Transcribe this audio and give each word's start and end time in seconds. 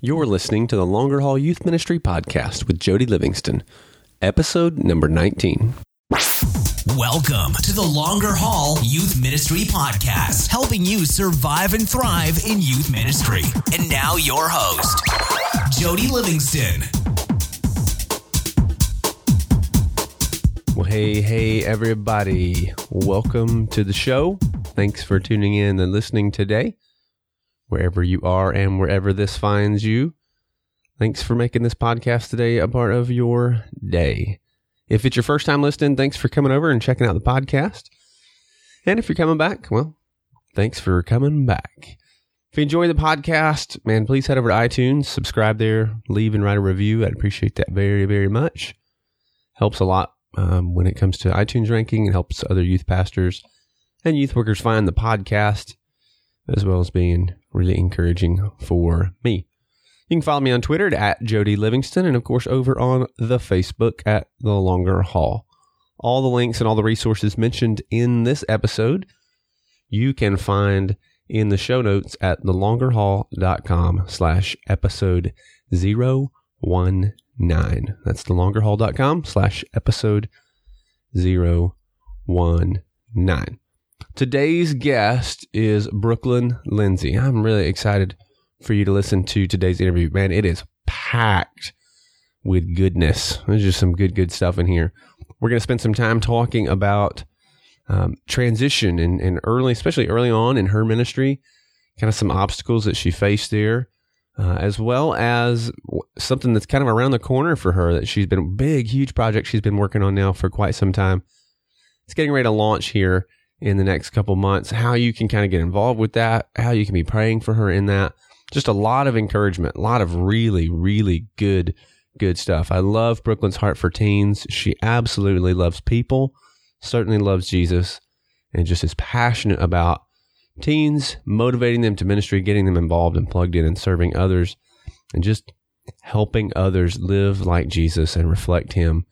You're 0.00 0.26
listening 0.26 0.68
to 0.68 0.76
the 0.76 0.86
Longer 0.86 1.18
Haul 1.18 1.36
Youth 1.36 1.64
Ministry 1.64 1.98
Podcast 1.98 2.68
with 2.68 2.78
Jody 2.78 3.04
Livingston, 3.04 3.64
episode 4.22 4.78
number 4.78 5.08
19. 5.08 5.74
Welcome 6.96 7.54
to 7.54 7.72
the 7.72 7.82
Longer 7.82 8.32
Haul 8.32 8.78
Youth 8.84 9.20
Ministry 9.20 9.62
Podcast, 9.62 10.46
helping 10.46 10.84
you 10.84 11.04
survive 11.04 11.74
and 11.74 11.88
thrive 11.88 12.38
in 12.46 12.62
youth 12.62 12.92
ministry. 12.92 13.42
And 13.72 13.90
now, 13.90 14.14
your 14.14 14.48
host, 14.48 15.02
Jody 15.76 16.06
Livingston. 16.06 16.82
Well, 20.76 20.86
hey, 20.86 21.20
hey, 21.20 21.64
everybody. 21.64 22.72
Welcome 22.90 23.66
to 23.66 23.82
the 23.82 23.92
show. 23.92 24.38
Thanks 24.76 25.02
for 25.02 25.18
tuning 25.18 25.54
in 25.54 25.80
and 25.80 25.90
listening 25.90 26.30
today 26.30 26.76
wherever 27.68 28.02
you 28.02 28.20
are 28.22 28.50
and 28.50 28.78
wherever 28.78 29.12
this 29.12 29.36
finds 29.36 29.84
you. 29.84 30.14
Thanks 30.98 31.22
for 31.22 31.34
making 31.34 31.62
this 31.62 31.74
podcast 31.74 32.30
today 32.30 32.58
a 32.58 32.66
part 32.66 32.92
of 32.92 33.10
your 33.10 33.64
day. 33.88 34.40
If 34.88 35.04
it's 35.04 35.16
your 35.16 35.22
first 35.22 35.46
time 35.46 35.62
listening, 35.62 35.96
thanks 35.96 36.16
for 36.16 36.28
coming 36.28 36.50
over 36.50 36.70
and 36.70 36.82
checking 36.82 37.06
out 37.06 37.12
the 37.12 37.20
podcast. 37.20 37.84
And 38.86 38.98
if 38.98 39.08
you're 39.08 39.16
coming 39.16 39.36
back, 39.36 39.70
well, 39.70 39.96
thanks 40.54 40.80
for 40.80 41.02
coming 41.02 41.46
back. 41.46 41.98
If 42.50 42.56
you 42.56 42.62
enjoy 42.62 42.88
the 42.88 42.94
podcast, 42.94 43.78
man, 43.84 44.06
please 44.06 44.26
head 44.26 44.38
over 44.38 44.48
to 44.48 44.54
iTunes, 44.54 45.04
subscribe 45.04 45.58
there, 45.58 45.94
leave 46.08 46.34
and 46.34 46.42
write 46.42 46.56
a 46.56 46.60
review. 46.60 47.04
I'd 47.04 47.12
appreciate 47.12 47.56
that 47.56 47.70
very, 47.70 48.06
very 48.06 48.28
much. 48.28 48.74
Helps 49.52 49.80
a 49.80 49.84
lot 49.84 50.14
um, 50.36 50.74
when 50.74 50.86
it 50.86 50.96
comes 50.96 51.18
to 51.18 51.30
iTunes 51.30 51.70
ranking 51.70 52.06
and 52.06 52.14
helps 52.14 52.42
other 52.48 52.62
youth 52.62 52.86
pastors 52.86 53.42
and 54.04 54.16
youth 54.16 54.34
workers 54.34 54.60
find 54.60 54.88
the 54.88 54.92
podcast 54.92 55.76
as 56.56 56.64
well 56.64 56.80
as 56.80 56.90
being 56.90 57.34
really 57.52 57.76
encouraging 57.76 58.50
for 58.58 59.12
me. 59.22 59.46
You 60.08 60.16
can 60.16 60.22
follow 60.22 60.40
me 60.40 60.50
on 60.50 60.62
Twitter 60.62 60.94
at 60.94 61.22
Jody 61.22 61.56
Livingston 61.56 62.06
and, 62.06 62.16
of 62.16 62.24
course, 62.24 62.46
over 62.46 62.78
on 62.80 63.06
the 63.18 63.38
Facebook 63.38 64.00
at 64.06 64.28
The 64.40 64.54
Longer 64.54 65.02
Haul. 65.02 65.46
All 65.98 66.22
the 66.22 66.28
links 66.28 66.60
and 66.60 66.68
all 66.68 66.76
the 66.76 66.82
resources 66.82 67.36
mentioned 67.36 67.82
in 67.90 68.24
this 68.24 68.44
episode 68.48 69.06
you 69.88 70.14
can 70.14 70.36
find 70.36 70.96
in 71.28 71.48
the 71.48 71.56
show 71.56 71.82
notes 71.82 72.16
at 72.20 72.42
thelongerhaul.com 72.42 74.04
slash 74.06 74.56
episode 74.68 75.32
019. 75.70 77.12
That's 78.04 78.22
thelongerhaul.com 78.24 79.24
slash 79.24 79.64
episode 79.74 80.28
019. 81.14 82.02
Today's 84.18 84.74
guest 84.74 85.46
is 85.52 85.86
Brooklyn 85.92 86.58
Lindsey. 86.66 87.14
I'm 87.14 87.40
really 87.40 87.68
excited 87.68 88.16
for 88.60 88.72
you 88.72 88.84
to 88.84 88.90
listen 88.90 89.22
to 89.26 89.46
today's 89.46 89.80
interview. 89.80 90.10
Man, 90.10 90.32
it 90.32 90.44
is 90.44 90.64
packed 90.88 91.72
with 92.42 92.74
goodness. 92.74 93.38
There's 93.46 93.62
just 93.62 93.78
some 93.78 93.92
good, 93.92 94.16
good 94.16 94.32
stuff 94.32 94.58
in 94.58 94.66
here. 94.66 94.92
We're 95.38 95.50
going 95.50 95.58
to 95.58 95.62
spend 95.62 95.80
some 95.80 95.94
time 95.94 96.18
talking 96.18 96.66
about 96.66 97.22
um, 97.88 98.16
transition 98.26 98.98
and, 98.98 99.20
and 99.20 99.38
early, 99.44 99.70
especially 99.70 100.08
early 100.08 100.32
on 100.32 100.56
in 100.56 100.66
her 100.66 100.84
ministry, 100.84 101.40
kind 102.00 102.08
of 102.08 102.16
some 102.16 102.32
obstacles 102.32 102.86
that 102.86 102.96
she 102.96 103.12
faced 103.12 103.52
there, 103.52 103.88
uh, 104.36 104.56
as 104.58 104.80
well 104.80 105.14
as 105.14 105.70
something 106.18 106.54
that's 106.54 106.66
kind 106.66 106.82
of 106.82 106.88
around 106.88 107.12
the 107.12 107.20
corner 107.20 107.54
for 107.54 107.70
her 107.70 107.94
that 107.94 108.08
she's 108.08 108.26
been 108.26 108.56
big, 108.56 108.88
huge 108.88 109.14
project 109.14 109.46
she's 109.46 109.60
been 109.60 109.76
working 109.76 110.02
on 110.02 110.16
now 110.16 110.32
for 110.32 110.50
quite 110.50 110.74
some 110.74 110.92
time. 110.92 111.22
It's 112.06 112.14
getting 112.14 112.32
ready 112.32 112.46
to 112.46 112.50
launch 112.50 112.88
here 112.88 113.28
in 113.60 113.76
the 113.76 113.84
next 113.84 114.10
couple 114.10 114.36
months, 114.36 114.70
how 114.70 114.94
you 114.94 115.12
can 115.12 115.28
kind 115.28 115.44
of 115.44 115.50
get 115.50 115.60
involved 115.60 115.98
with 115.98 116.12
that, 116.12 116.48
how 116.56 116.70
you 116.70 116.84
can 116.84 116.94
be 116.94 117.04
praying 117.04 117.40
for 117.40 117.54
her 117.54 117.70
in 117.70 117.86
that. 117.86 118.14
Just 118.52 118.68
a 118.68 118.72
lot 118.72 119.06
of 119.06 119.16
encouragement, 119.16 119.76
a 119.76 119.80
lot 119.80 120.00
of 120.00 120.14
really, 120.14 120.68
really 120.68 121.26
good, 121.36 121.74
good 122.18 122.38
stuff. 122.38 122.70
I 122.72 122.78
love 122.78 123.22
Brooklyn's 123.22 123.56
Heart 123.56 123.76
for 123.76 123.90
Teens. 123.90 124.46
She 124.48 124.74
absolutely 124.82 125.54
loves 125.54 125.80
people, 125.80 126.32
certainly 126.80 127.18
loves 127.18 127.48
Jesus, 127.48 128.00
and 128.54 128.66
just 128.66 128.84
is 128.84 128.94
passionate 128.94 129.60
about 129.60 130.02
teens, 130.62 131.16
motivating 131.24 131.82
them 131.82 131.96
to 131.96 132.04
ministry, 132.04 132.40
getting 132.40 132.64
them 132.64 132.76
involved 132.76 133.16
and 133.16 133.30
plugged 133.30 133.54
in 133.54 133.64
and 133.64 133.78
serving 133.78 134.16
others, 134.16 134.56
and 135.12 135.22
just 135.22 135.52
helping 136.02 136.52
others 136.56 136.98
live 136.98 137.44
like 137.44 137.68
Jesus 137.68 138.16
and 138.16 138.30
reflect 138.30 138.72
Him 138.72 139.04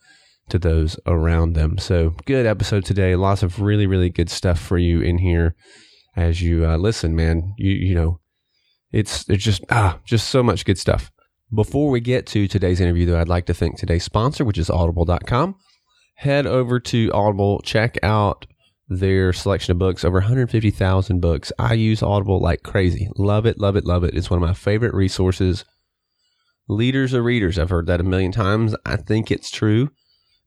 to 0.48 0.58
those 0.58 0.98
around 1.06 1.54
them. 1.54 1.78
So, 1.78 2.10
good 2.24 2.46
episode 2.46 2.84
today. 2.84 3.16
Lots 3.16 3.42
of 3.42 3.60
really, 3.60 3.86
really 3.86 4.10
good 4.10 4.30
stuff 4.30 4.58
for 4.58 4.78
you 4.78 5.00
in 5.00 5.18
here 5.18 5.54
as 6.16 6.42
you 6.42 6.66
uh, 6.66 6.76
listen, 6.76 7.14
man. 7.14 7.54
You 7.58 7.72
you 7.72 7.94
know, 7.94 8.20
it's 8.92 9.28
it's 9.28 9.44
just 9.44 9.62
ah, 9.70 9.98
just 10.04 10.28
so 10.28 10.42
much 10.42 10.64
good 10.64 10.78
stuff. 10.78 11.10
Before 11.54 11.90
we 11.90 12.00
get 12.00 12.26
to 12.28 12.48
today's 12.48 12.80
interview, 12.80 13.06
though, 13.06 13.20
I'd 13.20 13.28
like 13.28 13.46
to 13.46 13.54
thank 13.54 13.78
today's 13.78 14.02
sponsor, 14.02 14.44
which 14.44 14.58
is 14.58 14.68
Audible.com. 14.68 15.54
Head 16.16 16.46
over 16.46 16.80
to 16.80 17.10
Audible, 17.12 17.60
check 17.60 17.98
out 18.02 18.46
their 18.88 19.32
selection 19.32 19.72
of 19.72 19.78
books, 19.78 20.04
over 20.04 20.18
150,000 20.18 21.20
books. 21.20 21.52
I 21.58 21.74
use 21.74 22.02
Audible 22.02 22.40
like 22.40 22.62
crazy. 22.62 23.08
Love 23.16 23.46
it, 23.46 23.60
love 23.60 23.76
it, 23.76 23.84
love 23.84 24.02
it. 24.02 24.14
It's 24.14 24.30
one 24.30 24.42
of 24.42 24.48
my 24.48 24.54
favorite 24.54 24.94
resources. 24.94 25.64
Leaders 26.68 27.14
are 27.14 27.22
readers. 27.22 27.58
I've 27.58 27.70
heard 27.70 27.86
that 27.86 28.00
a 28.00 28.04
million 28.04 28.32
times. 28.32 28.74
I 28.84 28.96
think 28.96 29.30
it's 29.30 29.50
true. 29.50 29.90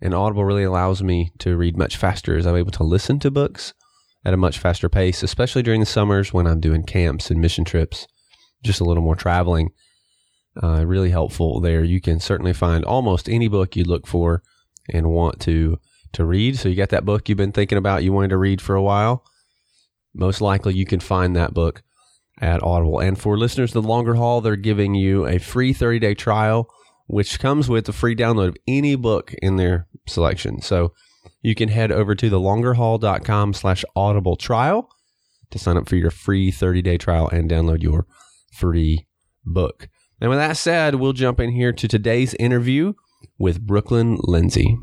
And 0.02 0.14
Audible 0.14 0.46
really 0.46 0.64
allows 0.64 1.04
me 1.04 1.32
to 1.40 1.58
read 1.58 1.78
much 1.78 1.98
faster 1.98 2.38
as 2.38 2.48
I'm 2.48 2.56
able 2.56 2.72
to 2.72 2.84
listen 2.84 3.20
to 3.20 3.32
books 3.32 3.74
at 4.26 4.34
a 4.34 4.38
much 4.38 4.60
faster 4.60 4.90
pace, 4.90 5.24
especially 5.24 5.64
during 5.64 5.80
the 5.80 5.86
summers 5.86 6.34
when 6.34 6.48
I'm 6.48 6.60
doing 6.60 6.84
camps 6.84 7.30
and 7.30 7.42
mission 7.42 7.66
trips, 7.66 8.08
just 8.64 8.82
a 8.82 8.84
little 8.84 9.04
more 9.04 9.16
traveling. 9.16 9.72
Uh, 10.62 10.86
really 10.86 11.10
helpful 11.10 11.60
there. 11.60 11.84
You 11.84 12.02
can 12.02 12.20
certainly 12.20 12.54
find 12.54 12.84
almost 12.84 13.30
any 13.30 13.48
book 13.48 13.76
you 13.76 13.84
look 13.84 14.08
for 14.08 14.42
and 14.90 15.10
want 15.10 15.40
to 15.42 15.80
to 16.14 16.26
read. 16.26 16.58
So 16.58 16.70
you 16.70 16.76
got 16.76 16.90
that 16.90 17.06
book 17.06 17.30
you've 17.30 17.38
been 17.38 17.52
thinking 17.52 17.78
about, 17.78 18.04
you 18.04 18.12
wanted 18.12 18.30
to 18.30 18.38
read 18.38 18.62
for 18.62 18.76
a 18.76 18.82
while. 18.82 19.24
Most 20.14 20.42
likely, 20.42 20.74
you 20.74 20.86
can 20.86 21.00
find 21.00 21.36
that 21.36 21.54
book 21.54 21.84
at 22.42 22.64
Audible. 22.64 23.00
And 23.00 23.18
for 23.18 23.38
listeners 23.38 23.74
the 23.74 23.82
longer 23.82 24.16
haul, 24.16 24.42
they're 24.42 24.56
giving 24.56 24.96
you 24.96 25.28
a 25.28 25.38
free 25.38 25.72
30 25.72 26.00
day 26.00 26.16
trial 26.16 26.70
which 27.10 27.40
comes 27.40 27.68
with 27.68 27.90
a 27.90 27.92
free 27.92 28.16
download 28.16 28.50
of 28.50 28.58
any 28.68 28.96
book 28.96 29.34
in 29.42 29.56
their 29.56 29.88
selection. 30.08 30.62
So 30.62 30.94
you 31.42 31.56
can 31.56 31.70
head 31.70 31.92
over 31.92 32.14
to 32.14 32.30
thelongerhaul.com 32.30 33.54
slash 33.56 33.84
audible 33.96 34.36
trial 34.36 34.88
to 35.50 35.58
sign 35.58 35.76
up 35.76 35.90
for 35.90 35.96
your 35.96 36.12
free 36.12 36.52
30 36.52 36.84
day 36.84 37.00
trial 37.00 37.28
and 37.28 37.50
download 37.50 37.82
your 37.82 38.06
free 38.54 39.08
book. 39.44 39.90
And 40.22 40.30
with 40.30 40.38
that 40.38 40.56
said, 40.56 40.96
we'll 40.96 41.14
jump 41.14 41.40
in 41.40 41.52
here 41.52 41.74
to 41.74 41.88
today's 41.88 42.36
interview 42.36 42.94
with 43.40 43.66
Brooklyn 43.66 44.20
Lindsey. 44.22 44.78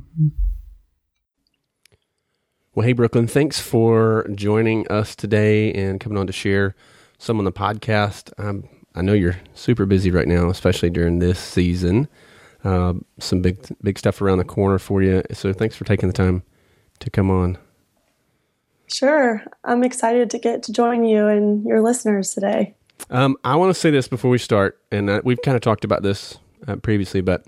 Well, 2.74 2.86
hey, 2.86 2.92
Brooklyn, 2.92 3.28
thanks 3.28 3.60
for 3.60 4.28
joining 4.34 4.88
us 4.88 5.14
today 5.14 5.72
and 5.72 6.00
coming 6.00 6.18
on 6.18 6.26
to 6.26 6.32
share 6.32 6.74
some 7.18 7.38
on 7.38 7.44
the 7.44 7.52
podcast. 7.52 8.32
I 8.96 9.02
know 9.02 9.12
you're 9.12 9.36
super 9.54 9.84
busy 9.84 10.10
right 10.10 10.26
now, 10.26 10.48
especially 10.48 10.90
during 10.90 11.18
this 11.18 11.38
season. 11.38 12.08
Uh, 12.64 12.94
some 13.18 13.42
big 13.42 13.58
big 13.82 13.98
stuff 13.98 14.20
around 14.20 14.38
the 14.38 14.44
corner 14.44 14.78
for 14.78 15.02
you. 15.02 15.22
So 15.32 15.52
thanks 15.52 15.76
for 15.76 15.84
taking 15.84 16.08
the 16.08 16.14
time 16.14 16.42
to 17.00 17.10
come 17.10 17.30
on. 17.30 17.58
Sure, 18.88 19.44
I'm 19.64 19.84
excited 19.84 20.30
to 20.30 20.38
get 20.38 20.62
to 20.64 20.72
join 20.72 21.04
you 21.04 21.26
and 21.26 21.64
your 21.64 21.82
listeners 21.82 22.32
today. 22.32 22.74
Um, 23.10 23.36
I 23.44 23.56
want 23.56 23.74
to 23.74 23.78
say 23.78 23.90
this 23.90 24.08
before 24.08 24.30
we 24.30 24.38
start, 24.38 24.80
and 24.90 25.10
uh, 25.10 25.20
we've 25.22 25.42
kind 25.42 25.54
of 25.54 25.60
talked 25.60 25.84
about 25.84 26.02
this 26.02 26.38
uh, 26.66 26.76
previously, 26.76 27.20
but 27.20 27.44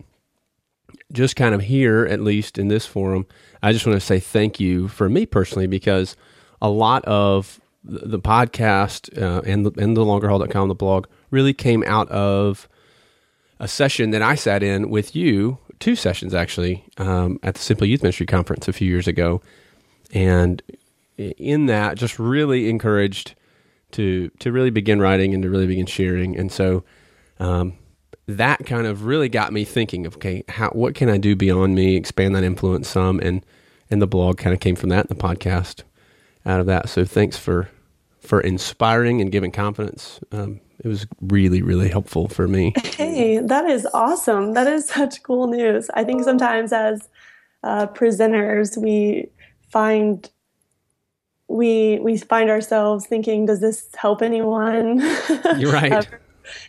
just 1.12 1.37
kind 1.37 1.54
of 1.54 1.62
here, 1.62 2.04
at 2.04 2.20
least 2.20 2.58
in 2.58 2.69
this 2.69 2.84
forum, 2.84 3.26
I 3.62 3.72
just 3.72 3.87
want 3.87 3.98
to 3.98 4.04
say 4.04 4.20
thank 4.20 4.60
you 4.60 4.88
for 4.88 5.08
me 5.08 5.26
personally 5.26 5.66
because 5.66 6.16
a 6.60 6.69
lot 6.69 7.04
of 7.06 7.60
the, 7.88 8.19
podcast 8.19 9.21
uh, 9.21 9.41
and 9.44 9.66
the, 9.66 9.81
and 9.81 9.97
the 9.97 10.04
longerhaul.com, 10.04 10.69
the 10.69 10.75
blog, 10.75 11.06
really 11.31 11.53
came 11.53 11.82
out 11.84 12.09
of 12.10 12.69
a 13.60 13.69
session 13.69 14.11
that 14.11 14.23
I 14.23 14.35
sat 14.35 14.62
in 14.62 14.90
with 14.90 15.17
you, 15.17 15.58
two 15.81 15.96
sessions 15.96 16.35
actually, 16.35 16.85
um, 16.99 17.40
at 17.43 17.55
the 17.55 17.61
Simple 17.61 17.87
Youth 17.87 18.02
Ministry 18.02 18.26
Conference 18.26 18.69
a 18.69 18.73
few 18.73 18.88
years 18.88 19.08
ago. 19.08 19.43
And 20.12 20.62
in 21.17 21.67
that, 21.67 21.96
just 21.96 22.19
really 22.19 22.69
encouraged 22.69 23.35
to 23.93 24.31
to 24.38 24.52
really 24.52 24.70
begin 24.70 25.00
writing 25.00 25.35
and 25.35 25.43
to 25.43 25.50
really 25.50 25.67
begin 25.67 25.87
sharing. 25.87 26.37
And 26.37 26.52
so 26.52 26.85
um, 27.40 27.75
that 28.26 28.67
kind 28.67 28.87
of 28.87 29.05
really 29.05 29.29
got 29.29 29.52
me 29.52 29.64
thinking 29.64 30.06
of 30.06 30.17
okay, 30.17 30.44
how 30.49 30.69
what 30.70 30.94
can 30.94 31.08
I 31.08 31.19
do 31.19 31.35
beyond 31.35 31.75
me, 31.75 31.96
expand 31.96 32.35
that 32.37 32.44
influence 32.44 32.88
some, 32.88 33.19
and 33.20 33.44
and 33.90 34.02
the 34.02 34.06
blog 34.06 34.38
kind 34.38 34.55
of 34.55 34.61
came 34.61 34.76
from 34.76 34.90
that, 34.90 35.08
the 35.08 35.14
podcast 35.14 35.82
out 36.46 36.61
of 36.61 36.67
that. 36.67 36.88
So 36.88 37.05
thanks 37.05 37.37
for 37.37 37.69
for 38.28 38.40
inspiring 38.42 39.22
and 39.22 39.32
giving 39.32 39.50
confidence. 39.50 40.20
Um, 40.32 40.60
it 40.84 40.86
was 40.86 41.06
really 41.22 41.62
really 41.62 41.88
helpful 41.88 42.28
for 42.28 42.46
me. 42.46 42.75
Hey 42.98 43.38
that 43.38 43.64
is 43.66 43.86
awesome. 43.94 44.52
That 44.54 44.66
is 44.66 44.86
such 44.88 45.22
cool 45.22 45.46
news. 45.46 45.88
I 45.94 46.04
think 46.04 46.22
sometimes 46.25 46.72
as 46.72 47.08
uh, 47.64 47.86
presenters 47.86 48.76
we 48.76 49.28
find 49.70 50.30
we 51.48 51.98
we 52.00 52.19
find 52.19 52.50
ourselves 52.50 53.06
thinking 53.06 53.46
does 53.46 53.60
this 53.60 53.88
help 53.96 54.20
anyone? 54.20 54.98
You're 55.56 55.72
right. 55.72 56.06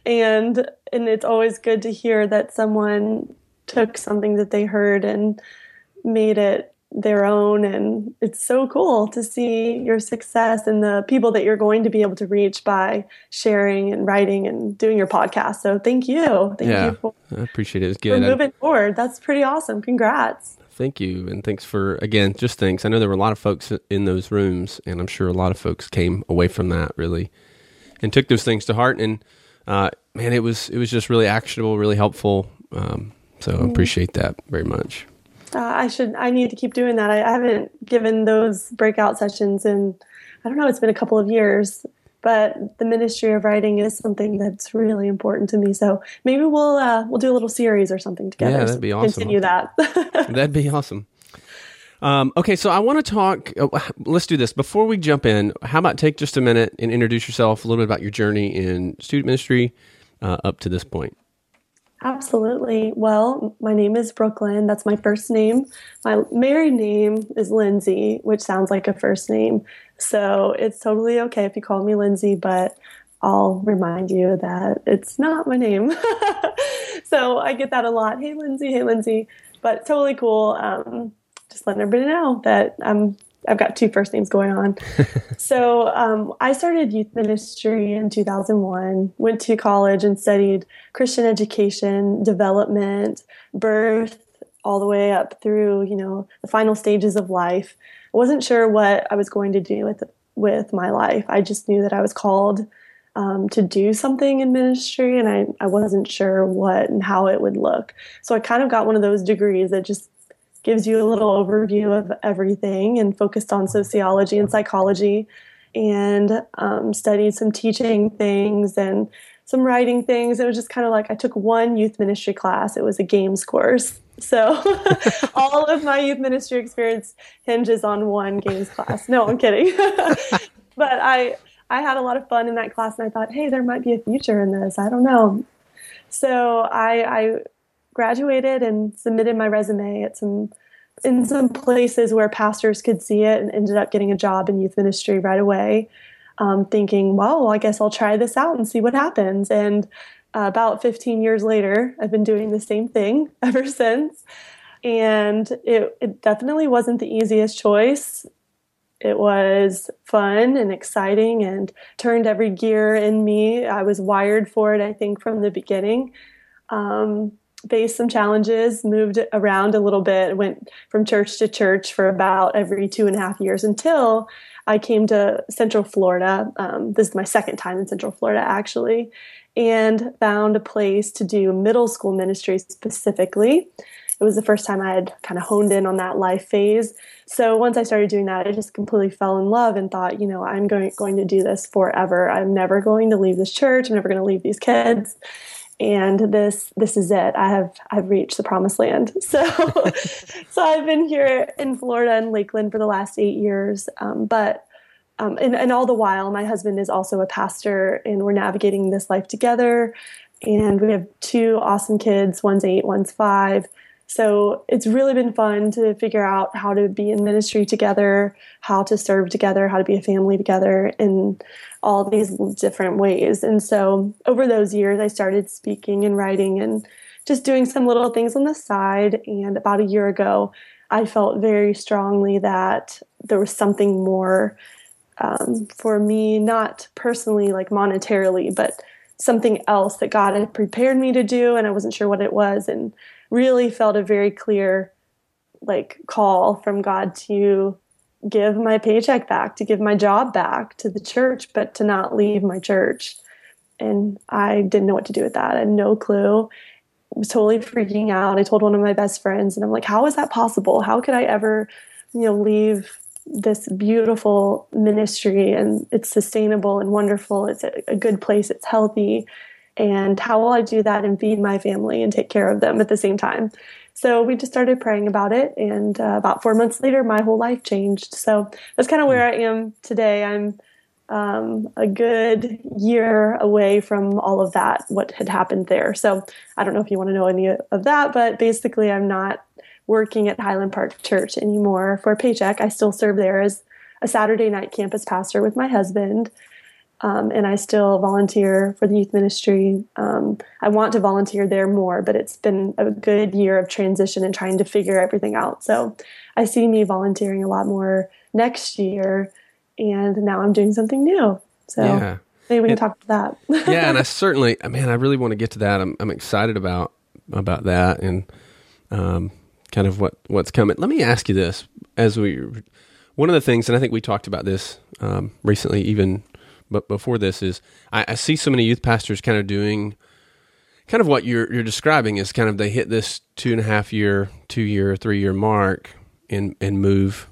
And 0.06 0.70
and 0.92 1.08
it's 1.08 1.24
always 1.24 1.58
good 1.58 1.82
to 1.84 1.92
hear 1.92 2.28
that 2.28 2.54
someone 2.54 3.34
took 3.66 3.98
something 3.98 4.36
that 4.36 4.52
they 4.52 4.66
heard 4.66 5.06
and 5.06 5.42
made 6.04 6.38
it 6.38 6.76
their 6.92 7.26
own. 7.26 7.64
And 7.64 8.14
it's 8.22 8.44
so 8.44 8.68
cool 8.68 9.08
to 9.10 9.24
see 9.24 9.78
your 9.78 10.00
success 10.00 10.66
and 10.66 10.84
the 10.84 11.04
people 11.08 11.32
that 11.32 11.44
you're 11.44 11.58
going 11.58 11.84
to 11.84 11.90
be 11.90 12.02
able 12.02 12.16
to 12.16 12.28
reach 12.28 12.64
by 12.64 13.06
sharing 13.30 13.94
and 13.94 14.06
writing 14.06 14.48
and 14.48 14.78
doing 14.78 14.98
your 14.98 15.08
podcast. 15.08 15.58
So 15.58 15.80
thank 15.80 16.08
you. 16.08 16.56
Thank 16.58 16.72
yeah, 16.72 16.86
you 16.86 16.98
for, 17.00 17.14
I 17.38 17.42
appreciate 17.42 17.84
it. 17.84 17.90
It's 17.90 18.00
good. 18.00 18.22
Moving 18.22 18.52
forward. 18.60 18.96
That's 18.96 19.20
pretty 19.20 19.44
awesome. 19.44 19.82
Congrats. 19.82 20.58
Thank 20.72 21.00
you. 21.00 21.28
And 21.28 21.44
thanks 21.44 21.66
for 21.66 21.96
again 21.96 22.34
just 22.34 22.58
thanks. 22.58 22.86
I 22.86 22.90
know 22.90 23.00
there 23.00 23.10
were 23.10 23.16
a 23.16 23.18
lot 23.18 23.34
of 23.34 23.40
folks 23.40 23.72
in 23.90 24.06
those 24.06 24.32
rooms 24.32 24.80
and 24.86 25.02
i'm 25.02 25.08
sure 25.08 25.28
a 25.28 25.34
lot 25.34 25.52
of 25.52 25.60
folks 25.60 25.90
came 25.90 26.24
away 26.30 26.48
from 26.48 26.70
that 26.70 26.94
really 26.96 27.32
and 28.02 28.14
took 28.14 28.30
those 28.30 28.44
things 28.44 28.64
to 28.66 28.74
heart. 28.74 29.00
And 29.02 29.24
uh, 29.68 29.90
man 30.16 30.32
it 30.32 30.42
was 30.42 30.70
it 30.70 30.78
was 30.78 30.90
just 30.90 31.10
really 31.10 31.28
actionable 31.28 31.78
really 31.78 31.98
helpful. 31.98 32.50
Um, 32.72 33.12
so 33.42 33.58
i 33.58 33.66
appreciate 33.66 34.14
that 34.14 34.36
very 34.50 34.64
much 34.64 35.06
uh, 35.56 35.60
I 35.60 35.88
should. 35.88 36.16
I 36.16 36.30
need 36.30 36.50
to 36.50 36.56
keep 36.56 36.74
doing 36.74 36.96
that. 36.98 37.10
I, 37.10 37.24
I, 37.24 37.32
haven't 37.32 37.86
given 37.86 38.26
those 38.26 38.70
breakout 38.72 39.18
sessions 39.18 39.66
in. 39.66 39.96
I 40.44 40.50
don't 40.50 40.58
know. 40.58 40.68
It's 40.68 40.80
been 40.80 40.90
a 40.90 40.94
couple 40.94 41.18
of 41.18 41.30
years, 41.30 41.86
but 42.22 42.78
the 42.78 42.86
ministry 42.86 43.32
of 43.34 43.44
writing 43.44 43.80
is 43.80 43.98
something 43.98 44.38
that's 44.38 44.74
really 44.74 45.08
important 45.08 45.50
to 45.52 45.58
me. 45.58 45.74
So 45.74 46.02
maybe 46.24 46.44
we'll 46.46 46.78
uh, 46.78 47.06
we'll 47.08 47.20
do 47.20 47.32
a 47.32 47.34
little 47.34 47.50
series 47.50 47.92
or 47.92 48.00
something 48.00 48.30
together. 48.32 48.60
Yeah, 48.60 48.66
that'd 48.66 48.82
be 48.82 48.92
awesome. 48.92 49.12
Continue 49.14 49.40
that. 49.42 49.74
that'd 50.30 50.54
be 50.54 50.70
awesome. 50.70 51.08
Um, 52.02 52.32
okay, 52.38 52.56
so 52.56 52.70
I 52.70 52.80
want 52.80 53.04
to 53.04 53.12
talk. 53.12 53.52
Uh, 53.60 53.68
let's 54.06 54.26
do 54.26 54.38
this 54.38 54.54
before 54.54 54.86
we 54.86 54.98
jump 54.98 55.26
in. 55.26 55.54
How 55.64 55.80
about 55.80 55.98
take 55.98 56.18
just 56.18 56.38
a 56.38 56.42
minute 56.42 56.74
and 56.80 56.92
introduce 56.92 57.28
yourself, 57.28 57.66
a 57.66 57.68
little 57.68 57.82
bit 57.82 57.90
about 57.90 58.02
your 58.02 58.12
journey 58.12 58.56
in 58.56 58.96
student 59.02 59.26
ministry 59.26 59.74
uh, 60.22 60.38
up 60.44 60.60
to 60.62 60.70
this 60.70 60.84
point. 60.84 61.18
Absolutely. 62.02 62.94
Well, 62.96 63.56
my 63.60 63.74
name 63.74 63.98
is 63.98 64.14
Brooklyn. 64.14 64.68
That's 64.68 64.86
my 64.86 64.96
first 64.96 65.30
name. 65.30 65.66
My 66.06 66.24
married 66.32 66.74
name 66.74 67.28
is 67.36 67.52
Lindsey, 67.52 68.20
which 68.24 68.40
sounds 68.42 68.72
like 68.72 68.88
a 68.88 68.94
first 68.94 69.30
name. 69.30 69.66
So 69.98 70.54
it's 70.58 70.80
totally 70.80 71.20
okay 71.22 71.44
if 71.44 71.58
you 71.58 71.62
call 71.62 71.84
me 71.84 71.96
Lindsey, 71.96 72.36
but 72.36 72.78
I'll 73.22 73.56
remind 73.66 74.12
you 74.12 74.38
that 74.42 74.82
it's 74.88 75.20
not 75.20 75.46
my 75.46 75.58
name. 75.58 75.92
so 77.04 77.38
I 77.40 77.54
get 77.54 77.72
that 77.72 77.84
a 77.84 77.90
lot. 77.90 78.22
Hey, 78.22 78.34
Lindsey. 78.34 78.72
Hey, 78.72 78.84
Lindsey. 78.84 79.28
But 79.62 79.86
totally 79.86 80.16
cool. 80.16 80.52
Um, 80.52 81.12
just 81.52 81.68
letting 81.68 81.82
everybody 81.82 82.10
know 82.10 82.40
that 82.46 82.76
I'm 82.82 83.18
I've 83.48 83.58
got 83.58 83.76
two 83.76 83.90
first 83.90 84.14
names 84.14 84.30
going 84.30 84.52
on. 84.52 84.78
so 85.38 85.88
um, 85.90 86.34
I 86.42 86.54
started 86.54 86.92
youth 86.94 87.14
ministry 87.16 87.94
in 87.94 88.10
2001, 88.10 89.14
went 89.18 89.42
to 89.42 89.56
college 89.56 90.04
and 90.04 90.20
studied 90.20 90.66
Christian 90.94 91.26
education, 91.26 92.24
development, 92.24 93.24
birth, 93.54 94.20
all 94.64 94.80
the 94.80 94.86
way 94.86 95.12
up 95.12 95.42
through, 95.42 95.84
you 95.84 95.96
know, 95.96 96.28
the 96.42 96.48
final 96.48 96.76
stages 96.76 97.16
of 97.16 97.30
life. 97.30 97.76
I 98.14 98.18
wasn't 98.18 98.44
sure 98.44 98.68
what 98.68 99.08
I 99.12 99.16
was 99.16 99.30
going 99.30 99.54
to 99.54 99.60
do 99.62 99.86
with 99.86 100.04
with 100.36 100.72
my 100.72 100.90
life. 100.90 101.26
I 101.28 101.42
just 101.42 101.68
knew 101.68 101.82
that 101.82 101.92
I 101.92 102.02
was 102.02 102.14
called 102.14 102.66
um, 103.16 103.50
to 103.50 103.62
do 103.62 103.94
something 103.94 104.40
in 104.40 104.54
ministry, 104.54 105.20
and 105.20 105.28
I, 105.28 105.48
I 105.60 105.68
wasn't 105.68 106.10
sure 106.10 106.46
what 106.46 106.90
and 106.90 107.04
how 107.04 107.28
it 107.28 107.42
would 107.42 107.58
look. 107.58 107.94
So 108.22 108.36
I 108.36 108.40
kind 108.40 108.64
of 108.64 108.70
got 108.70 108.86
one 108.86 108.96
of 108.96 109.02
those 109.02 109.24
degrees 109.24 109.72
that 109.72 109.84
just 109.84 110.10
gives 110.64 110.86
you 110.86 111.02
a 111.02 111.08
little 111.08 111.44
overview 111.44 111.98
of 111.98 112.12
everything 112.24 113.00
and 113.00 113.18
focused 113.18 113.54
on 113.54 113.68
sociology 113.68 114.38
and 114.38 114.50
psychology 114.50 115.28
and 115.76 116.42
um, 116.58 116.94
studied 116.94 117.34
some 117.34 117.52
teaching 117.52 118.10
things 118.10 118.78
and 118.78 119.08
some 119.46 119.62
writing 119.62 120.04
things. 120.04 120.40
It 120.40 120.46
was 120.46 120.56
just 120.56 120.70
kind 120.70 120.86
of 120.86 120.92
like 120.92 121.10
I 121.10 121.16
took 121.16 121.36
one 121.36 121.78
youth 121.78 122.00
ministry 122.00 122.34
class. 122.34 122.78
It 122.78 122.84
was 122.84 123.00
a 123.00 123.04
games 123.04 123.46
course. 123.46 124.00
So 124.20 124.62
all 125.36 125.66
of 125.66 125.84
my 125.84 126.00
youth 126.00 126.20
ministry 126.20 126.60
experience 126.60 127.16
hinges 127.44 127.84
on 127.84 128.08
one 128.08 128.40
games 128.40 128.70
class. 128.70 129.08
No, 129.08 129.28
I'm 129.28 129.38
kidding. 129.38 129.76
but 130.76 131.00
I 131.02 131.38
I 131.70 131.82
had 131.82 131.98
a 131.98 132.02
lot 132.02 132.18
of 132.18 132.28
fun 132.28 132.48
in 132.48 132.56
that 132.56 132.74
class 132.74 132.98
and 132.98 133.08
I 133.08 133.10
thought, 133.10 133.32
hey, 133.32 133.50
there 133.50 133.64
might 133.64 133.84
be 133.84 133.94
a 133.94 134.00
future 134.00 134.42
in 134.42 134.52
this. 134.52 134.80
I 134.80 134.90
don't 134.90 135.04
know. 135.04 135.46
So 136.10 136.62
I, 136.62 137.20
I 137.20 137.38
graduated 137.94 138.64
and 138.64 138.98
submitted 138.98 139.36
my 139.36 139.48
resume 139.48 140.04
at 140.04 140.18
some 140.18 140.50
in 141.06 141.26
some 141.26 141.48
places 141.48 142.14
where 142.14 142.28
pastors 142.28 142.82
could 142.82 143.02
see 143.02 143.24
it 143.24 143.42
and 143.42 143.52
ended 143.52 143.78
up 143.78 143.90
getting 143.90 144.12
a 144.12 144.18
job 144.18 144.50
in 144.50 144.60
youth 144.60 144.76
ministry 144.76 145.18
right 145.20 145.40
away 145.40 145.90
um, 146.40 146.66
thinking 146.66 147.16
well 147.16 147.50
i 147.50 147.58
guess 147.58 147.80
i'll 147.80 147.90
try 147.90 148.18
this 148.18 148.38
out 148.38 148.58
and 148.58 148.68
see 148.68 148.82
what 148.82 148.94
happens. 148.94 149.50
And 149.50 149.88
uh, 150.36 150.46
about 150.48 150.82
15 150.82 151.22
years 151.22 151.44
later 151.44 151.96
i've 152.02 152.12
been 152.12 152.24
doing 152.24 152.52
the 152.52 152.60
same 152.60 152.88
thing 152.88 153.30
ever 153.42 153.66
since. 153.66 154.24
And 154.84 155.50
it, 155.66 155.98
it 156.00 156.22
definitely 156.22 156.68
wasn't 156.68 157.02
the 157.02 157.14
easiest 157.14 157.60
choice. 157.60 158.26
It 159.02 159.18
was 159.18 159.90
fun 160.06 160.56
and 160.56 160.72
exciting 160.72 161.44
and 161.44 161.72
turned 161.98 162.26
every 162.26 162.50
gear 162.50 162.96
in 162.96 163.26
me. 163.26 163.66
I 163.66 163.84
was 163.84 164.00
wired 164.00 164.50
for 164.50 164.74
it 164.74 164.82
i 164.82 164.94
think 164.94 165.22
from 165.22 165.42
the 165.42 165.52
beginning. 165.52 166.14
Um, 166.70 167.34
faced 167.68 167.98
some 167.98 168.08
challenges, 168.08 168.84
moved 168.86 169.20
around 169.34 169.76
a 169.76 169.80
little 169.80 170.02
bit, 170.02 170.38
went 170.38 170.70
from 170.88 171.04
church 171.04 171.38
to 171.40 171.48
church 171.48 171.94
for 171.94 172.08
about 172.08 172.56
every 172.56 172.88
two 172.88 173.08
and 173.08 173.16
a 173.16 173.20
half 173.20 173.40
years 173.40 173.64
until 173.64 174.30
I 174.68 174.78
came 174.78 175.08
to 175.08 175.44
Central 175.50 175.84
Florida. 175.84 176.52
Um, 176.58 176.94
this 176.94 177.10
is 177.10 177.16
my 177.16 177.24
second 177.24 177.58
time 177.58 177.78
in 177.78 177.88
Central 177.88 178.12
Florida, 178.12 178.42
actually, 178.42 179.10
and 179.58 180.14
found 180.20 180.56
a 180.56 180.60
place 180.60 181.12
to 181.14 181.24
do 181.24 181.52
middle 181.52 181.88
school 181.88 182.16
ministry 182.16 182.60
specifically. 182.60 183.68
It 184.22 184.24
was 184.24 184.36
the 184.36 184.42
first 184.42 184.66
time 184.66 184.82
I 184.82 184.94
had 184.94 185.14
kind 185.24 185.38
of 185.38 185.46
honed 185.46 185.72
in 185.72 185.86
on 185.86 185.96
that 185.98 186.18
life 186.18 186.46
phase. 186.48 186.94
So 187.26 187.56
once 187.56 187.78
I 187.78 187.84
started 187.84 188.10
doing 188.10 188.26
that, 188.26 188.48
I 188.48 188.52
just 188.52 188.74
completely 188.74 189.10
fell 189.10 189.38
in 189.38 189.50
love 189.50 189.78
and 189.78 189.90
thought, 189.90 190.20
you 190.20 190.28
know, 190.28 190.44
I'm 190.44 190.68
going 190.68 190.92
going 190.98 191.16
to 191.18 191.26
do 191.26 191.42
this 191.42 191.66
forever. 191.66 192.30
I'm 192.30 192.54
never 192.54 192.82
going 192.82 193.10
to 193.12 193.18
leave 193.18 193.38
this 193.38 193.54
church. 193.54 193.90
I'm 193.90 193.96
never 193.96 194.10
going 194.10 194.20
to 194.20 194.26
leave 194.26 194.44
these 194.44 194.60
kids 194.60 195.16
and 195.80 196.34
this 196.34 196.74
this 196.76 196.98
is 196.98 197.12
it. 197.12 197.36
I 197.36 197.50
have 197.50 197.74
i've 197.92 198.10
reached 198.10 198.38
the 198.38 198.44
promised 198.44 198.80
land. 198.80 199.14
So 199.22 199.44
so 200.50 200.62
i've 200.62 200.86
been 200.86 201.08
here 201.08 201.50
in 201.58 201.78
florida 201.78 202.14
and 202.14 202.32
lakeland 202.32 202.72
for 202.72 202.80
the 202.80 202.88
last 202.88 203.20
eight 203.20 203.38
years. 203.38 203.90
Um, 204.00 204.26
but 204.26 204.66
um, 205.20 205.38
and, 205.42 205.54
and 205.54 205.72
all 205.72 205.86
the 205.86 205.94
while 205.94 206.32
my 206.32 206.46
husband 206.46 206.80
is 206.80 206.90
also 206.90 207.20
a 207.20 207.28
pastor 207.28 208.02
and 208.06 208.24
we're 208.24 208.32
navigating 208.32 208.90
this 208.90 209.10
life 209.10 209.28
together. 209.28 209.94
And 210.44 210.80
we 210.80 210.94
have 210.94 211.06
two 211.20 211.60
awesome 211.62 212.00
kids 212.00 212.42
one's 212.42 212.64
eight 212.64 212.86
one's 212.86 213.12
five 213.12 213.68
so 214.10 214.66
it's 214.68 214.88
really 214.88 215.14
been 215.14 215.34
fun 215.34 215.70
to 215.74 215.94
figure 215.94 216.26
out 216.26 216.58
how 216.58 216.74
to 216.74 216.90
be 216.90 217.12
in 217.12 217.24
ministry 217.24 217.64
together, 217.64 218.36
how 218.62 218.82
to 218.82 218.98
serve 218.98 219.30
together, 219.30 219.68
how 219.68 219.78
to 219.78 219.84
be 219.84 219.96
a 219.96 220.02
family 220.02 220.36
together 220.36 220.92
in 220.98 221.40
all 221.84 222.10
these 222.10 222.36
different 222.60 222.98
ways. 222.98 223.44
And 223.44 223.62
so 223.62 224.12
over 224.26 224.48
those 224.48 224.74
years, 224.74 225.00
I 225.00 225.10
started 225.10 225.52
speaking 225.52 226.06
and 226.06 226.18
writing 226.18 226.60
and 226.60 226.88
just 227.28 227.46
doing 227.46 227.68
some 227.68 227.86
little 227.86 228.10
things 228.10 228.36
on 228.36 228.46
the 228.46 228.56
side. 228.56 229.22
And 229.28 229.56
about 229.56 229.80
a 229.80 229.86
year 229.86 230.08
ago, 230.08 230.54
I 230.90 231.06
felt 231.06 231.40
very 231.40 231.76
strongly 231.76 232.40
that 232.40 233.00
there 233.24 233.40
was 233.40 233.56
something 233.56 234.04
more 234.04 234.58
um, 235.20 235.68
for 235.68 236.00
me, 236.00 236.40
not 236.40 236.88
personally, 236.96 237.52
like 237.52 237.70
monetarily, 237.70 238.56
but 238.56 238.82
something 239.20 239.62
else 239.68 239.98
that 239.98 240.10
God 240.10 240.34
had 240.34 240.52
prepared 240.52 240.98
me 240.98 241.12
to 241.12 241.22
do. 241.22 241.58
And 241.58 241.68
I 241.68 241.72
wasn't 241.72 241.94
sure 241.94 242.10
what 242.10 242.22
it 242.22 242.34
was. 242.34 242.68
And 242.68 242.92
really 243.30 243.70
felt 243.70 243.96
a 243.96 244.04
very 244.04 244.32
clear 244.32 244.94
like 245.62 246.00
call 246.08 246.56
from 246.56 246.82
God 246.82 247.16
to 247.16 247.78
give 248.28 248.56
my 248.58 248.78
paycheck 248.78 249.28
back, 249.28 249.56
to 249.58 249.66
give 249.66 249.80
my 249.80 249.96
job 249.96 250.34
back 250.34 250.76
to 250.78 250.90
the 250.90 251.00
church, 251.00 251.52
but 251.54 251.74
to 251.76 251.84
not 251.84 252.16
leave 252.16 252.44
my 252.44 252.60
church. 252.60 253.16
And 253.80 254.18
I 254.30 254.62
didn't 254.62 254.88
know 254.88 254.94
what 254.94 255.06
to 255.06 255.14
do 255.14 255.24
with 255.24 255.34
that. 255.34 255.56
I 255.56 255.60
had 255.60 255.70
no 255.70 255.96
clue. 255.96 256.50
I 257.16 257.20
was 257.20 257.30
totally 257.30 257.60
freaking 257.60 258.12
out. 258.12 258.38
I 258.38 258.44
told 258.44 258.62
one 258.62 258.76
of 258.76 258.82
my 258.82 258.94
best 258.94 259.22
friends, 259.22 259.56
and 259.56 259.64
I'm 259.64 259.72
like, 259.72 259.86
how 259.86 260.06
is 260.06 260.16
that 260.16 260.32
possible? 260.32 260.82
How 260.82 261.00
could 261.00 261.14
I 261.14 261.24
ever, 261.24 261.70
you 262.14 262.22
know, 262.22 262.36
leave 262.36 263.00
this 263.32 263.68
beautiful 263.70 264.68
ministry 264.74 265.52
and 265.52 265.86
it's 265.92 266.10
sustainable 266.10 266.80
and 266.80 266.90
wonderful. 266.90 267.46
It's 267.46 267.64
a, 267.64 267.72
a 267.88 267.96
good 267.96 268.22
place. 268.22 268.50
It's 268.50 268.66
healthy 268.66 269.28
and 269.78 270.20
how 270.20 270.40
will 270.40 270.54
I 270.54 270.62
do 270.62 270.84
that 270.84 271.06
and 271.06 271.20
feed 271.20 271.40
my 271.40 271.58
family 271.58 272.04
and 272.04 272.12
take 272.12 272.30
care 272.30 272.50
of 272.50 272.62
them 272.62 272.82
at 272.82 272.90
the 272.90 272.98
same 272.98 273.18
time? 273.18 273.52
So 273.94 274.22
we 274.22 274.36
just 274.36 274.52
started 274.52 274.80
praying 274.80 275.08
about 275.08 275.34
it, 275.34 275.54
and 275.58 276.00
uh, 276.00 276.16
about 276.18 276.42
four 276.42 276.56
months 276.56 276.80
later, 276.82 277.04
my 277.04 277.22
whole 277.22 277.38
life 277.38 277.64
changed. 277.64 278.14
So 278.14 278.50
that's 278.76 278.88
kind 278.88 279.02
of 279.02 279.08
where 279.08 279.28
I 279.28 279.36
am 279.36 279.74
today. 279.82 280.24
I'm 280.24 280.58
um, 281.10 281.68
a 281.76 281.88
good 281.88 282.60
year 282.78 283.36
away 283.36 283.82
from 283.82 284.20
all 284.20 284.40
of 284.40 284.54
that, 284.54 284.86
what 284.88 285.12
had 285.12 285.28
happened 285.28 285.68
there. 285.68 285.94
So 285.94 286.24
I 286.56 286.64
don't 286.64 286.74
know 286.74 286.82
if 286.82 286.92
you 286.92 286.98
want 286.98 287.10
to 287.10 287.14
know 287.14 287.28
any 287.28 287.48
of 287.48 287.84
that, 287.84 288.14
but 288.14 288.40
basically, 288.40 288.90
I'm 288.90 289.08
not 289.08 289.44
working 289.88 290.30
at 290.30 290.40
Highland 290.40 290.72
Park 290.72 291.02
Church 291.02 291.38
anymore 291.38 292.00
for 292.04 292.12
a 292.12 292.16
paycheck. 292.16 292.62
I 292.62 292.70
still 292.70 292.92
serve 292.92 293.18
there 293.18 293.42
as 293.42 293.64
a 294.02 294.08
Saturday 294.08 294.50
night 294.50 294.72
campus 294.72 295.04
pastor 295.04 295.42
with 295.42 295.56
my 295.56 295.68
husband 295.68 296.32
Um, 297.02 297.32
and 297.32 297.48
I 297.48 297.56
still 297.56 297.98
volunteer 298.00 298.76
for 298.78 298.88
the 298.88 298.98
youth 298.98 299.14
ministry. 299.14 299.86
Um, 299.96 300.38
I 300.62 300.68
want 300.68 300.92
to 300.94 301.00
volunteer 301.00 301.48
there 301.48 301.68
more, 301.68 302.02
but 302.02 302.16
it's 302.16 302.36
been 302.36 302.74
a 302.78 302.92
good 302.92 303.34
year 303.34 303.58
of 303.58 303.70
transition 303.70 304.26
and 304.26 304.34
trying 304.34 304.58
to 304.58 304.66
figure 304.66 305.00
everything 305.00 305.34
out. 305.34 305.64
So 305.64 305.96
I 306.36 306.44
see 306.46 306.68
me 306.68 306.84
volunteering 306.84 307.44
a 307.44 307.48
lot 307.48 307.68
more 307.68 308.10
next 308.34 308.78
year, 308.80 309.32
and 309.78 310.18
now 310.18 310.42
I'm 310.42 310.52
doing 310.52 310.74
something 310.74 311.04
new. 311.04 311.40
So 311.68 311.84
yeah. 311.84 312.18
maybe 312.50 312.62
we 312.62 312.68
can 312.70 312.78
talk 312.78 312.98
about 313.04 313.38
that. 313.48 313.68
yeah, 313.68 313.90
and 313.90 313.98
I 313.98 314.04
certainly, 314.04 314.58
man, 314.68 314.90
I 314.90 314.96
really 314.96 315.18
want 315.18 315.32
to 315.32 315.38
get 315.38 315.52
to 315.52 315.60
that. 315.60 315.80
I'm, 315.80 315.96
I'm 316.00 316.12
excited 316.12 316.58
about 316.58 316.92
about 317.32 317.64
that 317.66 318.00
and 318.02 318.24
um, 318.92 319.32
kind 319.72 319.88
of 319.88 320.02
what 320.02 320.16
what's 320.28 320.52
coming. 320.52 320.76
Let 320.78 320.90
me 320.90 321.02
ask 321.02 321.30
you 321.30 321.36
this: 321.36 321.66
as 321.96 322.20
we, 322.20 322.46
one 323.16 323.30
of 323.30 323.34
the 323.34 323.42
things, 323.42 323.70
and 323.70 323.76
I 323.78 323.80
think 323.80 323.94
we 323.94 324.02
talked 324.02 324.28
about 324.28 324.44
this 324.44 324.80
um, 325.00 325.32
recently, 325.44 325.82
even 325.84 326.24
but 326.70 326.88
before 326.88 327.18
this 327.18 327.42
is 327.42 327.62
I, 327.92 328.06
I, 328.08 328.16
see 328.16 328.36
so 328.36 328.52
many 328.52 328.64
youth 328.64 328.82
pastors 328.82 329.22
kind 329.22 329.38
of 329.38 329.48
doing 329.48 329.96
kind 330.88 331.02
of 331.02 331.08
what 331.08 331.24
you're 331.24 331.52
you're 331.54 331.64
describing 331.64 332.18
is 332.18 332.32
kind 332.32 332.50
of 332.50 332.58
they 332.58 332.70
hit 332.70 332.90
this 332.90 333.22
two 333.36 333.52
and 333.52 333.62
a 333.62 333.64
half 333.64 333.94
year, 333.94 334.30
two 334.48 334.62
year, 334.62 334.96
three 334.96 335.20
year 335.20 335.34
mark 335.34 335.92
and 336.30 336.56
and 336.60 336.82
move, 336.82 337.30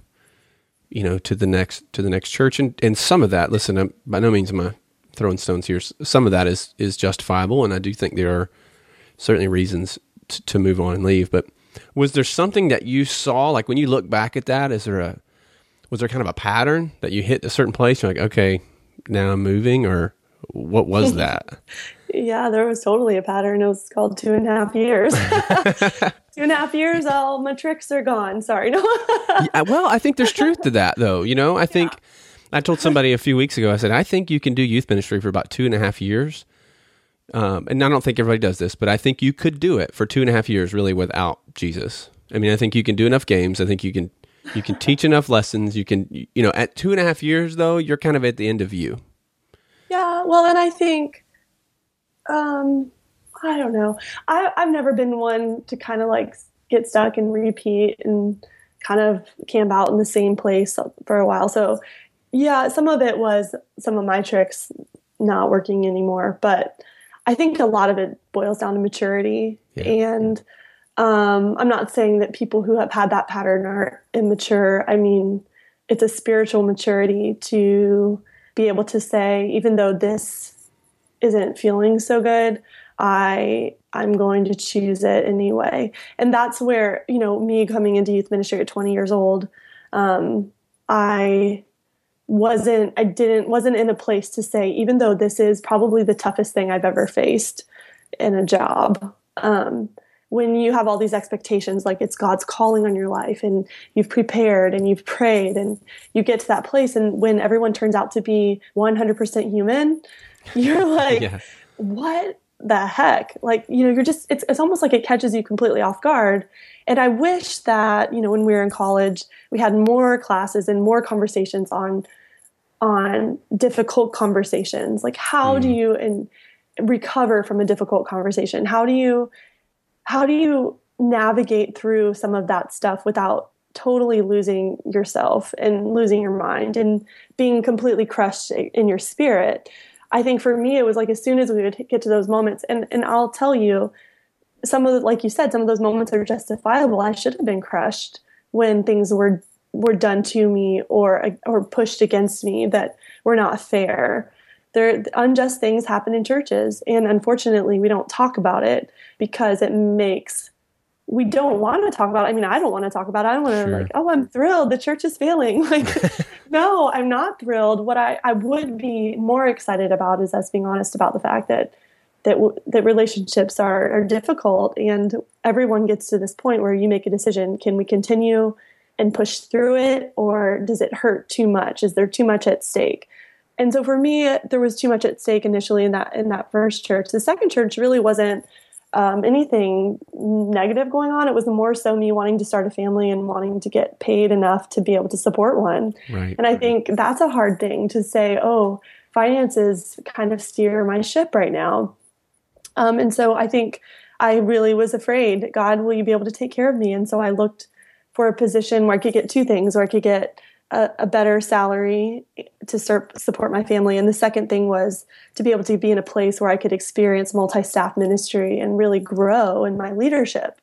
you 0.90 1.04
know, 1.04 1.18
to 1.20 1.36
the 1.36 1.48
next 1.48 1.92
to 1.94 2.02
the 2.02 2.10
next 2.10 2.30
church. 2.30 2.60
And 2.60 2.80
and 2.82 2.98
some 2.98 3.24
of 3.24 3.30
that, 3.32 3.52
listen, 3.52 3.78
I'm, 3.78 3.94
by 4.06 4.20
no 4.20 4.32
means 4.32 4.52
am 4.52 4.62
I 4.62 4.74
throwing 5.14 5.38
stones 5.38 5.68
here. 5.68 5.80
Some 5.80 6.26
of 6.26 6.32
that 6.32 6.48
is 6.48 6.74
is 6.78 6.96
justifiable, 6.96 7.66
and 7.66 7.74
I 7.74 7.80
do 7.80 7.94
think 7.94 8.16
there 8.16 8.40
are 8.40 8.50
certainly 9.18 9.48
reasons 9.48 10.00
to, 10.30 10.42
to 10.44 10.60
move 10.60 10.80
on 10.80 10.94
and 10.94 11.04
leave. 11.04 11.32
But 11.32 11.48
was 11.96 12.14
there 12.14 12.24
something 12.24 12.70
that 12.70 12.84
you 12.84 13.04
saw, 13.06 13.50
like 13.50 13.68
when 13.68 13.78
you 13.78 13.88
look 13.88 14.10
back 14.10 14.38
at 14.38 14.46
that? 14.46 14.72
Is 14.72 14.86
there 14.86 15.00
a 15.00 15.20
was 15.90 16.00
there 16.00 16.10
kind 16.10 16.22
of 16.22 16.28
a 16.28 16.34
pattern 16.34 16.92
that 17.02 17.12
you 17.12 17.24
hit 17.24 17.44
a 17.44 17.50
certain 17.50 17.74
place? 17.74 18.02
You're 18.02 18.14
like, 18.14 18.22
okay, 18.22 18.62
now 19.10 19.32
I'm 19.32 19.44
moving, 19.44 19.86
or 19.86 20.14
what 20.50 20.88
was 20.88 21.14
that? 21.16 21.60
yeah, 22.14 22.50
there 22.50 22.66
was 22.66 22.84
totally 22.84 23.18
a 23.18 23.22
pattern. 23.22 23.62
It 23.62 23.68
was 23.68 23.90
called 23.90 24.18
two 24.18 24.34
and 24.34 24.48
a 24.48 24.52
half 24.52 24.76
years. 24.76 25.14
two 26.34 26.44
and 26.44 26.52
a 26.52 26.56
half 26.56 26.74
years, 26.74 27.06
all 27.06 27.40
my 27.40 27.54
tricks 27.54 27.92
are 27.92 28.02
gone. 28.02 28.42
Sorry, 28.42 28.70
no. 28.70 28.80
yeah, 29.30 29.62
well, 29.62 29.88
I 29.88 30.00
think 30.00 30.18
there's 30.18 30.32
truth 30.32 30.62
to 30.62 30.72
that, 30.72 30.96
though. 30.98 31.24
You 31.24 31.36
know, 31.36 31.58
I 31.58 31.66
think 31.66 31.92
yeah. 31.94 32.58
I 32.58 32.62
told 32.62 32.80
somebody 32.80 33.14
a 33.14 33.18
few 33.18 33.36
weeks 33.36 33.58
ago. 33.58 33.72
I 33.72 33.78
said 33.78 33.92
I 33.92 34.04
think 34.04 34.32
you 34.32 34.40
can 34.40 34.54
do 34.54 34.62
youth 34.62 34.90
ministry 34.90 35.20
for 35.20 35.30
about 35.30 35.50
two 35.50 35.66
and 35.66 35.74
a 35.74 35.80
half 35.80 36.02
years. 36.02 36.46
Um, 37.34 37.68
and 37.70 37.84
I 37.84 37.90
don't 37.90 38.04
think 38.04 38.20
everybody 38.20 38.40
does 38.40 38.58
this, 38.58 38.74
but 38.74 38.88
I 38.88 38.96
think 38.96 39.22
you 39.22 39.34
could 39.34 39.60
do 39.60 39.80
it 39.80 39.94
for 39.94 40.06
two 40.06 40.22
and 40.22 40.30
a 40.30 40.34
half 40.34 40.48
years, 40.48 40.74
really, 40.74 40.94
without 40.94 41.40
Jesus. 41.56 42.10
I 42.34 42.40
mean, 42.40 42.52
I 42.52 42.56
think 42.56 42.74
you 42.74 42.84
can 42.84 42.96
do 42.96 43.06
enough 43.06 43.26
games. 43.26 43.60
I 43.60 43.66
think 43.66 43.84
you 43.84 43.92
can 43.92 44.12
you 44.56 44.62
can 44.62 44.76
teach 44.76 45.04
enough 45.04 45.30
lessons. 45.30 45.76
You 45.76 45.86
can, 45.86 46.08
you 46.12 46.44
know, 46.44 46.52
at 46.54 46.76
two 46.76 46.92
and 46.92 47.00
a 47.00 47.04
half 47.04 47.22
years 47.24 47.56
though, 47.56 47.78
you're 47.78 47.98
kind 47.98 48.16
of 48.16 48.26
at 48.26 48.38
the 48.38 48.48
end 48.48 48.62
of 48.62 48.74
you. 48.74 48.98
Yeah. 49.90 50.24
Well, 50.24 50.46
and 50.46 50.58
I 50.58 50.70
think, 50.70 51.26
um, 52.30 52.92
I 53.44 53.58
don't 53.58 53.74
know. 53.74 53.98
I, 54.28 54.52
I've 54.58 54.70
never 54.70 54.94
been 54.94 55.20
one 55.20 55.64
to 55.68 55.78
kind 55.78 56.02
of 56.02 56.10
like 56.10 56.36
get 56.70 56.88
stuck 56.88 57.18
and 57.18 57.32
repeat 57.32 58.00
and 58.04 58.44
kind 58.82 59.00
of 59.00 59.26
camp 59.48 59.72
out 59.72 59.90
in 59.90 59.98
the 59.98 60.06
same 60.06 60.36
place 60.36 60.78
for 61.06 61.18
a 61.18 61.26
while. 61.26 61.50
So, 61.50 61.80
yeah, 62.32 62.68
some 62.68 62.88
of 62.88 63.02
it 63.02 63.18
was 63.18 63.56
some 63.80 63.98
of 63.98 64.06
my 64.06 64.22
tricks 64.22 64.72
not 65.20 65.50
working 65.50 65.86
anymore, 65.86 66.38
but 66.42 66.78
I 67.26 67.36
think 67.36 67.60
a 67.60 67.66
lot 67.66 67.90
of 67.90 67.98
it 67.98 68.20
boils 68.32 68.60
down 68.60 68.74
to 68.74 68.80
maturity 68.80 69.60
yeah. 69.76 69.84
and 69.84 70.44
um, 70.98 71.56
I'm 71.58 71.68
not 71.68 71.92
saying 71.92 72.20
that 72.20 72.34
people 72.34 72.64
who 72.64 72.80
have 72.80 72.92
had 72.92 73.12
that 73.12 73.28
pattern 73.28 73.66
are 73.66 74.04
immature. 74.14 74.84
I 74.90 74.96
mean, 74.96 75.44
it's 75.88 76.04
a 76.04 76.10
spiritual 76.10 76.64
maturity 76.64 77.36
to 77.42 78.22
be 78.56 78.68
able 78.68 78.84
to 78.86 79.00
say, 79.00 79.50
even 79.52 79.76
though 79.76 79.94
this 79.94 80.54
isn't 81.22 81.58
feeling 81.58 82.00
so 82.00 82.22
good, 82.22 82.62
I 83.00 83.76
I'm 83.94 84.14
going 84.14 84.46
to 84.46 84.56
choose 84.56 85.04
it 85.04 85.26
anyway. 85.26 85.92
And 86.18 86.34
that's 86.34 86.60
where 86.60 87.06
you 87.08 87.20
know 87.20 87.40
me 87.40 87.68
coming 87.68 87.96
into 87.96 88.12
youth 88.12 88.32
ministry 88.32 88.60
at 88.60 88.68
20 88.68 88.92
years 88.92 89.12
old, 89.12 89.48
um, 89.94 90.52
I 90.90 91.64
wasn't 92.26 92.94
I 92.98 93.04
didn't 93.04 93.50
wasn't 93.50 93.78
in 93.78 93.90
a 93.90 93.96
place 93.96 94.30
to 94.32 94.44
say 94.44 94.70
even 94.70 94.98
though 94.98 95.14
this 95.14 95.40
is 95.40 95.62
probably 95.62 96.04
the 96.04 96.14
toughest 96.14 96.54
thing 96.54 96.72
I've 96.72 96.84
ever 96.84 97.08
faced 97.08 97.64
in 98.20 98.34
a 98.36 98.46
job. 98.46 99.14
Um, 99.38 99.90
when 100.30 100.56
you 100.56 100.74
have 100.74 100.88
all 100.88 100.98
these 100.98 101.14
expectations 101.14 101.86
like 101.86 102.02
it's 102.02 102.16
god's 102.16 102.44
calling 102.44 102.86
on 102.86 102.96
your 102.96 103.08
life 103.08 103.44
and 103.44 103.68
you've 103.96 104.10
prepared 104.10 104.74
and 104.74 104.88
you've 104.88 105.06
prayed 105.06 105.56
and 105.56 105.80
you 106.14 106.24
get 106.24 106.40
to 106.40 106.48
that 106.48 106.66
place. 106.66 106.96
And 106.96 107.22
when 107.22 107.40
everyone 107.40 107.74
turns 107.74 107.96
out 107.96 108.12
to 108.12 108.22
be 108.22 108.62
100% 108.76 109.52
human 109.52 110.02
you're 110.56 110.86
like 110.86 111.22
yeah. 111.22 111.40
what 111.78 112.40
the 112.60 112.88
heck? 112.88 113.38
Like 113.42 113.66
you 113.70 113.86
know 113.86 113.94
you're 113.94 114.04
just 114.04 114.26
it's, 114.30 114.44
it's 114.50 114.60
almost 114.60 114.82
like 114.82 114.94
it 114.94 115.06
catches 115.06 115.36
you 115.36 115.44
completely 115.44 115.82
off 115.82 116.02
guard. 116.02 116.48
And 116.88 117.00
i 117.00 117.08
wish 117.08 117.60
that 117.60 118.14
you 118.14 118.22
know 118.22 118.32
when 118.32 118.46
we 118.46 118.54
were 118.54 118.64
in 118.64 118.70
college 118.70 119.24
we 119.52 119.60
had 119.60 119.74
more 119.76 120.18
classes 120.18 120.68
and 120.68 120.82
more 120.82 121.02
conversations 121.02 121.72
on 121.72 122.06
on 122.82 123.38
difficult 123.56 124.14
conversations. 124.14 125.04
Like 125.04 125.16
how 125.18 125.58
mm. 125.58 125.62
do 125.62 125.70
you 125.70 125.96
and 125.96 126.28
recover 126.80 127.44
from 127.44 127.60
a 127.60 127.66
difficult 127.66 128.08
conversation? 128.08 128.66
How 128.66 128.86
do 128.86 128.94
you 128.94 129.32
how 130.08 130.26
do 130.26 130.32
you 130.32 130.80
navigate 131.00 131.78
through 131.78 132.14
some 132.14 132.34
of 132.34 132.48
that 132.48 132.72
stuff 132.72 133.06
without 133.06 133.52
totally 133.74 134.22
losing 134.22 134.78
yourself 134.90 135.54
and 135.58 135.94
losing 135.94 136.22
your 136.22 136.32
mind 136.32 136.78
and 136.78 137.06
being 137.36 137.62
completely 137.62 138.06
crushed 138.06 138.50
in 138.52 138.88
your 138.88 139.00
spirit? 139.00 139.68
I 140.14 140.24
think 140.24 140.40
for 140.40 140.56
me 140.56 140.78
it 140.78 140.86
was 140.86 140.96
like 140.96 141.10
as 141.10 141.22
soon 141.22 141.40
as 141.40 141.52
we 141.52 141.62
would 141.62 141.86
get 141.90 142.02
to 142.04 142.10
those 142.10 142.30
moments 142.30 142.64
and 142.70 142.88
and 142.90 143.04
i'll 143.04 143.28
tell 143.28 143.54
you 143.54 143.92
some 144.64 144.86
of 144.86 144.94
the, 144.94 145.02
like 145.02 145.26
you 145.26 145.30
said 145.30 145.52
some 145.52 145.60
of 145.60 145.68
those 145.68 145.82
moments 145.82 146.14
are 146.14 146.24
justifiable. 146.24 147.02
I 147.02 147.12
should 147.12 147.34
have 147.34 147.46
been 147.46 147.62
crushed 147.62 148.22
when 148.52 148.84
things 148.84 149.14
were 149.14 149.44
were 149.74 149.94
done 149.94 150.24
to 150.24 150.48
me 150.48 150.84
or 150.88 151.38
or 151.46 151.66
pushed 151.66 152.02
against 152.02 152.46
me 152.46 152.66
that 152.68 152.96
were 153.26 153.36
not 153.36 153.60
fair 153.60 154.32
there 154.78 155.04
unjust 155.16 155.60
things 155.60 155.86
happen 155.86 156.14
in 156.14 156.24
churches 156.24 156.84
and 156.86 157.08
unfortunately 157.08 157.80
we 157.80 157.88
don't 157.88 158.08
talk 158.08 158.38
about 158.38 158.64
it 158.64 158.92
because 159.18 159.62
it 159.62 159.72
makes 159.74 160.52
we 161.08 161.24
don't 161.24 161.60
want 161.60 161.90
to 161.90 161.98
talk 161.98 162.10
about 162.10 162.26
it. 162.26 162.30
I 162.30 162.34
mean, 162.34 162.44
I 162.44 162.60
don't 162.60 162.72
want 162.72 162.84
to 162.84 162.90
talk 162.90 163.08
about 163.08 163.26
it. 163.26 163.30
I 163.30 163.34
don't 163.36 163.44
want 163.44 163.56
to 163.56 163.64
sure. 163.64 163.80
like, 163.80 163.92
oh, 163.96 164.10
I'm 164.10 164.28
thrilled. 164.28 164.70
The 164.70 164.78
church 164.78 165.06
is 165.06 165.18
failing. 165.18 165.66
Like, 165.70 165.88
no, 166.50 166.92
I'm 166.94 167.08
not 167.10 167.40
thrilled. 167.40 167.86
What 167.86 167.98
I, 167.98 168.20
I 168.24 168.34
would 168.34 168.78
be 168.78 169.16
more 169.16 169.48
excited 169.48 169.92
about 169.94 170.22
is 170.22 170.34
us 170.34 170.50
being 170.50 170.66
honest 170.66 170.96
about 170.96 171.14
the 171.14 171.20
fact 171.20 171.48
that 171.48 171.74
that 172.24 172.38
that 172.68 172.84
relationships 172.84 173.58
are, 173.58 173.90
are 173.90 174.04
difficult 174.04 174.78
and 174.78 175.16
everyone 175.46 175.86
gets 175.86 176.10
to 176.10 176.18
this 176.18 176.34
point 176.34 176.62
where 176.62 176.74
you 176.74 176.90
make 176.90 177.06
a 177.06 177.10
decision. 177.10 177.58
Can 177.58 177.78
we 177.78 177.86
continue 177.86 178.54
and 179.00 179.14
push 179.14 179.40
through 179.40 179.78
it 179.78 180.14
or 180.18 180.60
does 180.60 180.82
it 180.82 180.94
hurt 180.94 181.30
too 181.30 181.48
much? 181.48 181.84
Is 181.84 181.94
there 181.94 182.08
too 182.08 182.26
much 182.26 182.48
at 182.48 182.66
stake? 182.66 183.08
And 183.58 183.74
so 183.74 183.84
for 183.84 183.98
me, 183.98 184.38
there 184.50 184.60
was 184.60 184.80
too 184.80 184.88
much 184.88 185.04
at 185.04 185.20
stake 185.20 185.46
initially 185.46 185.84
in 185.84 185.92
that 185.92 186.16
in 186.16 186.30
that 186.30 186.52
first 186.52 186.86
church. 186.86 187.10
The 187.12 187.20
second 187.20 187.50
church 187.50 187.78
really 187.78 188.00
wasn't 188.00 188.46
um, 188.94 189.26
anything 189.26 190.00
negative 190.14 190.90
going 190.90 191.12
on. 191.12 191.28
It 191.28 191.34
was 191.34 191.46
more 191.46 191.74
so 191.76 191.96
me 191.96 192.12
wanting 192.12 192.38
to 192.40 192.46
start 192.46 192.68
a 192.68 192.70
family 192.70 193.10
and 193.10 193.28
wanting 193.28 193.60
to 193.60 193.70
get 193.70 194.00
paid 194.00 194.32
enough 194.32 194.70
to 194.70 194.82
be 194.82 194.96
able 194.96 195.10
to 195.10 195.18
support 195.18 195.60
one. 195.60 195.94
Right. 196.10 196.36
And 196.38 196.48
I 196.48 196.56
think 196.56 196.88
that's 196.94 197.22
a 197.22 197.30
hard 197.30 197.60
thing 197.60 197.90
to 197.90 198.04
say, 198.04 198.40
oh, 198.42 198.82
finances 199.14 200.00
kind 200.06 200.32
of 200.32 200.42
steer 200.42 200.84
my 200.86 201.02
ship 201.02 201.36
right 201.36 201.52
now. 201.52 201.96
Um, 202.76 203.00
and 203.00 203.14
so 203.14 203.34
I 203.34 203.48
think 203.48 203.82
I 204.20 204.38
really 204.38 204.74
was 204.74 204.94
afraid, 204.94 205.52
God, 205.54 205.82
will 205.82 205.94
you 205.94 206.04
be 206.04 206.12
able 206.12 206.26
to 206.26 206.32
take 206.32 206.52
care 206.52 206.70
of 206.70 206.76
me? 206.76 206.94
And 206.94 207.10
so 207.10 207.20
I 207.20 207.32
looked 207.32 207.68
for 208.14 208.28
a 208.28 208.34
position 208.34 208.88
where 208.88 208.96
I 208.96 209.00
could 209.00 209.14
get 209.14 209.30
two 209.30 209.44
things, 209.44 209.76
where 209.76 209.84
I 209.84 209.88
could 209.88 210.04
get 210.04 210.40
a, 210.72 210.90
a 211.00 211.08
better 211.08 211.40
salary 211.40 212.26
to 212.68 212.78
sur- 212.78 213.10
support 213.16 213.52
my 213.52 213.64
family. 213.64 213.98
And 213.98 214.08
the 214.08 214.14
second 214.14 214.50
thing 214.50 214.68
was 214.68 215.06
to 215.36 215.44
be 215.44 215.52
able 215.52 215.64
to 215.66 215.78
be 215.78 215.92
in 215.92 215.98
a 215.98 216.04
place 216.04 216.42
where 216.42 216.50
I 216.50 216.58
could 216.58 216.74
experience 216.74 217.34
multi 217.34 217.64
staff 217.64 217.96
ministry 217.96 218.60
and 218.60 218.78
really 218.78 219.00
grow 219.00 219.66
in 219.66 219.78
my 219.78 219.92
leadership. 219.94 220.60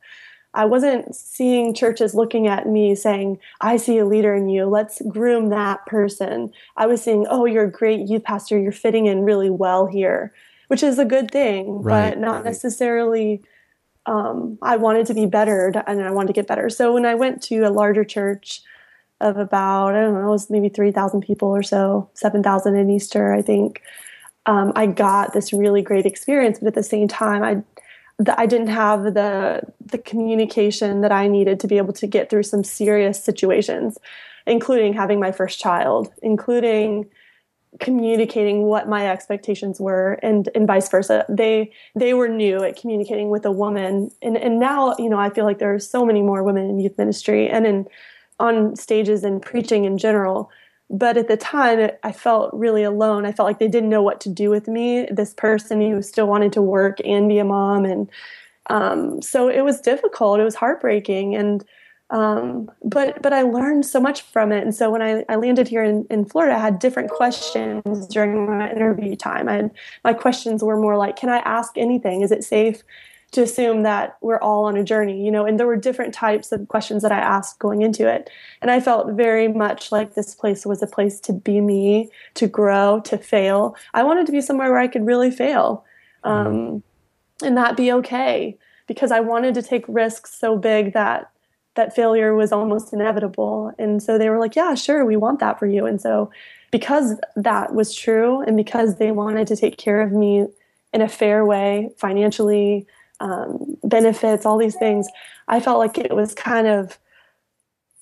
I 0.53 0.67
wasn't 0.67 1.15
seeing 1.15 1.75
churches 1.75 2.15
looking 2.15 2.47
at 2.47 2.69
me 2.69 2.95
saying, 2.95 3.39
I 3.61 3.77
see 3.77 3.99
a 3.99 4.07
leader 4.07 4.35
in 4.35 4.49
you. 4.49 4.67
Let's 4.67 5.03
groom 5.09 5.49
that 5.49 5.85
person. 5.87 6.53
I 6.77 6.87
was 6.87 7.03
seeing, 7.03 7.27
oh, 7.29 7.45
you're 7.45 7.65
a 7.65 7.71
great 7.71 8.09
youth 8.09 8.23
pastor. 8.23 8.59
You're 8.59 8.71
fitting 8.71 9.07
in 9.07 9.25
really 9.25 9.51
well 9.51 9.87
here, 9.87 10.33
which 10.69 10.83
is 10.83 10.99
a 10.99 11.05
good 11.05 11.31
thing, 11.31 11.83
right, 11.83 12.11
but 12.11 12.19
not 12.19 12.37
right. 12.37 12.45
necessarily. 12.45 13.43
Um, 14.07 14.59
I 14.63 14.77
wanted 14.77 15.07
to 15.07 15.15
be 15.15 15.27
better 15.27 15.73
and 15.89 16.03
I 16.05 16.11
wanted 16.11 16.29
to 16.29 16.35
get 16.35 16.47
better. 16.47 16.69
So 16.71 16.93
when 16.93 17.07
I 17.07 17.15
went 17.15 17.43
to 17.45 17.63
a 17.63 17.71
larger 17.71 18.05
church, 18.05 18.61
of 19.21 19.37
about 19.37 19.95
I 19.95 20.03
don't 20.03 20.15
know, 20.15 20.27
it 20.27 20.31
was 20.31 20.51
maybe 20.51 20.69
three 20.69 20.93
thousand 20.93 21.23
people 21.23 21.49
or 21.49 21.63
so, 21.63 22.11
seven 22.15 22.43
thousand 22.43 22.77
in 22.77 22.91
Easter, 22.91 23.33
I 23.33 23.43
think. 23.43 23.83
Um, 24.47 24.73
I 24.77 24.87
got 24.87 25.33
this 25.33 25.53
really 25.53 25.81
great 25.81 26.05
experience, 26.05 26.59
but 26.59 26.69
at 26.69 26.75
the 26.75 26.83
same 26.83 27.09
time, 27.09 27.43
I 27.43 27.63
the, 28.19 28.39
I 28.39 28.47
didn't 28.47 28.69
have 28.69 29.15
the 29.15 29.63
the 29.85 29.99
communication 29.99 31.01
that 31.01 31.13
I 31.13 31.29
needed 31.29 31.61
to 31.61 31.67
be 31.67 31.79
able 31.79 31.93
to 31.95 32.07
get 32.07 32.31
through 32.31 32.45
some 32.45 32.65
serious 32.65 33.23
situations, 33.23 33.99
including 34.47 34.93
having 34.93 35.21
my 35.21 35.33
first 35.33 35.59
child, 35.59 36.13
including 36.23 37.07
communicating 37.81 38.63
what 38.63 38.89
my 38.89 39.11
expectations 39.11 39.81
were 39.81 40.13
and 40.23 40.49
and 40.55 40.67
vice 40.67 40.89
versa 40.89 41.27
they 41.29 41.73
they 41.97 42.15
were 42.15 42.29
new 42.29 42.63
at 42.63 42.77
communicating 42.77 43.31
with 43.31 43.45
a 43.45 43.51
woman 43.51 44.11
and 44.23 44.37
and 44.37 44.61
now 44.61 44.95
you 44.97 45.09
know 45.09 45.19
i 45.19 45.29
feel 45.29 45.45
like 45.45 45.59
there 45.59 45.75
are 45.75 45.81
so 45.81 46.07
many 46.07 46.23
more 46.23 46.45
women 46.45 46.71
in 46.71 46.79
youth 46.79 46.97
ministry 46.97 47.49
and 47.49 47.67
in 47.67 47.85
on 48.41 48.75
stages 48.77 49.25
and 49.25 49.43
preaching 49.43 49.85
in 49.85 49.99
general 49.99 50.51
but 50.91 51.17
at 51.17 51.29
the 51.29 51.37
time 51.37 51.79
it, 51.79 51.99
i 52.03 52.13
felt 52.13 52.53
really 52.53 52.83
alone 52.83 53.25
i 53.27 53.33
felt 53.33 53.47
like 53.47 53.59
they 53.59 53.69
didn't 53.69 53.91
know 53.91 54.03
what 54.03 54.21
to 54.21 54.29
do 54.29 54.51
with 54.51 54.69
me 54.69 55.07
this 55.11 55.35
person 55.35 55.81
who 55.81 56.03
still 56.03 56.27
wanted 56.27 56.53
to 56.53 56.63
work 56.63 56.99
and 57.05 57.29
be 57.29 57.39
a 57.39 57.45
mom 57.45 57.85
and 57.85 58.11
um, 58.71 59.21
so 59.21 59.49
it 59.49 59.61
was 59.61 59.81
difficult 59.81 60.41
it 60.41 60.45
was 60.45 60.55
heartbreaking 60.55 61.35
and 61.35 61.65
um, 62.11 62.71
but 62.85 63.23
but 63.23 63.33
I 63.33 63.43
learned 63.43 63.87
so 63.87 63.99
much 63.99 64.23
from 64.23 64.53
it. 64.53 64.63
And 64.63 64.75
so 64.75 64.91
when 64.91 65.03
I, 65.03 65.25
I 65.29 65.37
landed 65.37 65.67
here 65.67 65.83
in, 65.83 66.07
in 66.11 66.25
Florida, 66.25 66.55
I 66.55 66.61
had 66.61 66.79
different 66.79 67.11
questions 67.11 68.07
during 68.09 68.47
my 68.47 68.71
interview 68.71 69.17
time. 69.17 69.49
Had, 69.49 69.71
my 70.05 70.13
questions 70.13 70.63
were 70.63 70.77
more 70.77 70.97
like, 70.97 71.17
can 71.17 71.31
I 71.31 71.39
ask 71.39 71.77
anything? 71.77 72.21
Is 72.21 72.31
it 72.31 72.45
safe 72.45 72.83
to 73.35 73.43
assume 73.43 73.83
that 73.83 74.17
we're 74.21 74.39
all 74.39 74.65
on 74.65 74.77
a 74.77 74.83
journey? 74.83 75.25
You 75.25 75.31
know, 75.31 75.45
and 75.45 75.59
there 75.59 75.67
were 75.67 75.77
different 75.77 76.15
types 76.15 76.51
of 76.51 76.67
questions 76.69 77.03
that 77.03 77.13
I 77.13 77.19
asked 77.19 77.59
going 77.59 77.83
into 77.83 78.09
it. 78.09 78.31
And 78.63 78.71
I 78.71 78.81
felt 78.81 79.13
very 79.13 79.49
much 79.49 79.93
like 79.93 80.15
this 80.15 80.35
place 80.35 80.65
was 80.65 80.83
a 80.83 80.87
place 80.87 81.21
to 81.21 81.33
be 81.33 81.61
me, 81.61 82.11
to 82.35 82.47
grow, 82.47 83.01
to 83.05 83.19
fail. 83.19 83.77
I 83.93 84.03
wanted 84.03 84.27
to 84.27 84.33
be 84.33 84.41
somewhere 84.41 84.71
where 84.71 84.81
I 84.81 84.89
could 84.89 85.07
really 85.07 85.31
fail 85.31 85.85
um, 86.25 86.83
and 87.43 87.57
that 87.57 87.77
be 87.77 87.93
okay 87.93 88.57
because 88.87 89.13
I 89.13 89.21
wanted 89.21 89.55
to 89.55 89.63
take 89.63 89.85
risks 89.89 90.33
so 90.39 90.57
big 90.57 90.93
that 90.95 91.31
that 91.75 91.95
failure 91.95 92.35
was 92.35 92.53
almost 92.53 92.93
inevitable. 92.93 93.73
And 93.79 94.03
so 94.03 94.17
they 94.17 94.31
were 94.31 94.39
like, 94.39 94.57
yeah, 94.57 94.75
sure, 94.75 95.05
we 95.05 95.17
want 95.17 95.41
that 95.41 95.59
for 95.59 95.67
you. 95.67 95.87
And 95.87 96.01
so 96.01 96.31
because 96.71 97.19
that 97.37 97.75
was 97.75 97.95
true 97.95 98.43
and 98.43 98.57
because 98.57 98.97
they 98.97 99.11
wanted 99.11 99.47
to 99.49 99.57
take 99.57 99.77
care 99.77 100.01
of 100.01 100.13
me 100.13 100.47
in 100.93 101.03
a 101.03 101.09
fair 101.09 101.45
way, 101.45 101.91
financially, 101.97 102.87
um, 103.21 103.77
benefits, 103.85 104.45
all 104.45 104.59
these 104.59 104.77
things, 104.77 105.09
I 105.49 105.61
felt 105.61 105.79
like 105.79 105.99
it 105.99 106.15
was 106.15 106.35
kind 106.35 106.67
of 106.67 106.99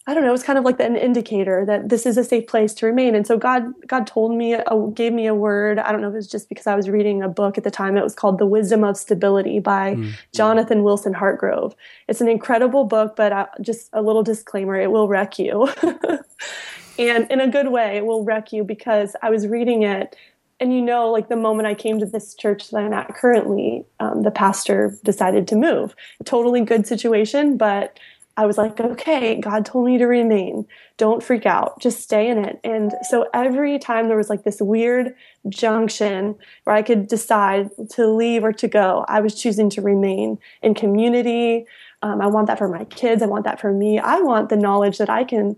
I 0.04 0.14
don't 0.14 0.24
know, 0.24 0.30
it 0.30 0.32
was 0.32 0.42
kind 0.42 0.58
of 0.58 0.64
like 0.64 0.80
an 0.80 0.96
indicator 0.96 1.64
that 1.64 1.88
this 1.88 2.06
is 2.06 2.18
a 2.18 2.24
safe 2.24 2.48
place 2.48 2.74
to 2.74 2.86
remain. 2.86 3.14
And 3.14 3.24
so 3.24 3.38
God, 3.38 3.72
God 3.86 4.04
told 4.04 4.36
me, 4.36 4.54
uh, 4.54 4.76
gave 4.86 5.12
me 5.12 5.26
a 5.26 5.34
word. 5.34 5.78
I 5.78 5.92
don't 5.92 6.00
know 6.00 6.08
if 6.08 6.14
it 6.14 6.16
was 6.16 6.26
just 6.26 6.48
because 6.48 6.66
I 6.66 6.74
was 6.74 6.90
reading 6.90 7.22
a 7.22 7.28
book 7.28 7.56
at 7.56 7.62
the 7.62 7.70
time. 7.70 7.96
It 7.96 8.02
was 8.02 8.16
called 8.16 8.38
The 8.38 8.46
Wisdom 8.46 8.82
of 8.82 8.96
Stability 8.96 9.60
by 9.60 9.94
mm-hmm. 9.94 10.10
Jonathan 10.34 10.82
Wilson 10.82 11.14
Hartgrove. 11.14 11.74
It's 12.08 12.20
an 12.20 12.28
incredible 12.28 12.82
book, 12.82 13.14
but 13.14 13.32
uh, 13.32 13.46
just 13.60 13.90
a 13.92 14.02
little 14.02 14.24
disclaimer, 14.24 14.74
it 14.74 14.90
will 14.90 15.06
wreck 15.06 15.38
you. 15.38 15.68
and 16.98 17.30
in 17.30 17.40
a 17.40 17.46
good 17.46 17.70
way, 17.70 17.96
it 17.96 18.04
will 18.04 18.24
wreck 18.24 18.52
you 18.52 18.64
because 18.64 19.14
I 19.22 19.30
was 19.30 19.46
reading 19.46 19.84
it 19.84 20.16
and 20.62 20.72
you 20.72 20.80
know, 20.80 21.10
like 21.10 21.28
the 21.28 21.34
moment 21.34 21.66
I 21.66 21.74
came 21.74 21.98
to 21.98 22.06
this 22.06 22.36
church 22.36 22.70
that 22.70 22.76
I'm 22.76 22.92
at 22.92 23.08
currently, 23.16 23.84
um, 23.98 24.22
the 24.22 24.30
pastor 24.30 24.96
decided 25.02 25.48
to 25.48 25.56
move. 25.56 25.96
Totally 26.24 26.60
good 26.60 26.86
situation, 26.86 27.56
but 27.56 27.98
I 28.36 28.46
was 28.46 28.58
like, 28.58 28.78
okay, 28.78 29.40
God 29.40 29.66
told 29.66 29.86
me 29.86 29.98
to 29.98 30.06
remain. 30.06 30.64
Don't 30.98 31.20
freak 31.20 31.46
out. 31.46 31.80
Just 31.80 32.00
stay 32.00 32.28
in 32.28 32.38
it. 32.38 32.60
And 32.62 32.92
so 33.10 33.28
every 33.34 33.80
time 33.80 34.06
there 34.06 34.16
was 34.16 34.30
like 34.30 34.44
this 34.44 34.62
weird 34.62 35.16
junction 35.48 36.36
where 36.62 36.76
I 36.76 36.82
could 36.82 37.08
decide 37.08 37.70
to 37.90 38.06
leave 38.06 38.44
or 38.44 38.52
to 38.52 38.68
go, 38.68 39.04
I 39.08 39.20
was 39.20 39.34
choosing 39.34 39.68
to 39.70 39.82
remain 39.82 40.38
in 40.62 40.74
community. 40.74 41.66
Um, 42.02 42.20
I 42.20 42.28
want 42.28 42.46
that 42.46 42.58
for 42.58 42.68
my 42.68 42.84
kids. 42.84 43.20
I 43.20 43.26
want 43.26 43.44
that 43.46 43.60
for 43.60 43.72
me. 43.72 43.98
I 43.98 44.20
want 44.20 44.48
the 44.48 44.56
knowledge 44.56 44.98
that 44.98 45.10
I 45.10 45.24
can, 45.24 45.56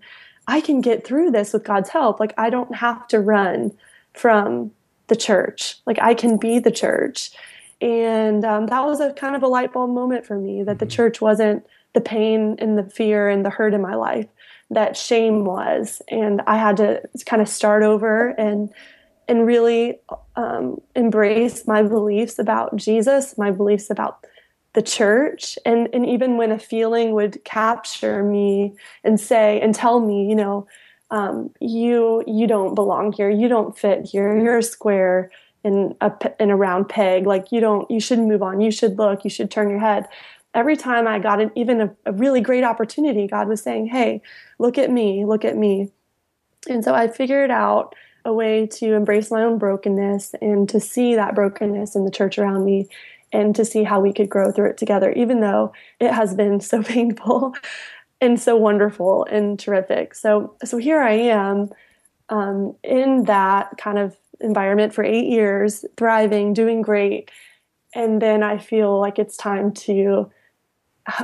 I 0.49 0.63
can 0.63 0.81
get 0.81 1.07
through 1.07 1.33
this 1.33 1.53
with 1.53 1.65
God's 1.65 1.91
help. 1.91 2.21
Like 2.21 2.33
I 2.39 2.49
don't 2.49 2.77
have 2.77 3.07
to 3.09 3.21
run 3.21 3.77
from 4.15 4.71
the 5.09 5.17
church. 5.17 5.77
Like 5.87 5.99
I 6.01 6.15
can 6.15 6.37
be 6.37 6.59
the 6.59 6.71
church. 6.71 7.31
And 7.81 8.45
um, 8.45 8.67
that 8.67 8.85
was 8.85 9.01
a 9.01 9.13
kind 9.13 9.37
of 9.37 9.43
a 9.43 9.49
light 9.49 9.73
bulb 9.73 9.91
moment 9.91 10.27
for 10.27 10.39
me 10.39 10.63
that 10.63 10.79
the 10.79 10.87
mm-hmm. 10.87 10.91
church 10.91 11.21
wasn't 11.21 11.67
the 11.93 12.01
pain 12.01 12.57
and 12.59 12.77
the 12.77 12.85
fear 12.85 13.29
and 13.29 13.45
the 13.45 13.51
hurt 13.51 13.75
in 13.75 13.81
my 13.81 13.95
life 13.95 14.27
that 14.71 14.97
shame 14.97 15.45
was 15.45 16.03
and 16.09 16.43
i 16.47 16.57
had 16.57 16.77
to 16.77 17.01
kind 17.27 17.41
of 17.41 17.49
start 17.49 17.83
over 17.83 18.29
and 18.31 18.71
and 19.27 19.47
really 19.47 19.99
um, 20.37 20.79
embrace 20.95 21.67
my 21.67 21.83
beliefs 21.83 22.39
about 22.39 22.75
jesus 22.77 23.39
my 23.39 23.51
beliefs 23.51 23.91
about 23.91 24.25
the 24.75 24.83
church 24.83 25.59
and 25.65 25.89
and 25.93 26.05
even 26.07 26.37
when 26.37 26.51
a 26.51 26.59
feeling 26.59 27.13
would 27.13 27.43
capture 27.45 28.23
me 28.23 28.75
and 29.05 29.21
say 29.21 29.61
and 29.61 29.75
tell 29.75 30.01
me 30.01 30.29
you 30.29 30.35
know 30.35 30.67
um, 31.11 31.51
you 31.61 32.25
you 32.27 32.47
don't 32.47 32.75
belong 32.75 33.13
here. 33.13 33.31
You 33.31 33.49
don't 33.49 33.77
fit 33.77 34.05
here. 34.05 34.37
You're 34.37 34.59
a 34.59 34.63
square 34.63 35.31
in 35.63 35.95
a 36.01 36.13
in 36.41 36.51
a 36.51 36.57
round 36.57 36.89
peg. 36.89 37.27
Like 37.27 37.53
you 37.53 37.61
don't 37.61 37.91
you 37.91 38.01
should 38.01 38.19
move 38.19 38.43
on. 38.43 38.61
You 38.61 38.71
should 38.71 38.99
look. 38.99 39.25
You 39.25 39.31
should 39.31 39.51
turn 39.51 39.71
your 39.71 39.81
head. 39.81 40.07
Every 40.55 40.77
time 40.77 41.09
I 41.09 41.19
got 41.19 41.41
an, 41.41 41.51
even 41.57 41.81
a, 41.81 41.95
a 42.07 42.13
really 42.13 42.41
great 42.41 42.63
opportunity, 42.63 43.27
God 43.27 43.49
was 43.49 43.63
saying, 43.63 43.89
Hey, 43.89 44.23
look 44.59 44.79
at 44.79 44.91
me, 44.91 45.25
look 45.25 45.45
at 45.45 45.57
me. 45.57 45.91
And 46.69 46.85
so 46.85 46.95
I 46.95 47.09
figured 47.09 47.51
out 47.51 47.95
a 48.25 48.33
way 48.33 48.67
to 48.67 48.95
embrace 48.95 49.31
my 49.31 49.43
own 49.43 49.59
brokenness 49.59 50.35
and 50.41 50.69
to 50.69 50.81
see 50.81 51.15
that 51.15 51.35
brokenness 51.35 51.95
in 51.95 52.05
the 52.05 52.11
church 52.11 52.39
around 52.39 52.65
me 52.65 52.89
and 53.33 53.55
to 53.57 53.65
see 53.65 53.83
how 53.83 54.01
we 54.01 54.13
could 54.13 54.31
grow 54.31 54.53
through 54.53 54.71
it 54.71 54.79
together, 54.79 55.13
even 55.13 55.41
though 55.41 55.73
it 56.01 56.13
has 56.13 56.35
been 56.35 56.61
so 56.61 56.83
painful 56.85 57.55
and 58.21 58.41
so 58.41 58.57
wonderful 58.57 59.27
and 59.31 59.59
terrific. 59.59 60.15
So, 60.15 60.55
so 60.65 60.79
here 60.79 61.01
I 61.01 61.13
am 61.13 61.71
um, 62.29 62.75
in 62.83 63.25
that 63.25 63.77
kind 63.77 63.99
of 63.99 64.17
environment 64.41 64.95
for 64.95 65.05
eight 65.05 65.27
years, 65.27 65.85
thriving, 65.97 66.53
doing 66.55 66.83
great. 66.83 67.31
And 67.95 68.21
then 68.21 68.43
I 68.43 68.59
feel 68.59 68.99
like 68.99 69.19
it's 69.19 69.37
time 69.37 69.73
to 69.73 70.31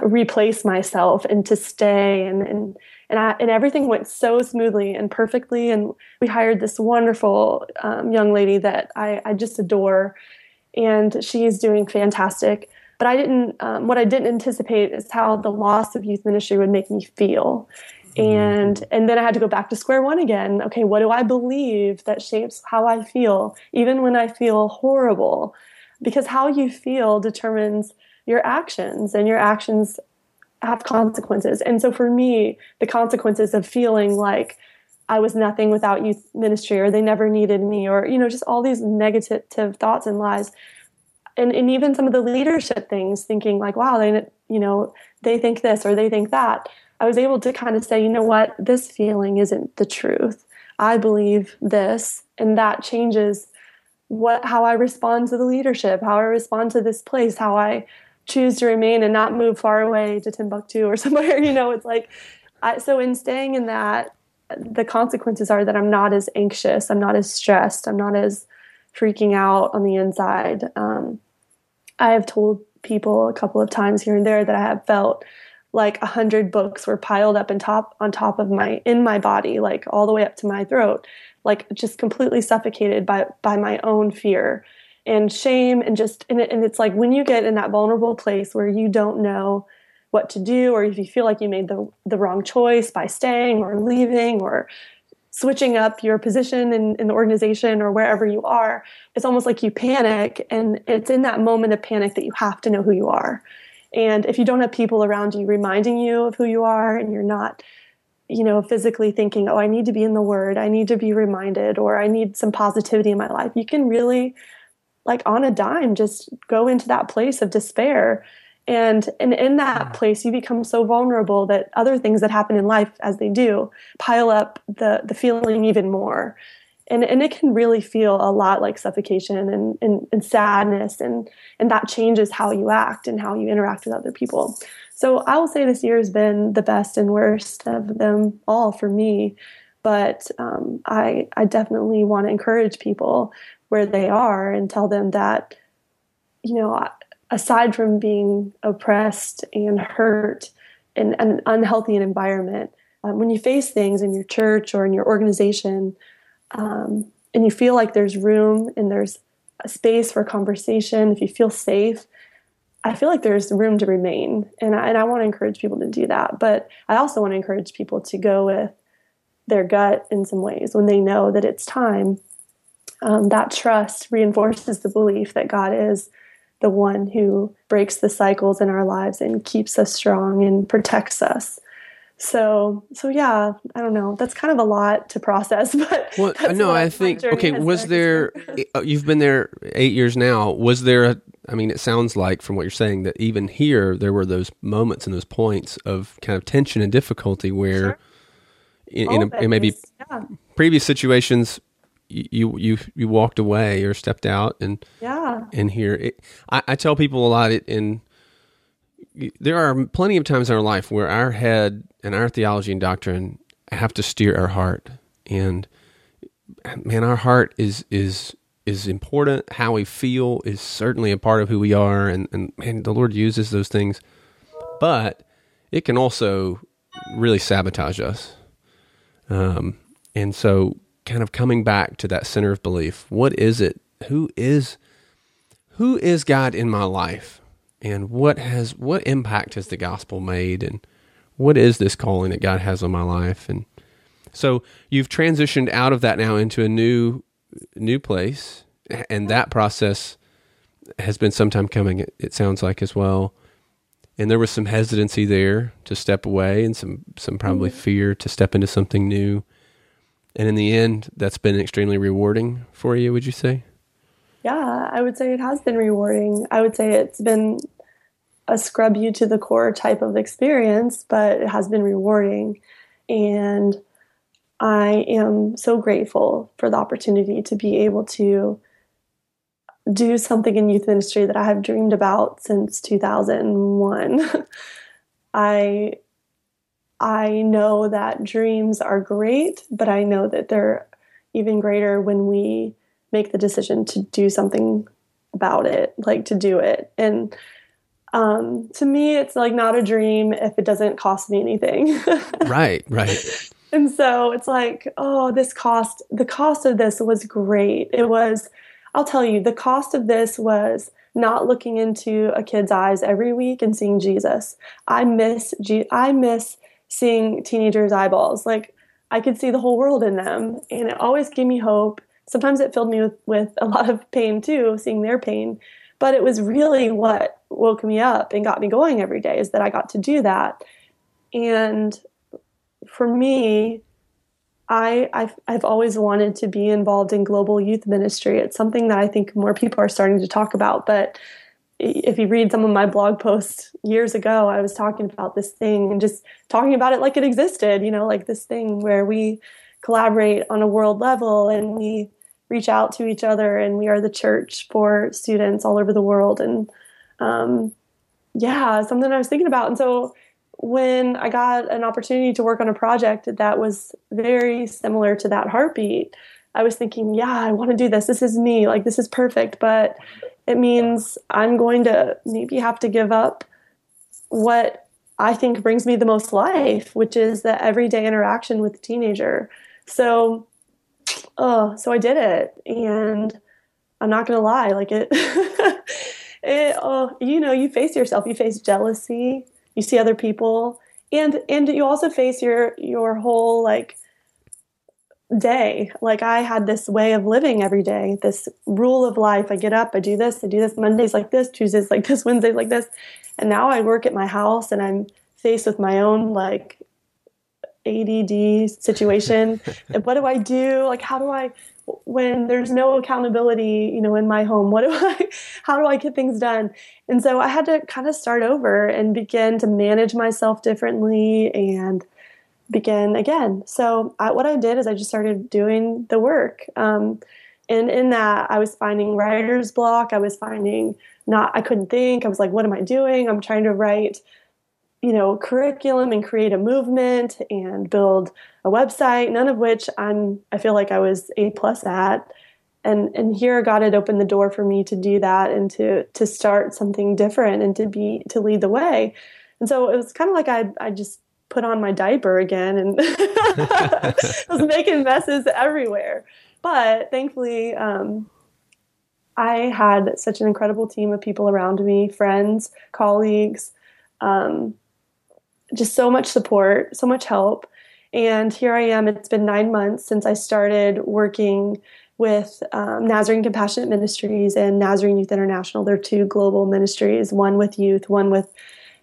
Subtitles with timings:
[0.03, 2.77] replace myself and to stay and and
[3.09, 8.13] and, I, and everything went so smoothly and perfectly and we hired this wonderful um,
[8.13, 10.15] young lady that I, I just adore
[10.77, 15.51] and she's doing fantastic but i didn't um, what i didn't anticipate is how the
[15.51, 17.69] loss of youth ministry would make me feel
[18.17, 18.23] mm-hmm.
[18.23, 21.11] and and then i had to go back to square one again okay what do
[21.11, 25.53] i believe that shapes how i feel even when i feel horrible
[26.01, 27.93] because how you feel determines
[28.27, 29.99] your actions and your actions
[30.63, 31.61] have consequences.
[31.63, 34.57] And so for me, the consequences of feeling like
[35.09, 38.45] I was nothing without youth ministry or they never needed me or, you know, just
[38.47, 40.53] all these negative thoughts and lies.
[41.37, 45.39] And, and even some of the leadership things, thinking like, wow, they, you know, they
[45.39, 46.69] think this or they think that.
[46.99, 50.45] I was able to kind of say, you know what, this feeling isn't the truth.
[50.79, 53.49] I believe this, and that changes
[54.09, 57.87] what how I respond to the leadership, how I respond to this place, how I
[58.27, 61.39] choose to remain and not move far away to Timbuktu or somewhere.
[61.39, 62.09] You know, it's like,
[62.63, 64.15] I, so in staying in that,
[64.57, 68.47] the consequences are that I'm not as anxious, I'm not as stressed, I'm not as
[68.95, 70.65] freaking out on the inside.
[70.77, 71.21] Um,
[71.99, 75.25] I have told people a couple of times here and there that I have felt
[75.73, 79.61] like a hundred books were piled up top on top of my in my body,
[79.61, 81.07] like all the way up to my throat,
[81.45, 84.65] like just completely suffocated by by my own fear
[85.07, 88.15] and shame and just and, it, and it's like when you get in that vulnerable
[88.15, 89.67] place where you don't know
[90.11, 93.07] what to do or if you feel like you made the the wrong choice by
[93.07, 94.69] staying or leaving or
[95.41, 99.63] switching up your position in, in the organization or wherever you are it's almost like
[99.63, 102.93] you panic and it's in that moment of panic that you have to know who
[102.93, 103.43] you are
[103.95, 107.13] and if you don't have people around you reminding you of who you are and
[107.13, 107.63] you're not
[108.31, 110.97] you know, physically thinking, oh, I need to be in the word, I need to
[110.97, 113.51] be reminded, or I need some positivity in my life.
[113.57, 114.37] You can really,
[115.05, 118.25] like on a dime, just go into that place of despair.
[118.71, 122.67] And, and in that place, you become so vulnerable that other things that happen in
[122.67, 126.37] life, as they do, pile up the, the feeling even more.
[126.87, 131.29] And, and it can really feel a lot like suffocation and, and, and sadness, and,
[131.59, 134.57] and that changes how you act and how you interact with other people.
[134.95, 138.71] So I will say this year has been the best and worst of them all
[138.71, 139.35] for me.
[139.83, 143.33] But um, I, I definitely want to encourage people
[143.69, 145.57] where they are and tell them that,
[146.45, 146.89] you know,
[147.31, 150.51] aside from being oppressed and hurt
[150.97, 152.71] in an unhealthy environment,
[153.05, 155.97] um, when you face things in your church or in your organization,
[156.53, 159.19] um, and you feel like there's room and there's
[159.65, 162.07] a space for conversation, if you feel safe,
[162.83, 165.79] I feel like there's room to remain, and I, and I want to encourage people
[165.81, 166.39] to do that.
[166.39, 168.71] But I also want to encourage people to go with
[169.47, 172.19] their gut in some ways when they know that it's time.
[173.03, 176.11] Um, that trust reinforces the belief that God is
[176.61, 181.23] the one who breaks the cycles in our lives and keeps us strong and protects
[181.23, 181.59] us.
[182.19, 184.15] So, so yeah, I don't know.
[184.17, 187.53] That's kind of a lot to process, but well, no, I think okay.
[187.53, 188.33] Was there?
[188.75, 190.51] Uh, you've been there eight years now.
[190.51, 193.97] Was there a I mean, it sounds like from what you're saying that even here
[193.97, 197.99] there were those moments and those points of kind of tension and difficulty where, sure.
[198.87, 200.23] in, in, a, in, maybe yeah.
[200.55, 201.59] previous situations,
[202.11, 205.45] you you you walked away or stepped out and yeah.
[205.53, 205.95] and here.
[205.95, 206.21] It,
[206.51, 208.01] I, I tell people a lot in
[209.41, 212.81] there are plenty of times in our life where our head and our theology and
[212.81, 213.39] doctrine
[213.73, 214.91] have to steer our heart.
[215.27, 215.67] And
[216.85, 219.51] man our heart is is is important.
[219.53, 222.95] How we feel is certainly a part of who we are, and and man, the
[222.95, 224.01] Lord uses those things,
[224.81, 225.23] but
[225.73, 226.61] it can also
[227.17, 228.35] really sabotage us.
[229.29, 229.79] Um,
[230.15, 230.77] and so,
[231.11, 233.81] kind of coming back to that center of belief, what is it?
[234.07, 234.79] Who is
[235.71, 237.41] who is God in my life,
[237.83, 240.87] and what has what impact has the gospel made, and
[241.37, 243.67] what is this calling that God has on my life, and
[244.33, 247.25] so you've transitioned out of that now into a new
[247.75, 248.63] new place,
[249.11, 250.17] and that process
[251.01, 251.99] has been some time coming.
[251.99, 253.35] It, it sounds like as well,
[254.17, 257.79] and there was some hesitancy there to step away, and some some probably mm-hmm.
[257.81, 259.43] fear to step into something new.
[260.37, 263.13] And in the end, that's been extremely rewarding for you.
[263.13, 263.65] Would you say?
[264.43, 266.47] Yeah, I would say it has been rewarding.
[266.51, 267.59] I would say it's been
[268.49, 272.61] a scrub you to the core type of experience, but it has been rewarding.
[273.09, 273.77] And
[274.61, 278.61] I am so grateful for the opportunity to be able to
[279.93, 284.47] do something in youth ministry that I have dreamed about since 2001.
[285.35, 285.95] I
[287.01, 290.87] I know that dreams are great, but I know that they're
[291.33, 292.75] even greater when we
[293.13, 294.87] make the decision to do something
[295.33, 296.93] about it, like to do it.
[296.99, 297.35] And
[298.13, 302.01] um, to me, it's like not a dream if it doesn't cost me anything.
[302.47, 303.51] right, right.
[303.73, 307.89] And so it's like, oh, this cost, the cost of this was great.
[307.93, 308.51] It was,
[308.95, 313.33] I'll tell you, the cost of this was not looking into a kid's eyes every
[313.33, 314.57] week and seeing Jesus.
[314.89, 315.55] I miss,
[315.91, 316.57] I miss
[316.91, 318.45] seeing teenagers' eyeballs.
[318.45, 318.75] Like
[319.11, 322.03] I could see the whole world in them, and it always gave me hope.
[322.29, 325.59] Sometimes it filled me with, with a lot of pain too, seeing their pain.
[325.99, 329.51] But it was really what woke me up and got me going every day is
[329.51, 330.63] that I got to do that.
[331.35, 331.99] And
[332.87, 333.83] for me,
[334.69, 338.39] I, I've, I've always wanted to be involved in global youth ministry.
[338.39, 340.87] It's something that I think more people are starting to talk about.
[340.87, 341.19] But
[341.83, 345.53] if you read some of my blog posts years ago, I was talking about this
[345.53, 349.07] thing and just talking about it like it existed, you know, like this thing where
[349.07, 349.41] we
[349.83, 352.11] collaborate on a world level and we
[352.51, 356.03] reach out to each other and we are the church for students all over the
[356.03, 356.39] world.
[356.39, 356.69] And
[357.19, 357.73] um,
[358.35, 359.69] yeah, something I was thinking about.
[359.69, 360.15] And so
[360.59, 365.29] when I got an opportunity to work on a project that was very similar to
[365.31, 366.15] that heartbeat,
[366.55, 368.07] I was thinking, yeah, I want to do this.
[368.07, 368.69] This is me.
[368.69, 369.59] Like, this is perfect.
[369.61, 369.97] But
[370.51, 373.45] it means I'm going to maybe have to give up
[374.29, 374.87] what
[375.19, 379.51] I think brings me the most life, which is the everyday interaction with a teenager.
[379.87, 380.47] So,
[381.39, 382.55] oh, so I did it.
[382.67, 383.39] And
[384.01, 385.09] I'm not going to lie, like it,
[386.43, 390.81] it, oh, you know, you face yourself, you face jealousy you see other people
[391.13, 393.97] and and you also face your your whole like
[395.39, 399.57] day like i had this way of living every day this rule of life i
[399.57, 402.55] get up i do this i do this mondays like this tuesdays like this wednesdays
[402.55, 402.87] like this
[403.39, 406.79] and now i work at my house and i'm faced with my own like
[407.87, 409.61] ADD situation.
[410.03, 410.85] what do I do?
[410.85, 411.51] Like, how do I,
[412.05, 415.29] when there's no accountability, you know, in my home, what do I,
[415.63, 416.71] how do I get things done?
[417.09, 421.53] And so I had to kind of start over and begin to manage myself differently
[421.55, 422.05] and
[422.71, 423.63] begin again.
[423.67, 426.65] So I, what I did is I just started doing the work.
[426.77, 427.21] Um,
[427.69, 430.13] and in that, I was finding writer's block.
[430.13, 430.95] I was finding
[431.27, 432.25] not, I couldn't think.
[432.25, 433.29] I was like, what am I doing?
[433.29, 434.19] I'm trying to write
[435.03, 438.31] you know, curriculum and create a movement and build
[438.65, 442.31] a website, none of which I'm I feel like I was A plus at.
[442.85, 446.05] And and here God had opened the door for me to do that and to
[446.05, 449.15] to start something different and to be to lead the way.
[449.59, 452.79] And so it was kind of like I I just put on my diaper again
[452.79, 452.97] and
[454.49, 456.25] was making messes everywhere.
[456.63, 458.31] But thankfully, um,
[459.37, 463.73] I had such an incredible team of people around me, friends, colleagues,
[464.21, 464.75] um,
[465.75, 467.67] just so much support, so much help.
[468.13, 469.07] And here I am.
[469.09, 471.81] It's been nine months since I started working
[472.19, 475.85] with um, Nazarene Compassionate Ministries and Nazarene Youth International.
[475.85, 478.53] They're two global ministries, one with youth, one with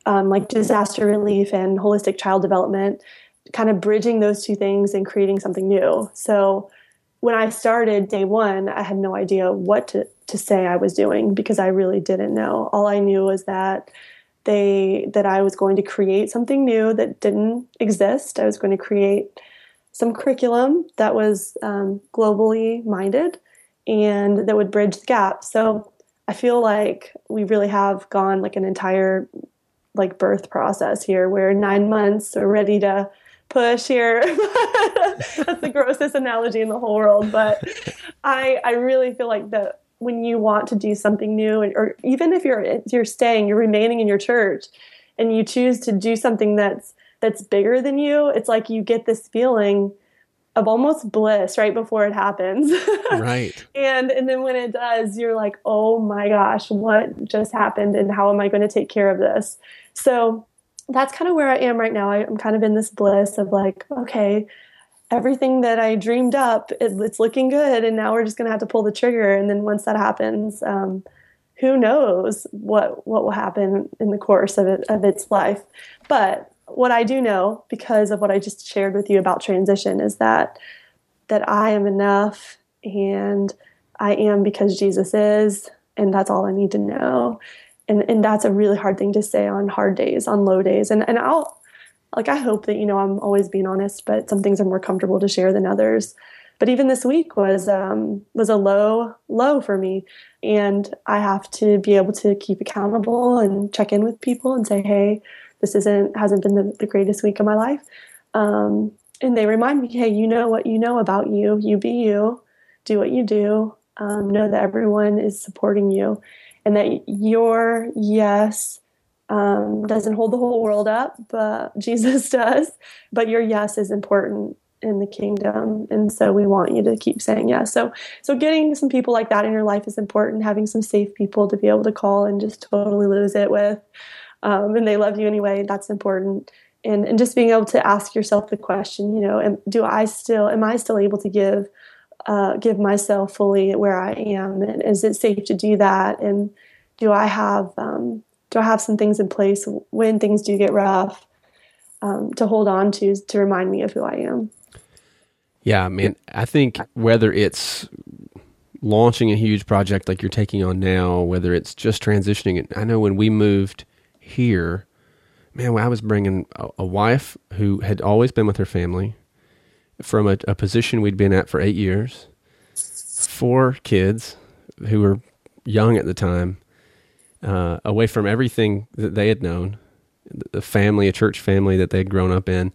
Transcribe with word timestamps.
um, 0.08 0.30
like 0.30 0.48
disaster 0.48 1.06
relief 1.06 1.54
and 1.54 1.78
holistic 1.78 2.18
child 2.18 2.42
development, 2.42 3.04
kind 3.52 3.70
of 3.70 3.82
bridging 3.82 4.22
those 4.22 4.46
two 4.46 4.56
things 4.56 4.94
and 4.94 5.06
creating 5.06 5.40
something 5.40 5.68
new. 5.68 6.10
So 6.14 6.72
when 7.20 7.36
I 7.36 7.50
started 7.50 8.08
day 8.08 8.24
one, 8.24 8.70
I 8.70 8.84
had 8.84 8.98
no 8.98 9.16
idea 9.16 9.52
what 9.52 9.90
to, 9.90 10.08
to 10.28 10.38
say 10.38 10.66
I 10.66 10.78
was 10.78 10.94
doing 10.94 11.34
because 11.34 11.60
I 11.60 11.68
really 11.68 12.00
didn't 12.00 12.34
know. 12.34 12.70
All 12.72 12.88
I 12.88 13.00
knew 13.00 13.26
was 13.26 13.44
that 13.46 13.92
they 14.46 15.10
that 15.14 15.26
I 15.26 15.42
was 15.42 15.58
going 15.58 15.76
to 15.76 15.82
create 15.82 16.32
something 16.32 16.64
new 16.64 16.94
that 16.94 17.20
didn't 17.20 17.68
exist. 17.82 18.40
I 18.40 18.46
was 18.46 18.58
going 18.58 18.72
to 18.72 18.82
create 18.82 19.42
some 19.92 20.14
curriculum 20.14 20.88
that 20.96 21.16
was 21.16 21.58
um, 21.62 22.00
globally 22.14 22.86
minded 22.86 23.40
and 23.88 24.48
that 24.48 24.56
would 24.56 24.72
bridge 24.72 25.00
the 25.00 25.06
gap. 25.06 25.44
So 25.44 25.92
I 26.30 26.34
feel 26.34 26.62
like 26.62 27.12
we 27.30 27.44
really 27.44 27.68
have 27.68 28.10
gone 28.10 28.42
like 28.42 28.56
an 28.56 28.64
entire 28.64 29.28
like 29.98 30.18
birth 30.18 30.50
process 30.50 31.04
here 31.04 31.30
where 31.30 31.54
nine 31.54 31.90
months 31.90 32.36
we're 32.36 32.48
ready 32.48 32.80
to 32.80 33.10
push 33.50 33.88
here. 33.88 34.22
That's 34.26 35.62
the 35.62 35.70
grossest 35.72 36.16
analogy 36.16 36.62
in 36.62 36.70
the 36.70 36.80
whole 36.80 36.96
world. 36.96 37.32
But 37.32 37.64
I 38.24 38.60
I 38.64 38.72
really 38.72 39.14
feel 39.14 39.28
like 39.28 39.52
that 39.52 39.82
when 40.00 40.24
you 40.24 40.38
want 40.38 40.68
to 40.68 40.76
do 40.76 40.94
something 40.96 41.36
new 41.36 41.62
or 41.62 41.96
even 42.04 42.34
if 42.34 42.46
you're 42.46 42.82
you're 42.92 43.06
staying 43.06 43.48
you're 43.48 43.58
remaining 43.58 44.00
in 44.00 44.08
your 44.08 44.18
church 44.18 44.66
and 45.18 45.36
you 45.36 45.44
choose 45.44 45.80
to 45.80 45.92
do 45.92 46.16
something 46.16 46.56
that's 46.56 46.94
that's 47.20 47.42
bigger 47.42 47.82
than 47.82 47.98
you 47.98 48.30
it's 48.30 48.48
like 48.48 48.70
you 48.70 48.82
get 48.82 49.06
this 49.06 49.28
feeling 49.28 49.92
of 50.56 50.68
almost 50.68 51.12
bliss 51.12 51.58
right 51.58 51.74
before 51.74 52.06
it 52.06 52.14
happens 52.14 52.72
right 53.14 53.66
and 53.74 54.12
and 54.12 54.30
then 54.30 54.44
when 54.44 54.56
it 54.56 54.72
does 54.72 55.18
you're 55.18 55.36
like 55.36 55.58
oh 55.66 56.00
my 56.00 56.30
gosh 56.30 56.70
what 56.70 57.26
just 57.26 57.52
happened 57.52 57.96
and 57.96 58.12
how 58.12 58.32
am 58.32 58.40
i 58.40 58.48
going 58.48 58.62
to 58.62 58.68
take 58.68 58.90
care 58.90 59.10
of 59.10 59.18
this 59.18 59.58
so 59.98 60.46
that's 60.90 61.14
kind 61.14 61.30
of 61.30 61.36
where 61.36 61.50
i 61.50 61.58
am 61.58 61.78
right 61.78 61.94
now 61.94 62.10
I, 62.10 62.26
i'm 62.26 62.38
kind 62.38 62.56
of 62.56 62.64
in 62.64 62.76
this 62.76 62.90
bliss 62.90 63.38
of 63.38 63.50
like 63.50 63.86
okay 63.92 64.48
everything 65.12 65.62
that 65.62 65.80
I 65.80 65.96
dreamed 65.96 66.36
up, 66.36 66.72
it, 66.72 66.92
it's 67.00 67.20
looking 67.20 67.50
good, 67.50 67.84
and 67.84 67.96
now 67.96 68.14
we're 68.14 68.26
just 68.26 68.38
going 68.38 68.46
to 68.46 68.52
have 68.52 68.60
to 68.60 68.66
pull 68.66 68.84
the 68.84 68.92
trigger. 68.92 69.34
And 69.34 69.50
then 69.50 69.64
once 69.64 69.86
that 69.86 69.96
happens, 69.96 70.62
um, 70.64 71.04
who 71.60 71.78
knows 71.78 72.46
what 72.52 73.08
what 73.08 73.24
will 73.24 73.32
happen 73.32 73.90
in 74.00 74.12
the 74.12 74.18
course 74.18 74.58
of 74.58 74.68
it 74.68 74.84
of 74.90 75.04
its 75.04 75.32
life? 75.32 75.62
But 76.08 76.52
what 76.68 76.92
I 76.92 77.04
do 77.04 77.22
know, 77.22 77.64
because 77.70 78.12
of 78.12 78.20
what 78.20 78.32
I 78.32 78.40
just 78.40 78.68
shared 78.68 78.94
with 78.94 79.10
you 79.10 79.18
about 79.18 79.42
transition, 79.42 80.00
is 80.00 80.18
that 80.18 80.60
that 81.30 81.48
I 81.50 81.72
am 81.72 81.88
enough, 81.88 82.58
and 82.84 83.54
I 84.00 84.14
am 84.16 84.44
because 84.44 84.78
Jesus 84.78 85.14
is, 85.14 85.70
and 85.96 86.14
that's 86.14 86.30
all 86.30 86.46
I 86.46 86.52
need 86.52 86.72
to 86.72 86.78
know. 86.78 87.40
And 87.88 88.04
and 88.10 88.24
that's 88.24 88.46
a 88.46 88.52
really 88.52 88.78
hard 88.78 88.98
thing 88.98 89.14
to 89.14 89.24
say 89.24 89.48
on 89.48 89.68
hard 89.68 89.96
days, 89.96 90.28
on 90.28 90.46
low 90.46 90.62
days, 90.62 90.92
and 90.92 91.08
and 91.08 91.18
I'll 91.18 91.62
like 92.16 92.30
I 92.30 92.36
hope 92.36 92.66
that 92.66 92.76
you 92.76 92.86
know 92.86 93.00
I'm 93.00 93.20
always 93.20 93.50
being 93.50 93.68
honest, 93.68 94.06
but 94.06 94.30
some 94.30 94.42
things 94.42 94.60
are 94.60 94.66
more 94.66 94.80
comfortable 94.80 95.20
to 95.20 95.28
share 95.28 95.54
than 95.54 95.66
others. 95.66 96.16
But 96.60 96.70
even 96.70 96.88
this 96.88 97.06
week 97.06 97.38
was 97.38 97.68
um, 97.68 98.26
was 98.34 98.50
a 98.50 98.56
low 98.56 99.16
low 99.28 99.62
for 99.62 99.78
me, 99.78 100.06
and 100.42 100.94
I 101.06 101.20
have 101.20 101.50
to 101.52 101.78
be 101.80 101.96
able 101.96 102.14
to 102.14 102.36
keep 102.36 102.62
accountable 102.62 103.38
and 103.38 103.72
check 103.74 103.94
in 103.94 104.04
with 104.04 104.22
people 104.22 104.54
and 104.54 104.66
say, 104.66 104.82
hey, 104.82 105.22
this 105.62 105.76
isn't 105.76 106.18
hasn't 106.18 106.44
been 106.44 106.56
the, 106.56 106.76
the 106.80 106.88
greatest 106.88 107.24
week 107.24 107.40
of 107.40 107.46
my 107.46 107.56
life. 107.56 107.82
Um, 108.34 108.92
and 109.22 109.36
they 109.38 109.46
remind 109.46 109.82
me, 109.82 109.88
hey, 109.92 110.10
you 110.10 110.28
know 110.28 110.48
what 110.48 110.66
you 110.66 110.78
know 110.78 111.00
about 111.00 111.30
you. 111.30 111.60
You 111.62 111.78
be 111.78 111.92
you. 111.92 112.42
Do 112.86 113.00
what 113.00 113.12
you 113.12 113.24
do. 113.24 113.76
Um, 113.98 114.30
know 114.30 114.50
that 114.50 114.62
everyone 114.62 115.18
is 115.18 115.42
supporting 115.42 115.90
you, 115.90 116.22
and 116.68 116.76
that 116.76 117.02
your 117.08 117.88
yes 117.96 118.82
um, 119.30 119.88
doesn't 119.88 120.16
hold 120.16 120.34
the 120.34 120.38
whole 120.38 120.62
world 120.62 120.86
up, 120.86 121.16
but 121.30 121.78
Jesus 121.80 122.30
does. 122.30 122.70
But 123.14 123.30
your 123.30 123.40
yes 123.40 123.78
is 123.78 123.90
important 123.90 124.58
in 124.82 125.00
the 125.00 125.08
kingdom, 125.08 125.88
and 125.90 126.12
so 126.12 126.34
we 126.34 126.46
want 126.46 126.76
you 126.76 126.84
to 126.84 126.98
keep 126.98 127.22
saying 127.22 127.48
yes. 127.48 127.72
So, 127.72 127.94
so 128.22 128.36
getting 128.36 128.76
some 128.76 128.90
people 128.90 129.14
like 129.14 129.30
that 129.30 129.46
in 129.46 129.54
your 129.54 129.64
life 129.64 129.88
is 129.88 129.98
important. 129.98 130.44
Having 130.44 130.68
some 130.68 130.82
safe 130.82 131.16
people 131.16 131.48
to 131.48 131.56
be 131.56 131.70
able 131.70 131.86
to 131.86 131.92
call 131.94 132.26
and 132.26 132.42
just 132.42 132.64
totally 132.64 133.08
lose 133.08 133.34
it 133.34 133.50
with, 133.50 133.80
um, 134.44 134.76
and 134.76 134.86
they 134.86 134.98
love 134.98 135.18
you 135.18 135.26
anyway. 135.26 135.64
That's 135.66 135.90
important. 135.90 136.52
And, 136.84 137.06
and 137.06 137.18
just 137.18 137.34
being 137.34 137.52
able 137.52 137.66
to 137.66 137.88
ask 137.88 138.14
yourself 138.14 138.50
the 138.50 138.58
question, 138.58 139.16
you 139.16 139.22
know, 139.22 139.40
am, 139.40 139.58
do 139.70 139.86
I 139.86 140.04
still, 140.04 140.50
am 140.50 140.66
I 140.66 140.76
still 140.76 141.00
able 141.00 141.18
to 141.20 141.30
give, 141.30 141.68
uh, 142.26 142.58
give 142.58 142.80
myself 142.80 143.36
fully 143.36 143.76
where 143.76 144.00
I 144.00 144.12
am? 144.12 144.62
And 144.62 144.84
is 144.84 145.04
it 145.04 145.16
safe 145.16 145.46
to 145.46 145.54
do 145.54 145.78
that? 145.78 146.22
And 146.22 146.50
do 146.98 147.12
I 147.12 147.26
have, 147.26 147.72
um, 147.78 148.24
do 148.50 148.60
I 148.60 148.64
have 148.64 148.82
some 148.82 148.98
things 148.98 149.20
in 149.20 149.30
place 149.30 149.68
when 149.92 150.20
things 150.20 150.42
do 150.42 150.58
get 150.58 150.74
rough 150.74 151.26
um, 152.02 152.34
to 152.36 152.48
hold 152.48 152.68
on 152.68 152.92
to 152.94 153.16
to 153.16 153.40
remind 153.40 153.72
me 153.72 153.82
of 153.82 153.94
who 153.94 154.04
I 154.04 154.16
am? 154.16 154.52
Yeah, 155.64 155.86
I 155.86 155.90
mean, 155.90 156.16
I 156.34 156.46
think 156.46 156.80
whether 156.94 157.32
it's 157.32 157.90
launching 158.82 159.32
a 159.32 159.36
huge 159.36 159.66
project 159.66 160.08
like 160.08 160.22
you're 160.22 160.30
taking 160.30 160.64
on 160.64 160.80
now, 160.80 161.22
whether 161.22 161.54
it's 161.54 161.76
just 161.76 162.02
transitioning 162.02 162.58
it, 162.58 162.72
I 162.76 162.84
know 162.84 163.00
when 163.00 163.16
we 163.16 163.30
moved 163.30 163.84
here, 164.20 164.86
man, 165.54 165.78
I 165.78 165.88
was 165.88 166.02
bringing 166.02 166.46
a, 166.56 166.70
a 166.80 166.86
wife 166.86 167.38
who 167.54 167.82
had 167.82 168.00
always 168.00 168.32
been 168.32 168.48
with 168.48 168.58
her 168.58 168.66
family 168.66 169.16
from 170.02 170.28
a, 170.28 170.38
a 170.48 170.56
position 170.56 171.02
we'd 171.02 171.18
been 171.18 171.34
at 171.34 171.50
for 171.50 171.60
eight 171.60 171.76
years, 171.76 172.28
four 172.76 173.78
kids 173.84 174.36
who 174.88 175.02
were 175.02 175.20
young 175.66 175.98
at 175.98 176.06
the 176.06 176.14
time 176.14 176.58
uh, 177.44 177.80
away 177.86 178.08
from 178.08 178.26
everything 178.26 178.88
that 178.96 179.16
they 179.16 179.28
had 179.28 179.42
known, 179.42 179.78
the 180.52 180.62
family, 180.62 181.08
a 181.08 181.14
church 181.14 181.40
family 181.40 181.78
that 181.78 181.90
they 181.90 182.00
had 182.00 182.10
grown 182.10 182.32
up 182.32 182.50
in, 182.50 182.74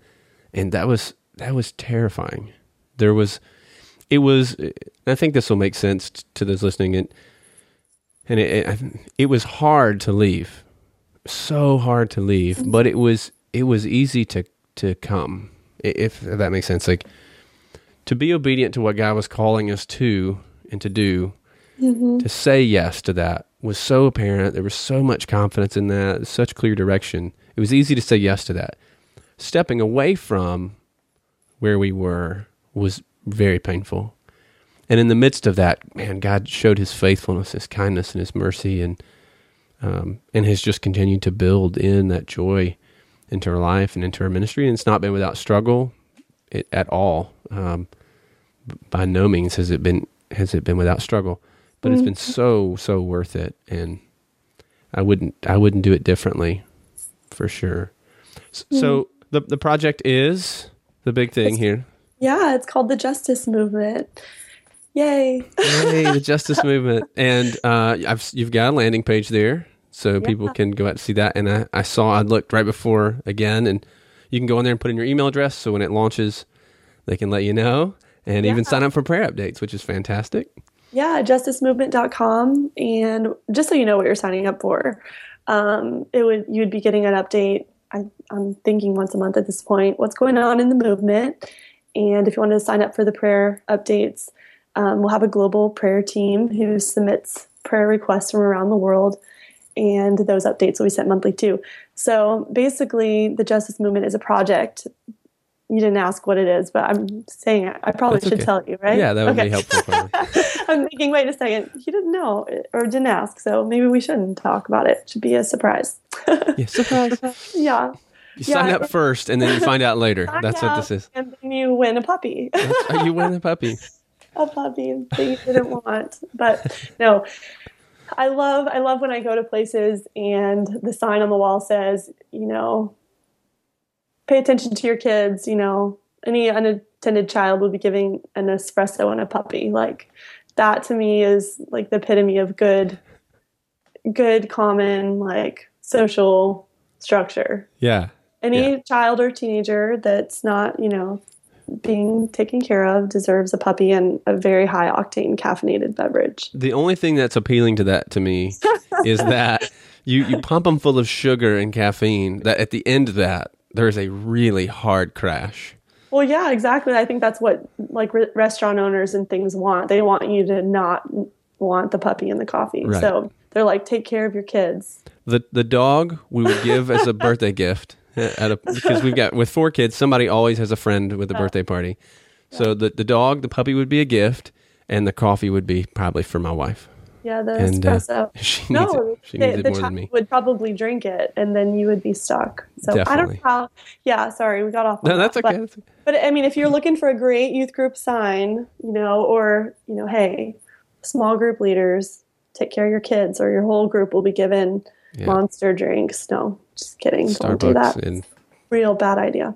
and 0.52 0.72
that 0.72 0.87
was 0.87 1.14
that 1.37 1.54
was 1.54 1.72
terrifying. 1.72 2.52
There 2.96 3.14
was, 3.14 3.40
it 4.11 4.18
was. 4.18 4.56
I 5.06 5.14
think 5.14 5.35
this 5.35 5.50
will 5.50 5.56
make 5.56 5.74
sense 5.74 6.11
to 6.35 6.44
those 6.44 6.62
listening, 6.62 6.96
and 6.96 7.12
and 8.28 8.38
it, 8.38 8.66
it, 8.66 8.82
it 9.18 9.26
was 9.26 9.44
hard 9.44 10.00
to 10.02 10.12
leave, 10.12 10.64
so 11.26 11.78
hard 11.78 12.11
to 12.12 12.20
leave, 12.20 12.70
but 12.70 12.87
it 12.87 12.98
was 12.98 13.32
it 13.52 13.64
was 13.64 13.87
easy 13.87 14.24
to 14.26 14.44
to 14.76 14.94
come, 14.96 15.50
if 15.83 16.21
that 16.21 16.53
makes 16.53 16.66
sense. 16.66 16.88
Like 16.88 17.05
to 18.07 18.14
be 18.14 18.33
obedient 18.33 18.75
to 18.75 18.81
what 18.81 18.97
God 18.97 19.14
was 19.14 19.29
calling 19.29 19.71
us 19.71 19.87
to 19.87 20.38
and 20.71 20.81
to 20.81 20.88
do, 20.88 21.33
mm-hmm. 21.81 22.18
to 22.18 22.29
say 22.29 22.62
yes 22.62 23.03
to 23.03 23.12
that 23.14 23.47
was 23.61 23.79
so 23.79 24.07
apparent. 24.07 24.55
There 24.55 24.62
was 24.62 24.75
so 24.75 25.03
much 25.03 25.29
confidence 25.29 25.77
in 25.77 25.87
that, 25.88 26.27
such 26.27 26.55
clear 26.55 26.75
direction. 26.75 27.33
It 27.57 27.61
was 27.61 27.73
easy 27.73 27.95
to 27.95 28.01
say 28.01 28.16
yes 28.16 28.45
to 28.47 28.53
that. 28.55 28.77
Stepping 29.38 29.81
away 29.81 30.14
from 30.14 30.77
where 31.61 31.79
we 31.79 31.92
were 31.92 32.47
was 32.75 33.03
very 33.27 33.59
painful. 33.59 34.14
And 34.88 34.99
in 34.99 35.09
the 35.09 35.14
midst 35.14 35.47
of 35.47 35.57
that, 35.57 35.95
man, 35.95 36.21
God 36.21 36.49
showed 36.49 36.79
His 36.79 36.92
faithfulness, 36.92 37.53
His 37.53 37.66
kindness, 37.66 38.14
and 38.14 38.21
His 38.21 38.35
mercy, 38.35 38.83
and 38.83 39.03
um, 39.81 40.21
and 40.33 40.47
has 40.47 40.62
just 40.62 40.81
continued 40.81 41.23
to 41.23 41.33
build 41.33 41.77
in 41.77 42.09
that 42.09 42.27
joy 42.27 42.77
into 43.33 43.51
her 43.51 43.59
life 43.59 43.97
and 43.97 44.05
into 44.05 44.23
her 44.23 44.31
ministry. 44.31 44.66
And 44.66 44.75
it's 44.75 44.87
not 44.87 45.01
been 45.01 45.12
without 45.12 45.37
struggle 45.37 45.92
it, 46.51 46.68
at 46.73 46.88
all. 46.88 47.33
Um, 47.51 47.88
by 48.90 49.05
no 49.05 49.29
means 49.29 49.57
has 49.57 49.71
it 49.71 49.83
been 49.83 50.07
has 50.31 50.55
it 50.55 50.64
been 50.64 50.77
without 50.77 51.03
struggle, 51.03 51.42
but 51.81 51.88
mm-hmm. 51.88 51.95
it's 51.95 52.05
been 52.05 52.14
so 52.14 52.77
so 52.77 53.01
worth 53.01 53.35
it, 53.35 53.57
and 53.68 54.01
I 54.95 55.03
wouldn't 55.03 55.35
I 55.47 55.57
wouldn't 55.57 55.83
do 55.83 55.92
it 55.92 56.05
differently, 56.05 56.62
for 57.31 57.49
sure. 57.49 57.92
Mm-hmm. 58.53 58.79
So 58.79 59.09
the 59.31 59.40
the 59.40 59.57
project 59.57 60.03
is 60.05 60.71
the 61.05 61.12
big 61.12 61.33
thing 61.33 61.55
it's, 61.55 61.59
here. 61.59 61.85
Yeah, 62.18 62.55
it's 62.55 62.66
called 62.66 62.88
the 62.88 62.97
Justice 62.97 63.47
Movement. 63.47 64.09
Yay! 64.95 65.42
Yay! 65.59 66.12
The 66.12 66.21
Justice 66.25 66.62
Movement, 66.62 67.11
and 67.16 67.57
uh, 67.64 67.97
I've, 68.07 68.29
you've 68.33 68.51
got 68.51 68.68
a 68.68 68.77
landing 68.77 69.03
page 69.03 69.29
there, 69.31 69.66
so 69.92 70.14
yeah. 70.14 70.26
people 70.26 70.48
can 70.48 70.72
go 70.72 70.88
out 70.88 70.96
to 70.96 71.02
see 71.02 71.12
that. 71.12 71.37
And 71.37 71.48
I, 71.48 71.66
I 71.72 71.83
saw 71.83 72.12
I 72.12 72.22
looked 72.22 72.52
right 72.52 72.64
before 72.64 73.20
again, 73.24 73.68
and 73.68 73.87
you 74.31 74.40
can 74.40 74.46
go 74.46 74.59
in 74.59 74.64
there 74.64 74.72
and 74.72 74.81
put 74.81 74.90
in 74.90 74.96
your 74.96 75.07
email 75.07 75.28
address, 75.28 75.55
so 75.55 75.70
when 75.70 75.83
it 75.83 75.92
launches, 75.92 76.44
they 77.07 77.16
can 77.16 77.31
let 77.31 77.44
you 77.44 77.52
know 77.52 77.94
and 78.26 78.44
yeah. 78.44 78.52
even 78.52 78.64
sign 78.64 78.83
up 78.83 78.92
for 78.92 79.02
prayer 79.02 79.28
updates, 79.28 79.61
which 79.61 79.74
is 79.74 79.83
fantastic. 79.83 80.48
Yeah, 80.92 81.22
justicemovement.com. 81.22 82.70
And 82.76 83.28
just 83.50 83.68
so 83.68 83.74
you 83.74 83.87
know 83.87 83.96
what 83.96 84.07
you're 84.07 84.14
signing 84.14 84.46
up 84.46 84.61
for, 84.61 85.02
um, 85.46 86.07
it 86.12 86.24
would 86.24 86.44
you'd 86.48 86.70
be 86.70 86.81
getting 86.81 87.07
an 87.07 87.14
update. 87.14 87.66
I, 87.92 88.05
I'm 88.31 88.55
thinking 88.57 88.94
once 88.94 89.14
a 89.14 89.18
month 89.18 89.37
at 89.37 89.46
this 89.46 89.62
point. 89.62 89.98
What's 89.98 90.14
going 90.14 90.38
on 90.38 90.61
in 90.61 90.68
the 90.68 90.74
movement? 90.74 91.50
And 91.94 92.26
if 92.26 92.37
you 92.37 92.40
want 92.40 92.52
to 92.52 92.61
sign 92.61 92.83
up 92.83 92.94
for 92.94 93.05
the 93.05 93.12
prayer 93.12 93.62
updates, 93.68 94.28
um, 94.76 95.00
we'll 95.00 95.11
have 95.11 95.22
a 95.22 95.28
global 95.28 95.70
prayer 95.70 96.02
team 96.02 96.48
who 96.48 96.78
submits 96.78 97.48
prayer 97.64 97.87
requests 97.87 98.31
from 98.31 98.40
around 98.40 98.70
the 98.70 98.76
world, 98.76 99.16
and 99.76 100.18
those 100.18 100.44
updates 100.44 100.78
will 100.78 100.87
be 100.87 100.90
sent 100.90 101.08
monthly 101.08 101.32
too. 101.32 101.61
So 101.94 102.48
basically, 102.52 103.35
the 103.35 103.44
Justice 103.44 103.80
Movement 103.80 104.06
is 104.06 104.14
a 104.14 104.18
project 104.18 104.87
you 105.72 105.80
didn't 105.80 105.96
ask 105.96 106.26
what 106.26 106.37
it 106.37 106.46
is, 106.46 106.70
but 106.70 106.85
I'm 106.85 107.24
saying 107.28 107.66
it. 107.66 107.76
I 107.82 107.92
probably 107.92 108.18
That's 108.18 108.28
should 108.28 108.35
okay. 108.40 108.44
tell 108.44 108.62
you, 108.66 108.78
right? 108.82 108.98
Yeah, 108.98 109.14
that 109.14 109.24
would 109.24 109.38
okay. 109.38 109.44
be 109.44 109.50
helpful. 109.50 110.11
I'm 110.68 110.87
thinking, 110.87 111.11
wait 111.11 111.26
a 111.26 111.32
second, 111.32 111.70
you 111.74 111.90
didn't 111.90 112.12
know 112.12 112.46
or 112.74 112.82
didn't 112.82 113.06
ask, 113.06 113.40
so 113.40 113.64
maybe 113.64 113.87
we 113.87 113.98
shouldn't 113.98 114.37
talk 114.37 114.68
about 114.68 114.87
it. 114.87 114.98
it 114.98 115.08
should 115.08 115.22
be 115.22 115.35
a 115.35 115.42
surprise. 115.42 115.96
yeah, 116.28 116.66
surprise. 116.66 117.52
yeah. 117.54 117.92
You 118.37 118.44
yeah, 118.46 118.54
sign 118.54 118.74
up 118.74 118.90
first, 118.90 119.30
and 119.30 119.40
then 119.40 119.54
you 119.54 119.64
find 119.64 119.82
out 119.82 119.96
later. 119.96 120.26
That's 120.42 120.61
what 120.61 120.76
this 120.76 120.90
is. 120.90 121.11
And 121.14 121.35
then 121.40 121.52
you 121.52 121.72
win 121.72 121.96
a 121.96 122.02
puppy. 122.02 122.50
You 123.04 123.14
win 123.14 123.32
a 123.32 123.40
puppy. 123.40 123.76
a 124.37 124.46
puppy 124.46 125.06
that 125.16 125.24
you 125.24 125.37
didn't 125.44 125.70
want, 125.70 126.18
but 126.35 126.90
no. 126.98 127.24
I 128.16 128.29
love 128.29 128.68
I 128.68 128.79
love 128.79 129.01
when 129.01 129.11
I 129.11 129.20
go 129.20 129.35
to 129.35 129.44
places 129.44 130.07
and 130.16 130.66
the 130.83 130.92
sign 130.92 131.22
on 131.22 131.31
the 131.31 131.37
wall 131.37 131.61
says, 131.61 132.11
you 132.31 132.46
know, 132.46 132.94
pay 134.27 134.38
attention 134.38 134.75
to 134.75 134.87
your 134.87 134.96
kids. 134.96 135.46
You 135.46 135.57
know, 135.57 135.98
any 136.27 136.48
unattended 136.48 137.29
child 137.29 137.61
will 137.61 137.70
be 137.70 137.79
giving 137.79 138.20
an 138.35 138.46
espresso 138.46 139.11
and 139.11 139.20
a 139.20 139.27
puppy. 139.27 139.70
Like 139.70 140.11
that 140.57 140.83
to 140.85 140.94
me 140.94 141.22
is 141.22 141.61
like 141.70 141.90
the 141.90 141.96
epitome 141.96 142.38
of 142.38 142.57
good, 142.57 142.98
good 144.12 144.48
common 144.48 145.18
like 145.18 145.70
social 145.81 146.68
structure. 146.98 147.68
Yeah. 147.79 148.09
Any 148.42 148.72
yeah. 148.72 148.79
child 148.87 149.20
or 149.20 149.31
teenager 149.31 149.96
that's 150.03 150.42
not, 150.42 150.81
you 150.81 150.88
know, 150.88 151.22
being 151.83 152.29
taken 152.29 152.61
care 152.61 152.85
of 152.85 153.09
deserves 153.09 153.53
a 153.53 153.59
puppy 153.59 153.90
and 153.90 154.20
a 154.27 154.37
very 154.37 154.66
high 154.66 154.90
octane 154.90 155.37
caffeinated 155.37 155.94
beverage. 155.94 156.51
The 156.53 156.72
only 156.72 156.94
thing 156.94 157.14
that's 157.14 157.37
appealing 157.37 157.77
to 157.77 157.85
that 157.85 158.11
to 158.12 158.20
me 158.20 158.55
is 159.05 159.18
that 159.18 159.70
you, 160.05 160.25
you 160.25 160.40
pump 160.40 160.64
them 160.64 160.79
full 160.79 160.98
of 160.98 161.09
sugar 161.09 161.57
and 161.57 161.72
caffeine 161.72 162.40
that 162.40 162.59
at 162.59 162.70
the 162.70 162.87
end 162.87 163.09
of 163.09 163.14
that 163.16 163.53
there's 163.75 163.98
a 163.98 164.09
really 164.09 164.66
hard 164.66 165.14
crash. 165.14 165.75
Well, 166.11 166.25
yeah, 166.25 166.51
exactly. 166.51 166.92
I 166.92 167.07
think 167.07 167.20
that's 167.20 167.40
what 167.40 167.66
like 167.88 168.12
re- 168.12 168.29
restaurant 168.35 168.79
owners 168.79 169.14
and 169.14 169.29
things 169.29 169.57
want. 169.57 169.88
They 169.88 170.03
want 170.03 170.29
you 170.29 170.46
to 170.46 170.62
not 170.62 171.09
want 171.59 171.90
the 171.90 171.98
puppy 171.98 172.29
and 172.29 172.38
the 172.38 172.44
coffee. 172.44 172.85
Right. 172.85 173.01
So 173.01 173.33
they're 173.51 173.64
like, 173.64 173.87
take 173.87 174.05
care 174.05 174.27
of 174.27 174.35
your 174.35 174.42
kids. 174.42 175.03
The 175.25 175.42
the 175.53 175.64
dog 175.64 176.18
we 176.29 176.44
would 176.44 176.62
give 176.62 176.90
as 176.90 177.07
a 177.07 177.14
birthday 177.14 177.53
gift 177.53 177.96
a, 178.16 178.57
because 178.57 179.03
we've 179.03 179.14
got 179.14 179.33
with 179.33 179.51
four 179.51 179.70
kids. 179.70 179.96
Somebody 179.96 180.29
always 180.29 180.59
has 180.59 180.72
a 180.72 180.77
friend 180.77 181.14
with 181.14 181.31
a 181.31 181.35
birthday 181.35 181.62
party. 181.62 181.96
So 182.51 182.75
the 182.75 182.90
the 182.90 183.05
dog, 183.05 183.42
the 183.42 183.48
puppy 183.48 183.75
would 183.75 183.88
be 183.88 184.01
a 184.01 184.05
gift, 184.05 184.53
and 184.88 185.07
the 185.07 185.12
coffee 185.12 185.51
would 185.51 185.66
be 185.66 185.87
probably 185.94 186.22
for 186.22 186.38
my 186.38 186.53
wife. 186.53 186.88
Yeah, 187.25 187.42
the 187.42 187.55
and, 187.55 187.87
uh, 187.87 187.96
espresso. 187.96 188.11
Uh, 188.11 188.29
she 188.40 188.72
no, 188.72 188.87
it. 189.12 189.18
She 189.22 189.38
the, 189.38 189.46
needs 189.46 189.59
it 189.59 189.62
the 189.62 189.70
more 189.70 189.81
than 189.81 189.94
me. 189.94 190.09
would 190.12 190.29
probably 190.29 190.72
drink 190.72 191.05
it, 191.05 191.33
and 191.37 191.55
then 191.55 191.79
you 191.79 191.87
would 191.87 192.03
be 192.03 192.12
stuck. 192.12 192.66
So 192.79 192.94
Definitely. 192.94 193.12
I 193.12 193.16
don't 193.16 193.35
know 193.35 193.40
how. 193.44 193.70
Yeah, 194.05 194.29
sorry, 194.31 194.64
we 194.64 194.70
got 194.70 194.87
off. 194.87 195.03
No, 195.03 195.16
that's, 195.16 195.35
that, 195.35 195.44
okay. 195.44 195.59
But, 195.59 195.61
that's 195.61 195.79
okay. 195.79 195.92
But 196.05 196.25
I 196.25 196.31
mean, 196.31 196.44
if 196.44 196.57
you're 196.57 196.68
looking 196.68 196.96
for 196.96 197.09
a 197.09 197.14
great 197.14 197.53
youth 197.53 197.72
group 197.72 197.96
sign, 197.96 198.66
you 198.83 198.92
know, 198.92 199.22
or 199.25 199.75
you 199.87 199.94
know, 199.94 200.07
hey, 200.07 200.57
small 201.03 201.37
group 201.37 201.61
leaders, 201.61 202.25
take 202.55 202.72
care 202.72 202.87
of 202.87 202.90
your 202.90 203.01
kids, 203.01 203.40
or 203.40 203.51
your 203.51 203.62
whole 203.62 203.87
group 203.87 204.12
will 204.12 204.22
be 204.22 204.33
given 204.33 204.83
yeah. 205.14 205.27
monster 205.27 205.72
drinks. 205.72 206.29
No, 206.29 206.59
just 206.76 206.98
kidding. 206.98 207.28
Starbucks 207.28 207.38
don't 207.38 207.61
do 207.61 207.74
that. 207.74 207.96
And 208.04 208.26
real 208.72 208.94
bad 208.94 209.18
idea. 209.18 209.54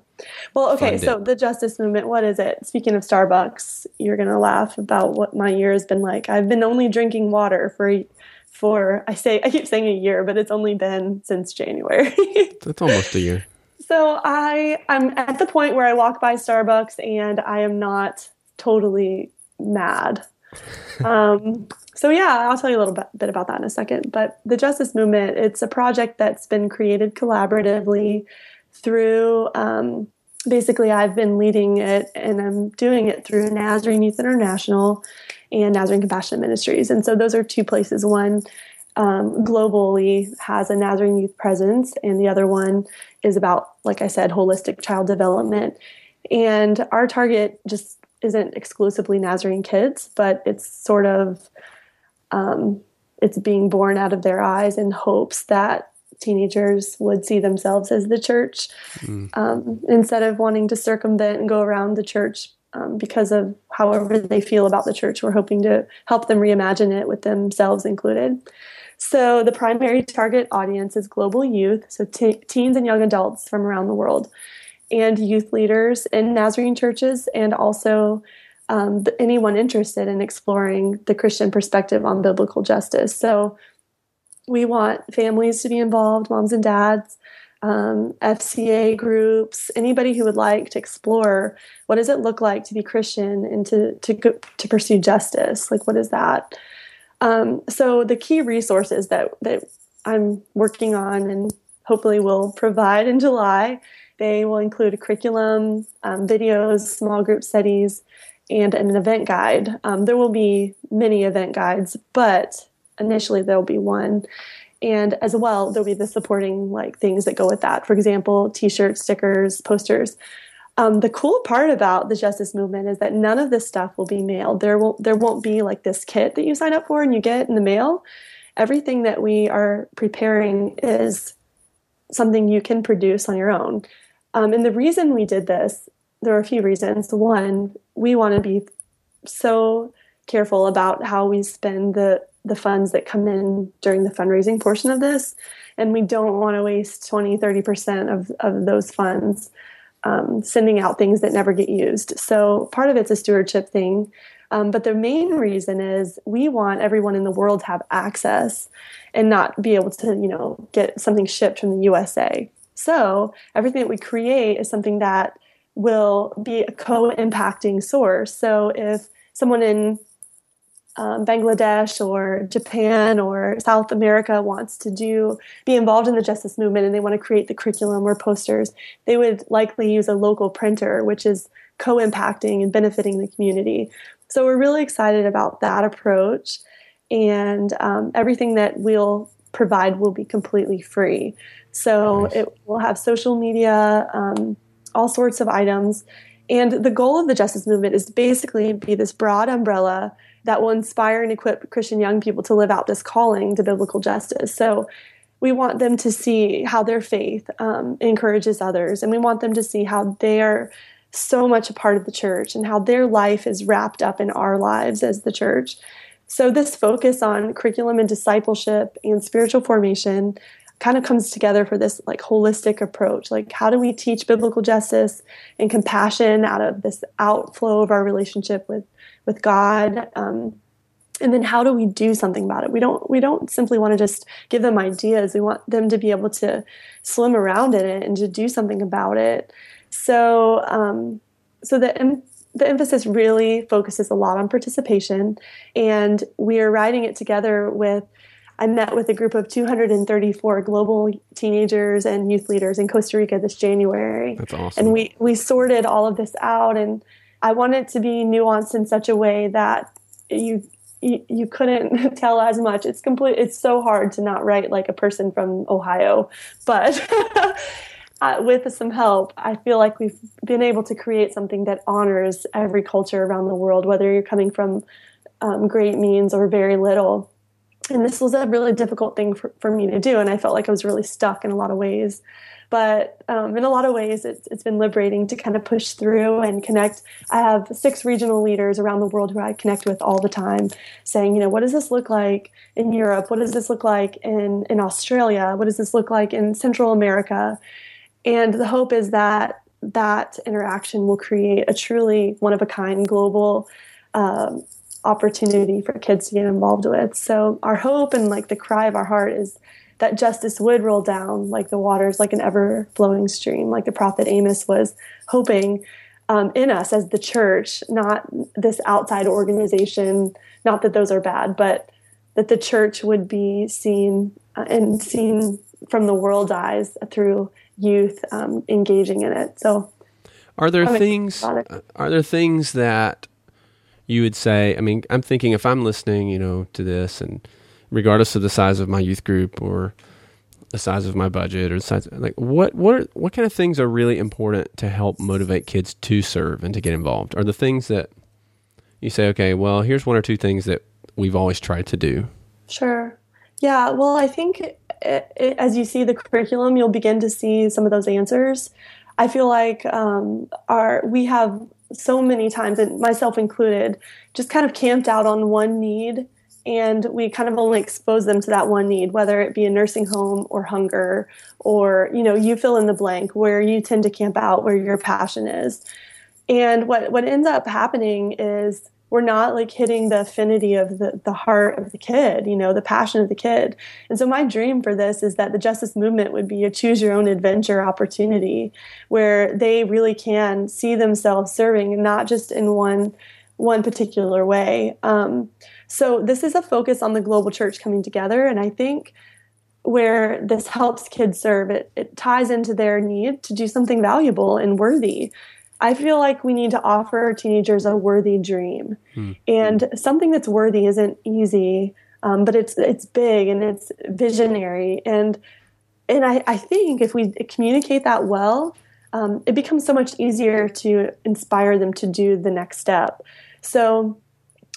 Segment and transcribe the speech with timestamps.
[0.55, 2.65] Well, okay, so the justice movement, what is it?
[2.65, 6.29] Speaking of Starbucks, you're going to laugh about what my year has been like.
[6.29, 8.03] I've been only drinking water for
[8.51, 12.15] for I say I keep saying a year, but it's only been since January.
[12.63, 13.47] That's almost a year.
[13.87, 18.29] So I I'm at the point where I walk by Starbucks and I am not
[18.57, 20.25] totally mad.
[21.05, 24.13] Um, so yeah, I'll tell you a little bit, bit about that in a second.
[24.13, 28.25] But the Justice Movement, it's a project that's been created collaboratively
[28.73, 29.49] through.
[29.55, 30.09] Um,
[30.49, 35.03] basically, I've been leading it, and I'm doing it through Nazarene Youth International
[35.53, 36.91] and Nazarene Compassionate Ministries.
[36.91, 38.05] And so those are two places.
[38.05, 38.43] One
[38.97, 42.85] um, globally has a Nazarene youth presence, and the other one
[43.23, 45.77] is about, like I said, holistic child development.
[46.31, 51.49] And our target just isn't exclusively Nazarene kids, but it's sort of
[52.31, 52.81] um,
[53.23, 58.09] it's being born out of their eyes in hopes that teenagers would see themselves as
[58.09, 58.69] the church
[59.01, 59.29] mm.
[59.37, 64.19] um, instead of wanting to circumvent and go around the church um, because of however
[64.19, 65.23] they feel about the church.
[65.23, 68.41] We're hoping to help them reimagine it with themselves included.
[68.99, 73.63] So, the primary target audience is global youth, so te- teens and young adults from
[73.63, 74.31] around the world,
[74.91, 78.23] and youth leaders in Nazarene churches, and also
[78.69, 83.15] um, anyone interested in exploring the Christian perspective on biblical justice.
[83.15, 83.59] So,
[84.49, 87.17] we want families to be involved, moms and dads,
[87.63, 92.75] um, FCA groups, anybody who would like to explore what does it look like to
[92.75, 94.15] be Christian and to to
[94.59, 95.71] to pursue justice.
[95.71, 96.55] Like, what is that?
[97.21, 99.65] Um, so the key resources that that
[100.05, 101.53] I'm working on and
[101.85, 103.81] hopefully will provide in July,
[104.19, 108.03] they will include a curriculum, um, videos, small group studies,
[108.49, 109.71] and an event guide.
[109.85, 114.25] Um, there will be many event guides, but initially there will be one.
[114.83, 117.87] And as well there'll be the supporting like things that go with that.
[117.87, 120.17] For example t-shirts stickers posters.
[120.79, 124.07] Um, the cool part about the justice movement is that none of this stuff will
[124.07, 124.61] be mailed.
[124.61, 127.21] There will there won't be like this kit that you sign up for and you
[127.21, 128.05] get in the mail.
[128.57, 131.35] Everything that we are preparing is
[132.13, 133.83] something you can produce on your own.
[134.37, 135.89] Um, and the reason we did this,
[136.21, 137.09] there are a few reasons.
[137.11, 138.69] One, we want to be
[139.25, 139.95] so
[140.27, 144.91] careful about how we spend the the funds that come in during the fundraising portion
[144.91, 145.35] of this.
[145.79, 149.51] And we don't want to waste 20 30% of, of those funds
[150.05, 152.17] um, sending out things that never get used.
[152.21, 154.13] So part of it's a stewardship thing.
[154.53, 158.69] Um, but the main reason is we want everyone in the world to have access
[159.13, 163.81] and not be able to you know get something shipped from the usa so everything
[163.81, 165.39] that we create is something that
[165.75, 169.99] will be a co-impacting source so if someone in
[170.99, 176.57] um, Bangladesh or Japan or South America wants to do be involved in the justice
[176.57, 178.73] movement and they want to create the curriculum or posters,
[179.05, 181.49] they would likely use a local printer, which is
[181.79, 183.91] co-impacting and benefiting the community.
[184.29, 186.59] So we're really excited about that approach,
[187.11, 191.35] and um, everything that we'll provide will be completely free.
[191.77, 192.37] So nice.
[192.37, 194.57] it will have social media, um,
[194.95, 196.05] all sorts of items.
[196.49, 200.71] And the goal of the justice movement is basically be this broad umbrella that will
[200.71, 204.55] inspire and equip Christian young people to live out this calling to biblical justice.
[204.55, 204.89] So
[205.41, 209.53] we want them to see how their faith um, encourages others, and we want them
[209.53, 210.71] to see how they are
[211.13, 214.31] so much a part of the church and how their life is wrapped up in
[214.31, 215.77] our lives as the church.
[216.27, 220.39] So, this focus on curriculum and discipleship and spiritual formation
[220.79, 223.31] kind of comes together for this like holistic approach.
[223.31, 225.23] Like how do we teach biblical justice
[225.59, 228.85] and compassion out of this outflow of our relationship with
[229.25, 230.09] with god?
[230.17, 230.61] Um,
[231.21, 232.71] and then how do we do something about it?
[232.71, 235.33] We don't we don't simply want to just give them ideas.
[235.35, 236.65] We want them to be able to
[237.03, 239.53] swim around in it and to do something about it.
[239.89, 241.21] So um,
[241.65, 242.23] so the
[242.57, 245.37] the emphasis really focuses a lot on participation.
[245.77, 248.05] And we are writing it together with
[248.59, 253.39] I met with a group of 234 global teenagers and youth leaders in Costa Rica
[253.39, 254.37] this January.
[254.37, 254.87] That's awesome.
[254.87, 257.05] And we, we sorted all of this out, and
[257.43, 259.93] I wanted to be nuanced in such a way that
[260.31, 260.63] you
[261.03, 262.87] you, you couldn't tell as much.
[262.87, 263.39] It's complete.
[263.39, 266.31] It's so hard to not write like a person from Ohio,
[266.65, 266.99] but
[268.23, 272.47] uh, with some help, I feel like we've been able to create something that honors
[272.55, 274.85] every culture around the world, whether you're coming from
[275.43, 277.31] um, great means or very little
[277.91, 280.55] and this was a really difficult thing for, for me to do and i felt
[280.55, 282.23] like i was really stuck in a lot of ways.
[282.69, 285.93] But um, in a lot of ways it's, it's been liberating to kind of push
[285.93, 287.03] through and connect.
[287.31, 290.71] I have six regional leaders around the world who i connect with all the time
[291.05, 293.31] saying you know what does this look like in europe?
[293.31, 295.55] What does this look like in, in australia?
[295.57, 297.59] What does this look like in central america?
[298.25, 303.07] And the hope is that that interaction will create a truly one of a kind
[303.07, 303.69] global
[304.15, 304.65] um,
[305.07, 307.17] opportunity for kids to get involved with.
[307.17, 309.59] So our hope and like the cry of our heart is
[309.99, 313.93] that justice would roll down like the waters, like an ever flowing stream, like the
[313.93, 314.95] prophet Amos was
[315.29, 315.85] hoping
[316.29, 320.35] um, in us as the church, not this outside organization.
[320.65, 321.89] Not that those are bad, but
[322.35, 328.25] that the church would be seen uh, and seen from the world's eyes through youth
[328.33, 329.59] um, engaging in it.
[329.61, 329.91] So,
[330.59, 331.43] are there things?
[331.43, 333.27] Are there things that
[334.07, 337.47] you would say, I mean, I'm thinking if I'm listening, you know, to this and
[337.91, 339.95] regardless of the size of my youth group or
[340.71, 343.53] the size of my budget or the size like what what are, what kind of
[343.53, 347.37] things are really important to help motivate kids to serve and to get involved?
[347.37, 348.11] Are the things that
[349.01, 350.83] you say, okay, well, here's one or two things that
[351.17, 352.29] we've always tried to do.
[352.69, 353.19] Sure.
[353.61, 357.71] Yeah, well, I think it, it, as you see the curriculum, you'll begin to see
[357.71, 358.71] some of those answers.
[359.19, 361.59] I feel like um, our we have
[361.93, 363.99] so many times, and myself included,
[364.35, 366.27] just kind of camped out on one need.
[366.67, 369.71] And we kind of only expose them to that one need, whether it be a
[369.71, 371.29] nursing home or hunger,
[371.61, 374.77] or, you know, you fill in the blank where you tend to camp out, where
[374.77, 375.85] your passion is.
[376.49, 381.21] And what, what ends up happening is we're not like hitting the affinity of the,
[381.25, 383.77] the heart of the kid, you know, the passion of the kid.
[384.11, 387.01] And so my dream for this is that the justice movement would be a choose
[387.01, 388.73] your own adventure opportunity
[389.09, 393.15] where they really can see themselves serving and not just in one
[393.59, 394.99] one particular way.
[395.03, 395.49] Um,
[395.87, 398.45] so this is a focus on the global church coming together.
[398.45, 399.15] And I think
[399.83, 404.59] where this helps kids serve, it, it ties into their need to do something valuable
[404.59, 405.33] and worthy.
[405.81, 409.33] I feel like we need to offer teenagers a worthy dream, hmm.
[409.47, 415.39] and something that's worthy isn't easy, um, but it's it's big and it's visionary, and
[416.09, 418.77] and I, I think if we communicate that well,
[419.13, 423.23] um, it becomes so much easier to inspire them to do the next step.
[423.61, 424.19] So,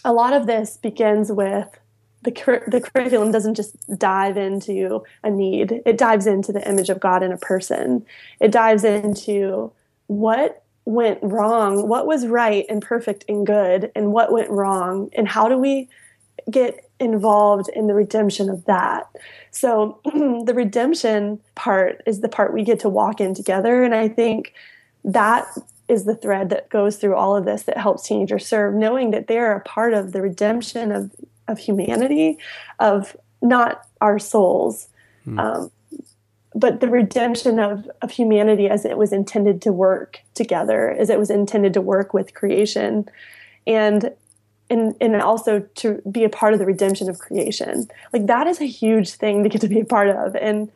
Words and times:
a 0.03 0.13
lot 0.13 0.33
of 0.33 0.47
this 0.47 0.77
begins 0.77 1.31
with 1.31 1.79
the 2.23 2.31
cur- 2.31 2.65
the 2.67 2.81
curriculum 2.81 3.31
doesn't 3.31 3.55
just 3.55 3.75
dive 3.97 4.37
into 4.37 5.03
a 5.23 5.29
need; 5.29 5.81
it 5.85 5.97
dives 5.97 6.27
into 6.27 6.51
the 6.51 6.67
image 6.67 6.89
of 6.89 6.99
God 6.99 7.23
in 7.23 7.31
a 7.31 7.37
person. 7.37 8.05
It 8.41 8.51
dives 8.51 8.83
into 8.83 9.71
what 10.07 10.59
went 10.86 11.19
wrong, 11.21 11.88
what 11.88 12.07
was 12.07 12.25
right 12.25 12.65
and 12.69 12.82
perfect 12.82 13.25
and 13.27 13.45
good, 13.45 13.91
and 13.95 14.11
what 14.11 14.32
went 14.32 14.49
wrong, 14.49 15.09
and 15.13 15.27
how 15.27 15.47
do 15.47 15.57
we 15.57 15.89
get 16.49 16.89
involved 16.99 17.69
in 17.69 17.88
the 17.88 17.93
redemption 17.93 18.49
of 18.49 18.65
that. 18.65 19.07
So 19.51 19.99
the 20.05 20.53
redemption 20.55 21.39
part 21.55 22.01
is 22.05 22.21
the 22.21 22.30
part 22.30 22.53
we 22.53 22.63
get 22.63 22.80
to 22.82 22.89
walk 22.89 23.21
in 23.21 23.34
together, 23.34 23.84
and 23.84 23.93
I 23.93 24.07
think 24.07 24.53
that 25.03 25.47
is 25.88 26.05
the 26.05 26.15
thread 26.15 26.49
that 26.49 26.69
goes 26.69 26.97
through 26.97 27.15
all 27.15 27.36
of 27.36 27.45
this 27.45 27.63
that 27.63 27.77
helps 27.77 28.03
teenagers 28.03 28.45
serve, 28.45 28.75
knowing 28.75 29.11
that 29.11 29.27
they're 29.27 29.55
a 29.55 29.61
part 29.61 29.93
of 29.93 30.11
the 30.11 30.21
redemption 30.21 30.91
of 30.91 31.11
of 31.47 31.57
humanity, 31.57 32.38
of 32.80 33.17
not 33.41 33.88
our 34.01 34.19
souls, 34.19 34.88
hmm. 35.23 35.39
um, 35.39 35.71
but 36.55 36.79
the 36.79 36.89
redemption 36.89 37.59
of 37.59 37.89
of 38.01 38.11
humanity 38.11 38.67
as 38.69 38.85
it 38.85 38.97
was 38.97 39.13
intended 39.13 39.61
to 39.63 39.71
work 39.71 40.21
together, 40.33 40.91
as 40.91 41.09
it 41.09 41.19
was 41.19 41.29
intended 41.29 41.73
to 41.73 41.81
work 41.81 42.13
with 42.13 42.33
creation, 42.33 43.07
and 43.67 44.11
and 44.69 44.95
and 45.01 45.15
also 45.21 45.59
to 45.75 46.01
be 46.09 46.23
a 46.23 46.29
part 46.29 46.53
of 46.53 46.59
the 46.59 46.65
redemption 46.65 47.09
of 47.09 47.19
creation. 47.19 47.87
Like 48.13 48.27
that 48.27 48.47
is 48.47 48.61
a 48.61 48.65
huge 48.65 49.11
thing 49.11 49.43
to 49.43 49.49
get 49.49 49.61
to 49.61 49.67
be 49.67 49.79
a 49.79 49.85
part 49.85 50.09
of, 50.09 50.35
and 50.35 50.71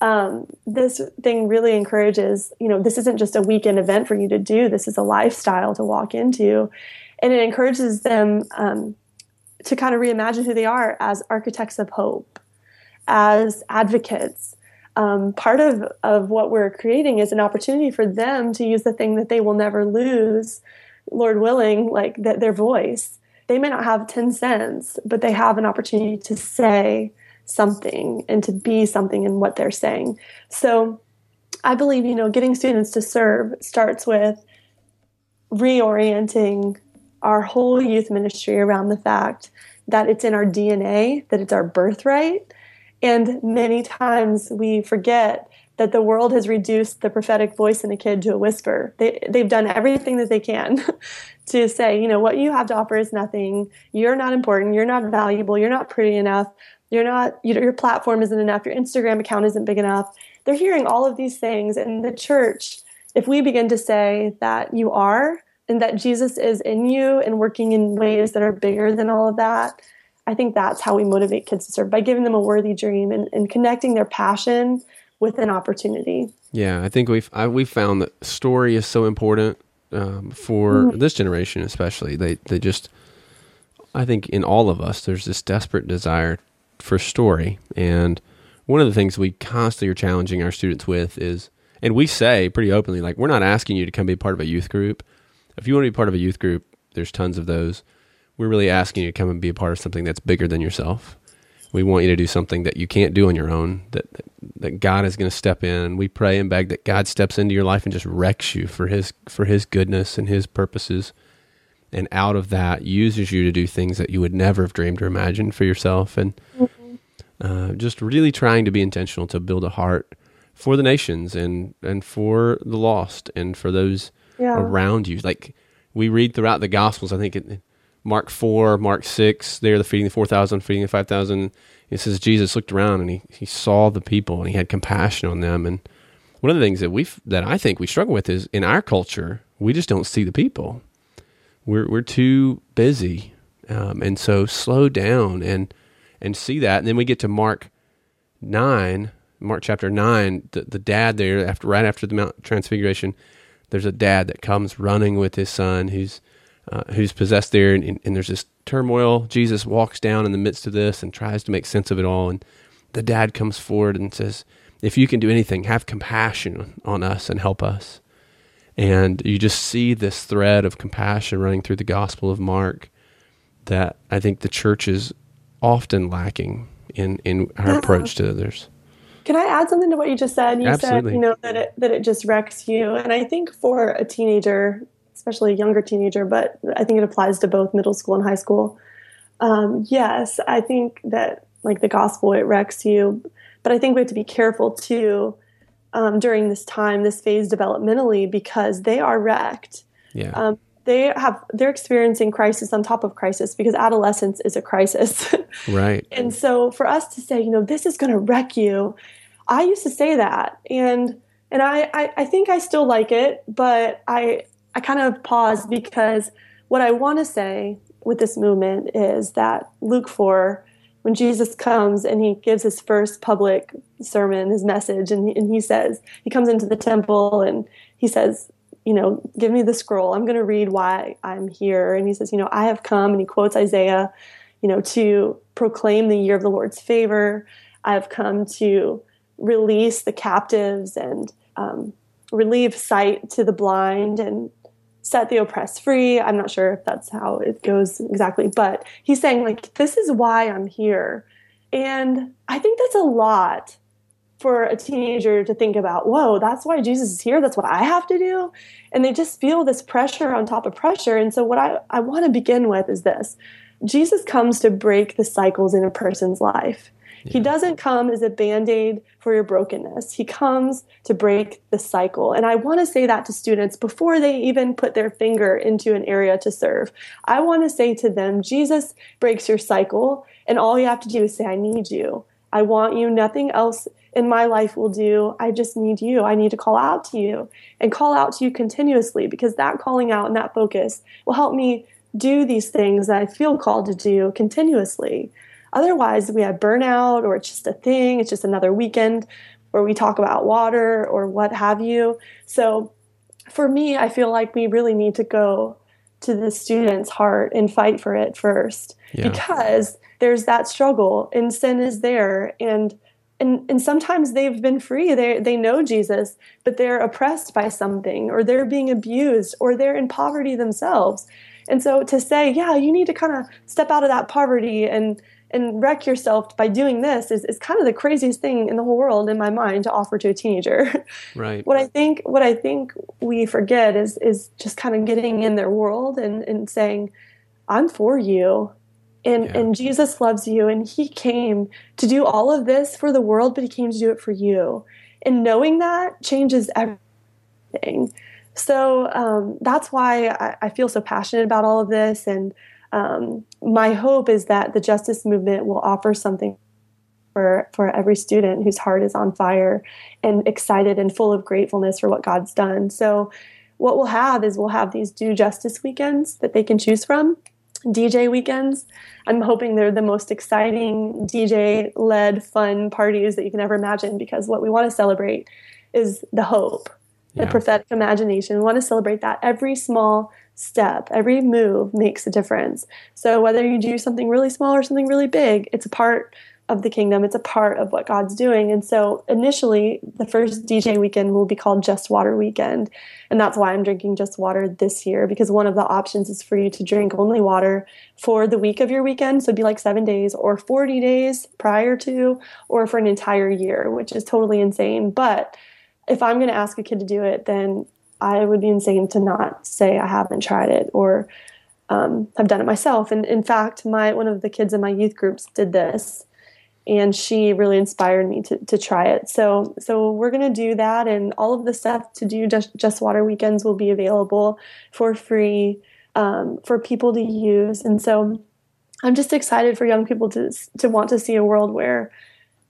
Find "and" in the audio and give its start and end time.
7.20-7.32, 28.28-28.42, 43.02-43.42, 61.78-62.04, 65.70-65.80, 67.20-67.38, 73.10-73.28, 73.32-73.50, 87.76-88.20, 91.82-91.94, 99.28-99.38, 106.38-106.48, 107.84-107.92, 110.16-110.26, 111.92-112.08, 116.16-116.40, 121.36-121.74, 121.82-122.02, 123.36-123.54, 133.00-133.10, 134.40-134.48, 135.66-135.80, 144.02-144.18, 145.42-145.72, 146.20-146.36, 146.78-146.88, 157.74-158.00, 158.04-158.14, 161.02-161.12, 162.30-162.44, 163.96-164.14, 167.28-167.40, 168.76-169.20, 182.94-183.12, 188.14-188.24, 206.10-206.34, 210.70-211.20, 211.50-211.60, 222.04-222.22, 225.10-225.28, 225.36-225.52, 227.40-227.66, 231.94-232.06, 233.12-233.20, 240.96-241.32, 244.20-244.50, 251.72-252.34, 258.92-259.04, 261.16-261.32, 272.32-272.46, 280.46-280.58, 287.80-287.92, 290.26-290.36, 307.54-307.72, 311.32-311.52, 312.60-312.98, 313.40-313.68, 313.70-313.80, 321.68-321.82, 324.86-325.22, 325.52-325.82, 336.18-336.42, 336.44-336.68, 339.24-339.44, 339.58-339.74, 340.68-340.86, 345.22-345.42, 352.26-352.54, 360.22-360.46, 360.98-361.14, 388.70-388.84, 393.28-393.40, 413.10-413.26, 416.86-417.14, 421.08-421.34, 427.82-428.00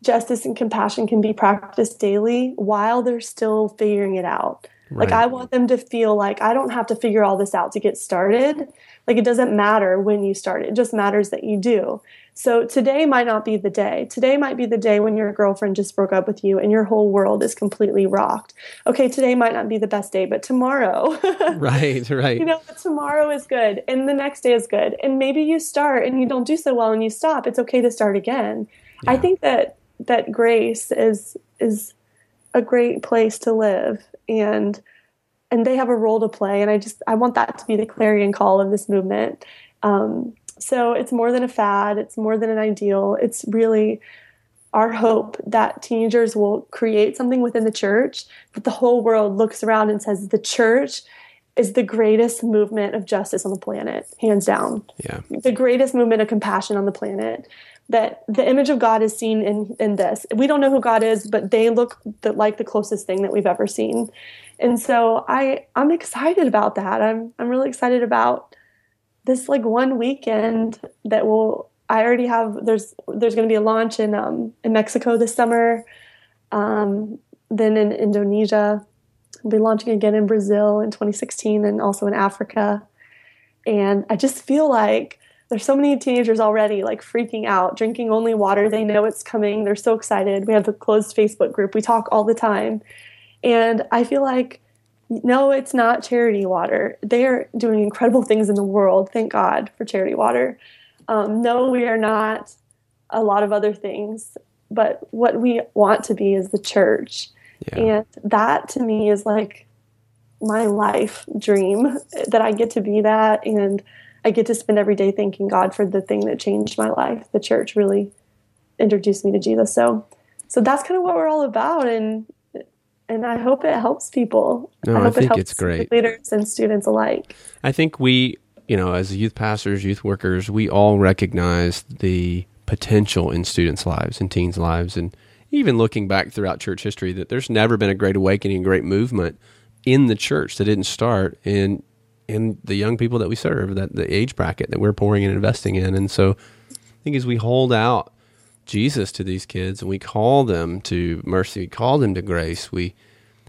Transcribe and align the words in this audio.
justice 0.03 0.47
and 0.47 0.57
compassion 0.57 1.07
can 1.07 1.21
be 1.21 1.35
practiced 1.35 2.01
daily 2.01 2.55
while 2.57 3.03
they're 3.03 3.21
still 3.21 3.69
figuring 3.69 4.15
it 4.15 4.25
out 4.25 4.67
Right. 4.91 5.09
Like 5.09 5.12
I 5.12 5.26
want 5.26 5.51
them 5.51 5.68
to 5.68 5.78
feel 5.78 6.16
like 6.16 6.43
I 6.43 6.53
don't 6.53 6.70
have 6.70 6.86
to 6.88 6.97
figure 6.97 7.22
all 7.22 7.36
this 7.36 7.55
out 7.55 7.72
to 7.72 7.80
get 7.80 7.97
started. 7.97 8.68
Like 9.07 9.16
it 9.16 9.24
doesn't 9.24 9.55
matter 9.55 10.01
when 10.01 10.24
you 10.24 10.34
start. 10.34 10.64
It 10.64 10.74
just 10.74 10.93
matters 10.93 11.30
that 11.30 11.45
you 11.45 11.59
do. 11.59 12.01
So 12.34 12.64
today 12.64 13.07
might 13.07 13.26
not 13.26 13.45
be 13.45 13.57
the 13.57 13.70
day. 13.70 14.07
Today 14.11 14.36
might 14.36 14.57
be 14.57 14.66
the 14.66 14.78
day 14.78 14.99
when 14.99 15.16
your 15.16 15.32
girlfriend 15.32 15.76
just 15.76 15.95
broke 15.95 16.12
up 16.12 16.26
with 16.26 16.43
you 16.43 16.59
and 16.59 16.72
your 16.72 16.84
whole 16.84 17.11
world 17.11 17.43
is 17.43 17.55
completely 17.55 18.07
rocked. 18.07 18.55
Okay, 18.86 19.09
today 19.09 19.34
might 19.34 19.53
not 19.53 19.68
be 19.68 19.78
the 19.78 19.86
best 19.86 20.12
day, 20.12 20.26
but 20.26 20.43
tomorrow. 20.43 21.18
right, 21.57 22.09
right. 22.11 22.38
You 22.38 22.47
know, 22.47 22.61
tomorrow 22.80 23.30
is 23.30 23.47
good 23.47 23.82
and 23.86 24.09
the 24.09 24.14
next 24.14 24.43
day 24.43 24.55
is 24.55 24.66
good. 24.66 24.97
And 25.03 25.18
maybe 25.18 25.43
you 25.43 25.61
start 25.61 26.05
and 26.07 26.20
you 26.20 26.28
don't 26.28 26.47
do 26.47 26.57
so 26.57 26.74
well 26.74 26.93
and 26.93 27.03
you 27.03 27.11
stop. 27.11 27.47
It's 27.47 27.59
okay 27.59 27.80
to 27.80 27.91
start 27.91 28.16
again. 28.16 28.66
Yeah. 29.05 29.12
I 29.12 29.16
think 29.18 29.41
that 29.41 29.76
that 30.01 30.32
grace 30.32 30.91
is 30.91 31.36
is 31.59 31.95
a 32.55 32.62
great 32.62 33.03
place 33.03 33.38
to 33.41 33.53
live 33.53 34.03
and 34.39 34.81
and 35.51 35.66
they 35.66 35.74
have 35.74 35.89
a 35.89 35.97
role 35.97 36.20
to 36.20 36.28
play 36.28 36.62
and 36.62 36.70
i 36.70 36.78
just 36.78 37.03
i 37.07 37.14
want 37.14 37.35
that 37.35 37.59
to 37.59 37.66
be 37.66 37.76
the 37.76 37.87
clarion 37.87 38.33
call 38.33 38.61
of 38.61 38.70
this 38.70 38.89
movement. 38.89 39.45
Um, 39.83 40.35
so 40.59 40.93
it's 40.93 41.11
more 41.11 41.33
than 41.33 41.43
a 41.43 41.49
fad 41.49 41.97
it's 41.97 42.18
more 42.18 42.37
than 42.37 42.51
an 42.51 42.59
ideal 42.59 43.16
it's 43.20 43.45
really 43.49 44.01
our 44.72 44.93
hope 44.93 45.37
that 45.47 45.83
teenagers 45.83 46.37
will 46.37 46.62
create 46.70 47.16
something 47.16 47.41
within 47.41 47.64
the 47.64 47.72
church 47.72 48.24
that 48.53 48.64
the 48.64 48.70
whole 48.70 49.03
world 49.03 49.37
looks 49.37 49.64
around 49.64 49.91
and 49.91 50.03
says 50.03 50.28
the 50.28 50.39
church 50.39 51.03
is 51.57 51.72
the 51.72 51.83
greatest 51.83 52.43
movement 52.45 52.95
of 52.95 53.05
justice 53.05 53.45
on 53.45 53.53
the 53.53 53.59
planet 53.59 54.07
hands 54.20 54.47
down. 54.47 54.85
Yeah. 55.05 55.20
The 55.31 55.53
greatest 55.53 55.95
movement 55.95 56.22
of 56.22 56.28
compassion 56.28 56.76
on 56.76 56.87
the 56.87 56.93
planet 56.93 57.49
that 57.91 58.22
the 58.28 58.49
image 58.49 58.70
of 58.70 58.78
God 58.78 59.03
is 59.03 59.16
seen 59.16 59.43
in 59.43 59.76
in 59.78 59.97
this. 59.97 60.24
We 60.34 60.47
don't 60.47 60.61
know 60.61 60.70
who 60.70 60.80
God 60.80 61.03
is, 61.03 61.26
but 61.26 61.51
they 61.51 61.70
look 61.70 62.01
the, 62.22 62.32
like 62.32 62.57
the 62.57 62.64
closest 62.64 63.07
thing 63.07 63.22
that 63.22 63.32
we've 63.32 63.47
ever 63.47 63.66
seen. 63.66 64.09
And 64.59 64.78
so 64.80 65.24
I 65.28 65.66
I'm 65.74 65.91
excited 65.91 66.47
about 66.47 66.76
that. 66.76 67.03
I'm 67.03 67.34
I'm 67.38 67.49
really 67.49 67.68
excited 67.68 68.03
about 68.03 68.55
this 69.24 69.49
like 69.49 69.64
one 69.64 69.99
weekend 69.99 70.80
that 71.05 71.26
will 71.26 71.68
I 71.88 72.03
already 72.03 72.26
have 72.26 72.64
there's 72.64 72.95
there's 73.09 73.34
going 73.34 73.49
to 73.49 73.53
be 73.53 73.57
a 73.57 73.61
launch 73.61 73.99
in 73.99 74.14
um 74.14 74.55
in 74.62 74.72
Mexico 74.72 75.18
this 75.18 75.34
summer. 75.34 75.84
Um 76.53 77.18
then 77.51 77.76
in 77.76 77.93
Indonesia. 77.93 78.86
We'll 79.43 79.53
be 79.53 79.59
launching 79.59 79.93
again 79.93 80.14
in 80.14 80.26
Brazil 80.26 80.80
in 80.80 80.91
2016 80.91 81.64
and 81.64 81.80
also 81.80 82.07
in 82.07 82.14
Africa. 82.14 82.86
And 83.66 84.05
I 84.11 84.16
just 84.16 84.43
feel 84.43 84.68
like 84.68 85.20
there's 85.51 85.65
so 85.65 85.75
many 85.75 85.99
teenagers 85.99 86.39
already 86.39 86.85
like 86.85 87.03
freaking 87.03 87.45
out, 87.45 87.77
drinking 87.77 88.11
only 88.11 88.35
water. 88.35 88.71
They 88.71 88.85
know 88.85 89.05
it's 89.05 89.23
coming. 89.23 89.65
They're 89.65 89.75
so 89.75 89.95
excited. 89.95 90.47
We 90.47 90.55
have 90.55 90.65
the 90.65 90.73
closed 90.73 91.15
Facebook 91.17 91.53
group. 91.53 91.75
We 91.75 91.83
talk 91.83 92.09
all 92.13 92.23
the 92.23 92.35
time. 92.35 92.81
And 93.43 93.83
I 93.91 94.05
feel 94.05 94.23
like, 94.23 94.61
no, 95.09 95.51
it's 95.51 95.75
not 95.75 96.05
charity 96.05 96.47
water. 96.47 96.97
They 97.03 97.27
are 97.27 97.49
doing 97.57 97.83
incredible 97.83 98.23
things 98.23 98.49
in 98.49 98.55
the 98.55 98.63
world. 98.63 99.11
Thank 99.13 99.33
God 99.33 99.73
for 99.77 99.85
charity 99.85 100.15
water. 100.15 100.57
Um, 101.09 101.43
no, 101.43 101.69
we 101.69 101.85
are 101.87 101.99
not 101.99 102.55
a 103.11 103.25
lot 103.25 103.43
of 103.43 103.53
other 103.53 103.75
things, 103.75 104.39
but 104.71 105.09
what 105.11 105.41
we 105.41 105.63
want 105.75 106.05
to 106.05 106.15
be 106.15 106.35
is 106.35 106.51
the 106.51 106.59
church. 106.59 107.29
Yeah. 107.67 107.79
And 107.79 108.07
that 108.23 108.69
to 108.71 108.81
me 108.81 109.11
is 109.11 109.27
like 109.27 109.67
my 110.41 110.67
life 110.67 111.27
dream 111.37 111.99
that 112.29 112.41
I 112.41 112.53
get 112.53 112.71
to 112.71 112.81
be 112.81 113.01
that 113.01 113.45
and 113.45 113.83
I 114.25 114.31
get 114.31 114.47
to 114.47 114.55
spend 114.55 114.79
every 114.79 114.95
day 114.95 115.11
thanking 115.12 115.49
God 115.49 115.75
for 115.75 115.87
the 115.87 116.01
thing 116.01 116.27
that 116.27 116.39
changed 116.39 116.77
my 116.79 116.91
life. 116.91 117.27
The 117.33 117.41
church 117.41 117.77
really 117.77 118.12
introduced 118.79 119.25
me 119.25 119.33
to 119.33 119.39
Jesus. 119.39 119.75
So 119.75 120.07
so 120.49 120.61
that's 120.61 120.83
kind 120.83 120.99
of 120.99 121.05
what 121.05 121.14
we're 121.14 121.29
all 121.29 121.43
about 121.43 121.87
and 121.87 122.27
and 123.11 123.27
I 123.27 123.39
hope 123.39 123.64
it 123.64 123.75
helps 123.75 124.09
people. 124.09 124.71
No, 124.87 124.97
I, 124.97 125.03
hope 125.03 125.14
think 125.14 125.25
it 125.25 125.29
helps 125.29 125.41
it's 125.41 125.55
great. 125.55 125.91
Leaders 125.91 126.31
and 126.31 126.47
students 126.47 126.87
alike. 126.87 127.35
I 127.64 127.73
think 127.73 127.99
we, 127.99 128.39
you 128.68 128.77
know, 128.77 128.95
as 128.95 129.14
youth 129.16 129.35
pastors, 129.35 129.85
youth 129.85 130.05
workers, 130.05 130.49
we 130.49 130.68
all 130.71 130.99
recognize 130.99 131.83
the 131.83 132.47
potential 132.66 133.33
in 133.33 133.45
students' 133.45 133.85
lives 133.85 134.21
and 134.21 134.31
teens' 134.31 134.57
lives, 134.57 134.97
and 134.97 135.16
even 135.51 135.77
looking 135.77 136.07
back 136.07 136.31
throughout 136.31 136.61
church 136.61 136.85
history, 136.85 137.12
that 137.14 137.31
there's 137.31 137.51
never 137.51 137.77
been 137.77 137.91
a 137.91 137.97
great 137.97 138.14
awakening, 138.14 138.62
great 138.62 138.85
movement 138.85 139.41
in 139.85 140.07
the 140.07 140.14
church 140.14 140.57
that 140.57 140.66
didn't 140.66 140.85
start 140.85 141.37
in 141.43 141.83
in 142.35 142.59
the 142.64 142.74
young 142.74 142.97
people 142.97 143.18
that 143.18 143.28
we 143.28 143.37
serve, 143.37 143.74
that 143.74 143.95
the 143.95 144.12
age 144.12 144.37
bracket 144.37 144.70
that 144.70 144.81
we're 144.81 144.93
pouring 144.93 145.24
and 145.24 145.35
investing 145.35 145.74
in, 145.74 145.95
and 145.95 146.11
so 146.11 146.37
I 146.70 147.03
think 147.05 147.16
as 147.16 147.26
we 147.26 147.37
hold 147.37 147.72
out 147.72 148.12
Jesus 148.66 149.11
to 149.12 149.24
these 149.24 149.47
kids 149.47 149.83
and 149.83 149.89
we 149.89 149.99
call 149.99 150.45
them 150.45 150.81
to 150.83 151.22
mercy, 151.24 151.61
we 151.61 151.66
call 151.66 151.99
them 151.99 152.14
to 152.14 152.22
grace, 152.22 152.70
we 152.70 152.95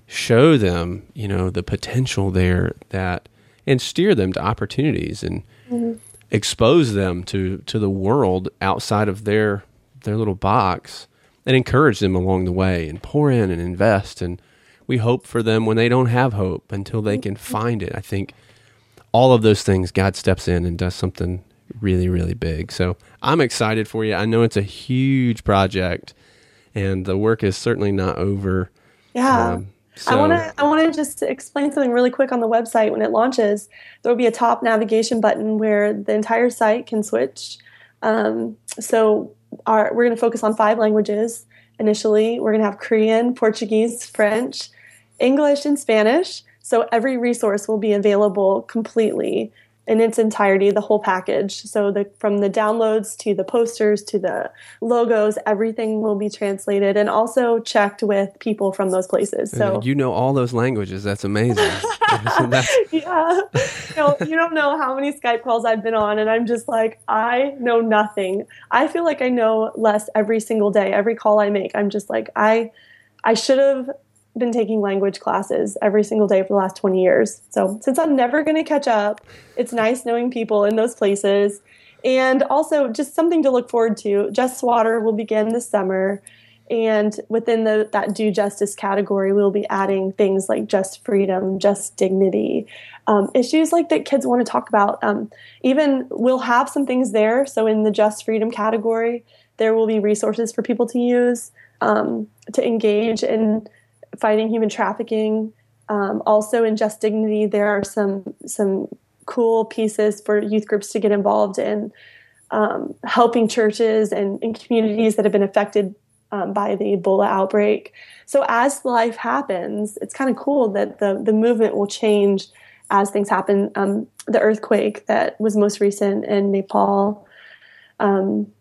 show 0.08 0.58
them, 0.58 1.06
you 1.14 1.28
know, 1.28 1.50
the 1.50 1.64
potential 1.64 2.32
there 2.32 2.74
that 2.90 3.30
and 3.68 3.82
steer 3.82 4.16
them 4.16 4.34
to 4.34 4.44
opportunities 4.44 5.24
and 5.24 5.44
mm-hmm. 5.70 5.94
expose 6.32 6.94
them 6.94 7.24
to 7.26 7.60
to 7.60 7.78
the 7.78 7.90
world 7.90 8.50
outside 8.62 9.08
of 9.08 9.24
their 9.26 9.64
their 10.04 10.18
little 10.18 10.36
box 10.36 11.08
and 11.46 11.56
encourage 11.56 12.00
them 12.00 12.16
along 12.16 12.46
the 12.46 12.52
way 12.52 12.90
and 12.90 13.04
pour 13.04 13.30
in 13.32 13.52
and 13.52 13.62
invest 13.62 14.22
and 14.22 14.42
we 14.88 14.98
hope 14.98 15.26
for 15.26 15.42
them 15.42 15.66
when 15.66 15.78
they 15.78 15.88
don't 15.88 16.08
have 16.08 16.34
hope 16.34 16.72
until 16.72 17.02
they 17.02 17.18
can 17.18 17.38
find 17.38 17.82
it. 17.82 17.94
I 17.96 18.02
think 18.02 18.34
all 19.12 19.34
of 19.34 19.42
those 19.42 19.64
things 19.64 19.92
God 19.92 20.16
steps 20.16 20.48
in 20.48 20.66
and 20.66 20.78
does 20.78 20.96
something 20.96 21.44
really, 21.80 22.10
really 22.10 22.34
big. 22.34 22.72
So 22.72 22.98
I'm 23.22 23.42
excited 23.42 23.88
for 23.88 24.04
you. 24.04 24.14
I 24.14 24.26
know 24.26 24.44
it's 24.44 24.58
a 24.58 24.62
huge 24.62 25.44
project, 25.44 26.14
and 26.74 27.06
the 27.06 27.18
work 27.18 27.44
is 27.44 27.58
certainly 27.58 27.92
not 27.92 28.18
over. 28.18 28.72
Yeah. 29.14 29.54
Um, 29.54 29.68
so. 29.96 30.12
I 30.12 30.16
want 30.16 30.32
to 30.32 30.54
I 30.58 30.64
want 30.64 30.86
to 30.86 30.96
just 30.96 31.22
explain 31.22 31.72
something 31.72 31.92
really 31.92 32.10
quick 32.10 32.32
on 32.32 32.40
the 32.40 32.48
website 32.48 32.92
when 32.92 33.02
it 33.02 33.12
launches. 33.12 33.70
There 34.02 34.12
will 34.12 34.18
be 34.18 34.26
a 34.26 34.32
top 34.32 34.64
navigation 34.64 35.22
button 35.22 35.58
where 35.58 35.94
the 35.94 36.14
entire 36.14 36.50
site 36.50 36.88
can 36.88 37.04
switch. 37.04 37.58
Um, 38.02 38.58
so 38.80 39.36
our, 39.66 39.92
we're 39.94 40.06
going 40.06 40.16
to 40.16 40.20
focus 40.20 40.44
on 40.44 40.56
five 40.56 40.78
languages 40.78 41.46
initially. 41.78 42.40
We're 42.40 42.52
going 42.52 42.62
to 42.62 42.66
have 42.66 42.80
Korean, 42.80 43.36
Portuguese, 43.36 44.06
French, 44.06 44.70
English, 45.20 45.66
and 45.66 45.78
Spanish. 45.78 46.44
So 46.72 46.88
every 46.90 47.18
resource 47.18 47.68
will 47.68 47.80
be 47.80 47.92
available 47.92 48.62
completely 48.62 49.52
in 49.88 50.00
its 50.00 50.18
entirety, 50.18 50.72
the 50.72 50.80
whole 50.80 51.00
package. 51.00 51.64
So 51.64 51.92
the 51.92 52.10
from 52.18 52.38
the 52.38 52.50
downloads 52.50 53.18
to 53.18 53.34
the 53.34 53.44
posters 53.44 54.02
to 54.04 54.18
the 54.18 54.50
logos, 54.80 55.38
everything 55.46 56.00
will 56.00 56.16
be 56.16 56.30
translated 56.30 56.96
and 56.96 57.10
also 57.10 57.60
checked 57.60 58.04
with 58.04 58.40
people 58.40 58.72
from 58.72 58.92
those 58.92 59.06
places. 59.06 59.52
So 59.52 59.82
you 59.84 59.96
know 59.96 60.14
all 60.14 60.32
those 60.32 60.54
languages. 60.54 61.04
That's 61.04 61.26
amazing. 61.26 61.58
That's... 62.50 62.78
yeah, 62.94 63.42
you, 63.90 63.96
know, 63.98 64.16
you 64.22 64.38
don't 64.38 64.54
know 64.54 64.78
how 64.78 64.96
many 64.96 65.12
Skype 65.12 65.44
calls 65.44 65.66
I've 65.66 65.84
been 65.84 65.94
on, 65.94 66.20
and 66.20 66.30
I'm 66.30 66.46
just 66.46 66.70
like, 66.70 67.02
I 67.10 67.54
know 67.60 67.82
nothing. 67.82 68.46
I 68.72 68.88
feel 68.88 69.04
like 69.04 69.22
I 69.22 69.28
know 69.28 69.74
less 69.76 70.10
every 70.16 70.40
single 70.40 70.72
day. 70.72 70.94
Every 70.94 71.16
call 71.16 71.42
I 71.42 71.50
make, 71.50 71.72
I'm 71.76 71.90
just 71.90 72.10
like, 72.10 72.30
I, 72.38 72.72
I 73.26 73.34
should 73.34 73.60
have 73.60 73.90
been 74.38 74.52
taking 74.52 74.82
language 74.82 75.20
classes 75.20 75.78
every 75.82 76.04
single 76.04 76.28
day 76.28 76.42
for 76.42 76.50
the 76.50 76.56
last 76.56 76.78
20 76.78 77.02
years. 77.02 77.42
So, 77.50 77.80
since 77.82 78.00
I'm 78.00 78.16
never 78.16 78.44
going 78.44 78.58
to 78.58 78.64
catch 78.64 78.88
up, 78.88 79.22
it's 79.58 79.74
nice 79.74 80.06
knowing 80.06 80.32
people 80.32 80.64
in 80.66 80.76
those 80.76 80.96
places. 80.96 81.62
And 82.04 82.44
also, 82.44 82.88
just 82.88 83.14
something 83.14 83.44
to 83.44 83.52
look 83.52 83.70
forward 83.70 83.98
to. 83.98 84.32
Just 84.32 84.64
Water 84.64 85.00
will 85.00 85.14
begin 85.14 85.50
this 85.50 85.68
summer. 85.70 86.22
And 86.70 87.20
within 87.28 87.66
the, 87.66 87.90
that 87.92 88.16
do 88.16 88.32
justice 88.32 88.74
category, 88.76 89.34
we'll 89.34 89.52
be 89.52 89.68
adding 89.68 90.14
things 90.14 90.48
like 90.48 90.68
just 90.68 91.04
freedom, 91.04 91.60
just 91.60 91.98
dignity, 91.98 92.66
um, 93.08 93.30
issues 93.36 93.74
like 93.74 93.90
that 93.90 94.06
kids 94.06 94.26
want 94.26 94.46
to 94.46 94.50
talk 94.50 94.70
about. 94.70 95.04
Um, 95.04 95.30
even 95.64 96.08
we'll 96.10 96.40
have 96.40 96.70
some 96.70 96.86
things 96.86 97.12
there. 97.12 97.46
So, 97.46 97.68
in 97.68 97.84
the 97.84 97.92
just 97.92 98.24
freedom 98.24 98.50
category, 98.50 99.26
there 99.58 99.76
will 99.76 99.88
be 99.88 100.00
resources 100.00 100.54
for 100.54 100.62
people 100.62 100.88
to 100.88 101.00
use 101.00 101.52
um, 101.82 102.28
to 102.54 102.66
engage 102.66 103.24
in 103.24 103.68
fighting 104.20 104.50
human 104.50 104.70
trafficking. 104.70 105.54
Um, 105.90 106.22
also, 106.26 106.64
in 106.64 106.78
Just 106.78 107.02
Dignity, 107.02 107.46
there 107.46 107.68
are 107.68 107.84
some 107.84 108.34
some 108.46 108.88
cool 109.26 109.66
pieces 109.66 110.22
for 110.22 110.42
youth 110.42 110.68
groups 110.68 110.90
to 110.90 111.00
get 111.00 111.12
involved 111.12 111.60
in, 111.60 111.92
um, 112.52 112.94
helping 113.04 113.48
churches 113.48 114.12
and, 114.12 114.42
and, 114.42 114.60
communities 114.60 115.16
that 115.16 115.26
have 115.26 115.32
been 115.32 115.44
affected 115.44 115.96
um, 116.32 116.54
by 116.54 116.76
the 116.76 116.98
Ebola 116.98 117.28
outbreak. 117.28 117.94
So, 118.26 118.46
as 118.48 118.84
life 118.84 119.16
happens, 119.16 119.98
it's 120.02 120.14
kind 120.14 120.30
of 120.30 120.36
cool 120.36 120.70
that 120.70 121.00
the 121.00 121.22
the 121.22 121.34
movement 121.34 121.76
will 121.76 121.88
change 121.88 122.48
as 122.90 123.10
things 123.10 123.30
happen. 123.30 123.72
Um, 123.76 124.08
the 124.28 124.40
earthquake 124.40 125.08
that 125.08 125.40
was 125.40 125.58
most 125.58 125.80
recent 125.80 126.26
in 126.26 126.52
Nepal 126.52 127.28
um, 128.02 128.52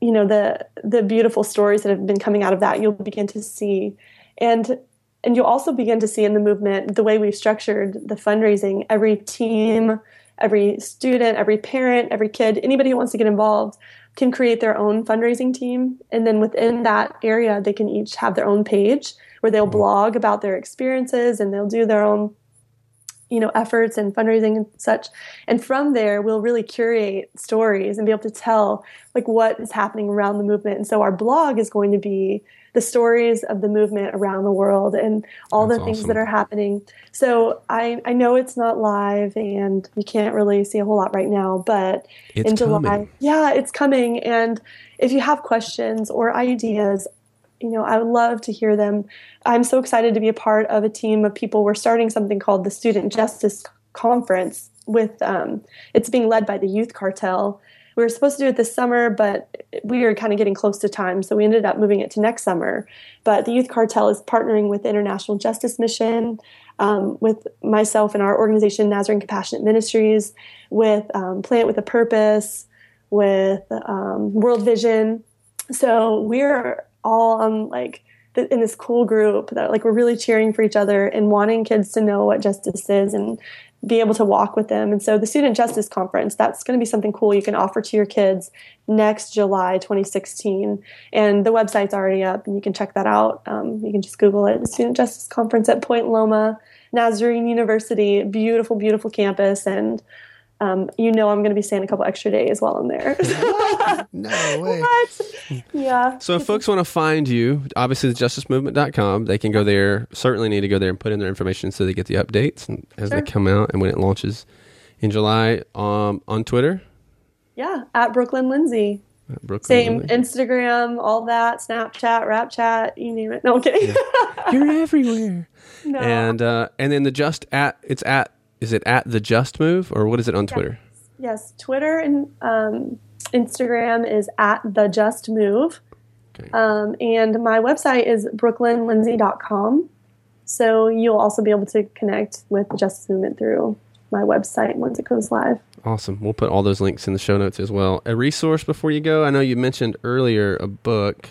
you 0.00 0.12
know 0.12 0.26
the 0.26 0.64
the 0.84 1.02
beautiful 1.02 1.42
stories 1.42 1.82
that 1.82 1.88
have 1.88 2.06
been 2.06 2.18
coming 2.18 2.44
out 2.44 2.52
of 2.52 2.60
that 2.60 2.80
you'll 2.80 2.92
begin 2.92 3.26
to 3.26 3.42
see 3.42 3.96
and 4.38 4.78
and 5.22 5.36
you'll 5.36 5.46
also 5.46 5.72
begin 5.72 6.00
to 6.00 6.08
see 6.08 6.24
in 6.24 6.34
the 6.34 6.40
movement 6.40 6.96
the 6.96 7.02
way 7.02 7.16
we've 7.16 7.34
structured 7.34 7.94
the 8.06 8.14
fundraising 8.14 8.84
every 8.90 9.16
team 9.16 10.00
every 10.38 10.78
student 10.80 11.38
every 11.38 11.56
parent 11.56 12.10
every 12.10 12.28
kid 12.28 12.58
anybody 12.62 12.90
who 12.90 12.96
wants 12.96 13.12
to 13.12 13.18
get 13.18 13.26
involved 13.26 13.78
can 14.16 14.30
create 14.30 14.60
their 14.60 14.76
own 14.76 15.04
fundraising 15.04 15.52
team. 15.52 15.98
And 16.12 16.26
then 16.26 16.40
within 16.40 16.82
that 16.84 17.16
area 17.22 17.60
they 17.60 17.72
can 17.72 17.88
each 17.88 18.16
have 18.16 18.34
their 18.34 18.46
own 18.46 18.64
page 18.64 19.14
where 19.40 19.50
they'll 19.50 19.64
mm-hmm. 19.64 19.72
blog 19.72 20.16
about 20.16 20.40
their 20.40 20.56
experiences 20.56 21.40
and 21.40 21.52
they'll 21.52 21.68
do 21.68 21.86
their 21.86 22.04
own 22.04 22.34
you 23.30 23.40
know 23.40 23.50
efforts 23.54 23.96
and 23.98 24.14
fundraising 24.14 24.56
and 24.56 24.66
such. 24.76 25.08
And 25.48 25.64
from 25.64 25.94
there 25.94 26.22
we'll 26.22 26.40
really 26.40 26.62
curate 26.62 27.30
stories 27.36 27.98
and 27.98 28.06
be 28.06 28.12
able 28.12 28.22
to 28.22 28.30
tell 28.30 28.84
like 29.14 29.26
what 29.26 29.58
is 29.58 29.72
happening 29.72 30.08
around 30.08 30.38
the 30.38 30.44
movement. 30.44 30.76
And 30.76 30.86
so 30.86 31.02
our 31.02 31.12
blog 31.12 31.58
is 31.58 31.70
going 31.70 31.90
to 31.92 31.98
be 31.98 32.42
the 32.74 32.80
stories 32.80 33.42
of 33.44 33.60
the 33.60 33.68
movement 33.68 34.14
around 34.14 34.44
the 34.44 34.52
world 34.52 34.94
and 34.94 35.24
all 35.50 35.66
That's 35.66 35.78
the 35.78 35.84
things 35.84 35.98
awesome. 35.98 36.08
that 36.08 36.16
are 36.16 36.26
happening. 36.26 36.82
So 37.12 37.62
I, 37.68 38.02
I 38.04 38.12
know 38.12 38.34
it's 38.34 38.56
not 38.56 38.78
live 38.78 39.36
and 39.36 39.88
you 39.96 40.04
can't 40.04 40.34
really 40.34 40.64
see 40.64 40.80
a 40.80 40.84
whole 40.84 40.96
lot 40.96 41.14
right 41.14 41.28
now, 41.28 41.62
but 41.64 42.06
it's 42.34 42.50
in 42.50 42.56
July, 42.56 42.82
coming. 42.82 43.08
yeah, 43.20 43.52
it's 43.52 43.70
coming. 43.70 44.18
And 44.22 44.60
if 44.98 45.12
you 45.12 45.20
have 45.20 45.42
questions 45.42 46.10
or 46.10 46.34
ideas, 46.34 47.06
you 47.60 47.70
know, 47.70 47.84
I 47.84 47.98
would 47.98 48.12
love 48.12 48.40
to 48.42 48.52
hear 48.52 48.76
them. 48.76 49.04
I'm 49.46 49.64
so 49.64 49.78
excited 49.78 50.12
to 50.14 50.20
be 50.20 50.28
a 50.28 50.34
part 50.34 50.66
of 50.66 50.84
a 50.84 50.88
team 50.88 51.24
of 51.24 51.34
people. 51.34 51.64
We're 51.64 51.74
starting 51.74 52.10
something 52.10 52.38
called 52.38 52.64
the 52.64 52.70
Student 52.70 53.12
Justice 53.12 53.64
Conference 53.92 54.70
with 54.86 55.22
um, 55.22 55.62
it's 55.94 56.10
being 56.10 56.28
led 56.28 56.44
by 56.44 56.58
the 56.58 56.66
Youth 56.66 56.92
Cartel 56.92 57.60
we 57.96 58.02
were 58.02 58.08
supposed 58.08 58.38
to 58.38 58.44
do 58.44 58.48
it 58.48 58.56
this 58.56 58.74
summer, 58.74 59.10
but 59.10 59.66
we 59.84 60.02
were 60.02 60.14
kind 60.14 60.32
of 60.32 60.38
getting 60.38 60.54
close 60.54 60.78
to 60.78 60.88
time, 60.88 61.22
so 61.22 61.36
we 61.36 61.44
ended 61.44 61.64
up 61.64 61.78
moving 61.78 62.00
it 62.00 62.10
to 62.12 62.20
next 62.20 62.42
summer. 62.42 62.86
But 63.22 63.44
the 63.44 63.52
Youth 63.52 63.68
Cartel 63.68 64.08
is 64.08 64.22
partnering 64.22 64.68
with 64.68 64.82
the 64.82 64.88
International 64.88 65.38
Justice 65.38 65.78
Mission, 65.78 66.38
um, 66.78 67.18
with 67.20 67.46
myself 67.62 68.14
and 68.14 68.22
our 68.22 68.36
organization, 68.36 68.88
Nazarene 68.88 69.20
Compassionate 69.20 69.64
Ministries, 69.64 70.34
with 70.70 71.04
um, 71.14 71.42
Plant 71.42 71.66
with 71.66 71.78
a 71.78 71.82
Purpose, 71.82 72.66
with 73.10 73.62
um, 73.86 74.32
World 74.32 74.64
Vision. 74.64 75.22
So 75.70 76.20
we're 76.22 76.84
all 77.04 77.40
on 77.40 77.68
like 77.68 78.02
in 78.36 78.60
this 78.60 78.74
cool 78.74 79.04
group 79.04 79.50
that 79.50 79.70
like 79.70 79.84
we're 79.84 79.92
really 79.92 80.16
cheering 80.16 80.52
for 80.52 80.62
each 80.62 80.74
other 80.74 81.06
and 81.06 81.30
wanting 81.30 81.64
kids 81.64 81.92
to 81.92 82.00
know 82.00 82.24
what 82.24 82.40
justice 82.40 82.90
is 82.90 83.14
and 83.14 83.38
be 83.86 84.00
able 84.00 84.14
to 84.14 84.24
walk 84.24 84.56
with 84.56 84.68
them. 84.68 84.92
And 84.92 85.02
so 85.02 85.18
the 85.18 85.26
Student 85.26 85.56
Justice 85.56 85.88
Conference, 85.88 86.34
that's 86.34 86.62
going 86.62 86.78
to 86.78 86.82
be 86.82 86.88
something 86.88 87.12
cool 87.12 87.34
you 87.34 87.42
can 87.42 87.54
offer 87.54 87.80
to 87.80 87.96
your 87.96 88.06
kids 88.06 88.50
next 88.86 89.32
July 89.32 89.78
2016. 89.78 90.82
And 91.12 91.44
the 91.44 91.52
website's 91.52 91.94
already 91.94 92.22
up 92.22 92.46
and 92.46 92.54
you 92.54 92.62
can 92.62 92.72
check 92.72 92.94
that 92.94 93.06
out. 93.06 93.42
Um, 93.46 93.80
you 93.84 93.92
can 93.92 94.02
just 94.02 94.18
Google 94.18 94.46
it. 94.46 94.60
The 94.60 94.68
Student 94.68 94.96
Justice 94.96 95.26
Conference 95.26 95.68
at 95.68 95.82
Point 95.82 96.08
Loma, 96.08 96.58
Nazarene 96.92 97.46
University, 97.46 98.22
beautiful, 98.22 98.76
beautiful 98.76 99.10
campus. 99.10 99.66
And 99.66 100.02
um, 100.60 100.90
you 100.98 101.12
know 101.12 101.28
I'm 101.28 101.38
going 101.38 101.50
to 101.50 101.54
be 101.54 101.62
staying 101.62 101.82
a 101.82 101.86
couple 101.86 102.04
extra 102.04 102.30
days 102.30 102.60
while 102.60 102.76
I'm 102.76 102.88
there. 102.88 103.16
no 104.12 104.60
way. 104.60 104.80
What? 104.80 105.32
Yeah. 105.72 106.18
So 106.18 106.36
if 106.36 106.44
folks 106.44 106.68
want 106.68 106.78
to 106.78 106.84
find 106.84 107.28
you, 107.28 107.62
obviously 107.76 108.10
the 108.10 108.14
justicemovement.com, 108.14 109.26
they 109.26 109.38
can 109.38 109.52
go 109.52 109.64
there, 109.64 110.06
certainly 110.12 110.48
need 110.48 110.60
to 110.60 110.68
go 110.68 110.78
there 110.78 110.90
and 110.90 110.98
put 110.98 111.12
in 111.12 111.18
their 111.18 111.28
information 111.28 111.70
so 111.70 111.84
they 111.84 111.94
get 111.94 112.06
the 112.06 112.14
updates 112.14 112.68
and 112.68 112.86
as 112.96 113.08
sure. 113.08 113.20
they 113.20 113.30
come 113.30 113.46
out 113.46 113.70
and 113.72 113.82
when 113.82 113.90
it 113.90 113.98
launches 113.98 114.46
in 115.00 115.10
July 115.10 115.62
um, 115.74 116.22
on 116.28 116.44
Twitter. 116.44 116.82
Yeah, 117.56 117.84
at 117.94 118.12
Brooklyn 118.12 118.48
Lindsey. 118.48 119.02
Brooklyn 119.42 119.66
Same 119.66 119.98
Lindsey. 119.98 120.14
Instagram, 120.14 120.98
all 120.98 121.24
that, 121.26 121.60
Snapchat, 121.60 122.26
Rap 122.26 122.50
Chat, 122.50 122.96
you 122.98 123.12
name 123.12 123.32
it. 123.32 123.42
No, 123.42 123.56
I'm 123.56 123.62
kidding. 123.62 123.94
You're 124.52 124.82
everywhere. 124.82 125.48
no. 125.84 125.98
And 125.98 126.42
uh, 126.42 126.68
and 126.78 126.92
then 126.92 127.04
the 127.04 127.10
just 127.10 127.46
at 127.52 127.78
it's 127.82 128.02
at 128.02 128.33
is 128.60 128.72
it 128.72 128.82
at 128.86 129.08
the 129.08 129.20
just 129.20 129.60
move 129.60 129.92
or 129.94 130.06
what 130.06 130.20
is 130.20 130.28
it 130.28 130.34
on 130.34 130.46
Twitter? 130.46 130.78
yes, 131.18 131.52
Twitter 131.58 131.98
and 131.98 132.30
um, 132.42 132.98
Instagram 133.32 134.10
is 134.10 134.28
at 134.38 134.60
the 134.64 134.88
Just 134.88 135.28
Move. 135.28 135.80
Okay. 136.38 136.50
Um, 136.52 136.96
and 137.00 137.42
my 137.42 137.60
website 137.60 138.06
is 138.06 138.26
brooklynlindsey.com. 138.34 139.88
So 140.44 140.88
you'll 140.88 141.16
also 141.18 141.42
be 141.42 141.50
able 141.50 141.66
to 141.66 141.84
connect 141.94 142.42
with 142.50 142.68
the 142.68 142.76
Justice 142.76 143.08
Movement 143.08 143.38
through 143.38 143.76
my 144.10 144.20
website 144.20 144.76
once 144.76 144.98
it 144.98 145.06
goes 145.06 145.30
live. 145.30 145.58
Awesome. 145.84 146.18
We'll 146.20 146.34
put 146.34 146.50
all 146.50 146.62
those 146.62 146.80
links 146.80 147.06
in 147.06 147.12
the 147.12 147.18
show 147.18 147.36
notes 147.38 147.58
as 147.60 147.70
well. 147.70 148.02
A 148.04 148.14
resource 148.16 148.64
before 148.64 148.90
you 148.90 149.00
go. 149.00 149.24
I 149.24 149.30
know 149.30 149.40
you 149.40 149.56
mentioned 149.56 149.96
earlier 150.04 150.56
a 150.56 150.66
book. 150.66 151.28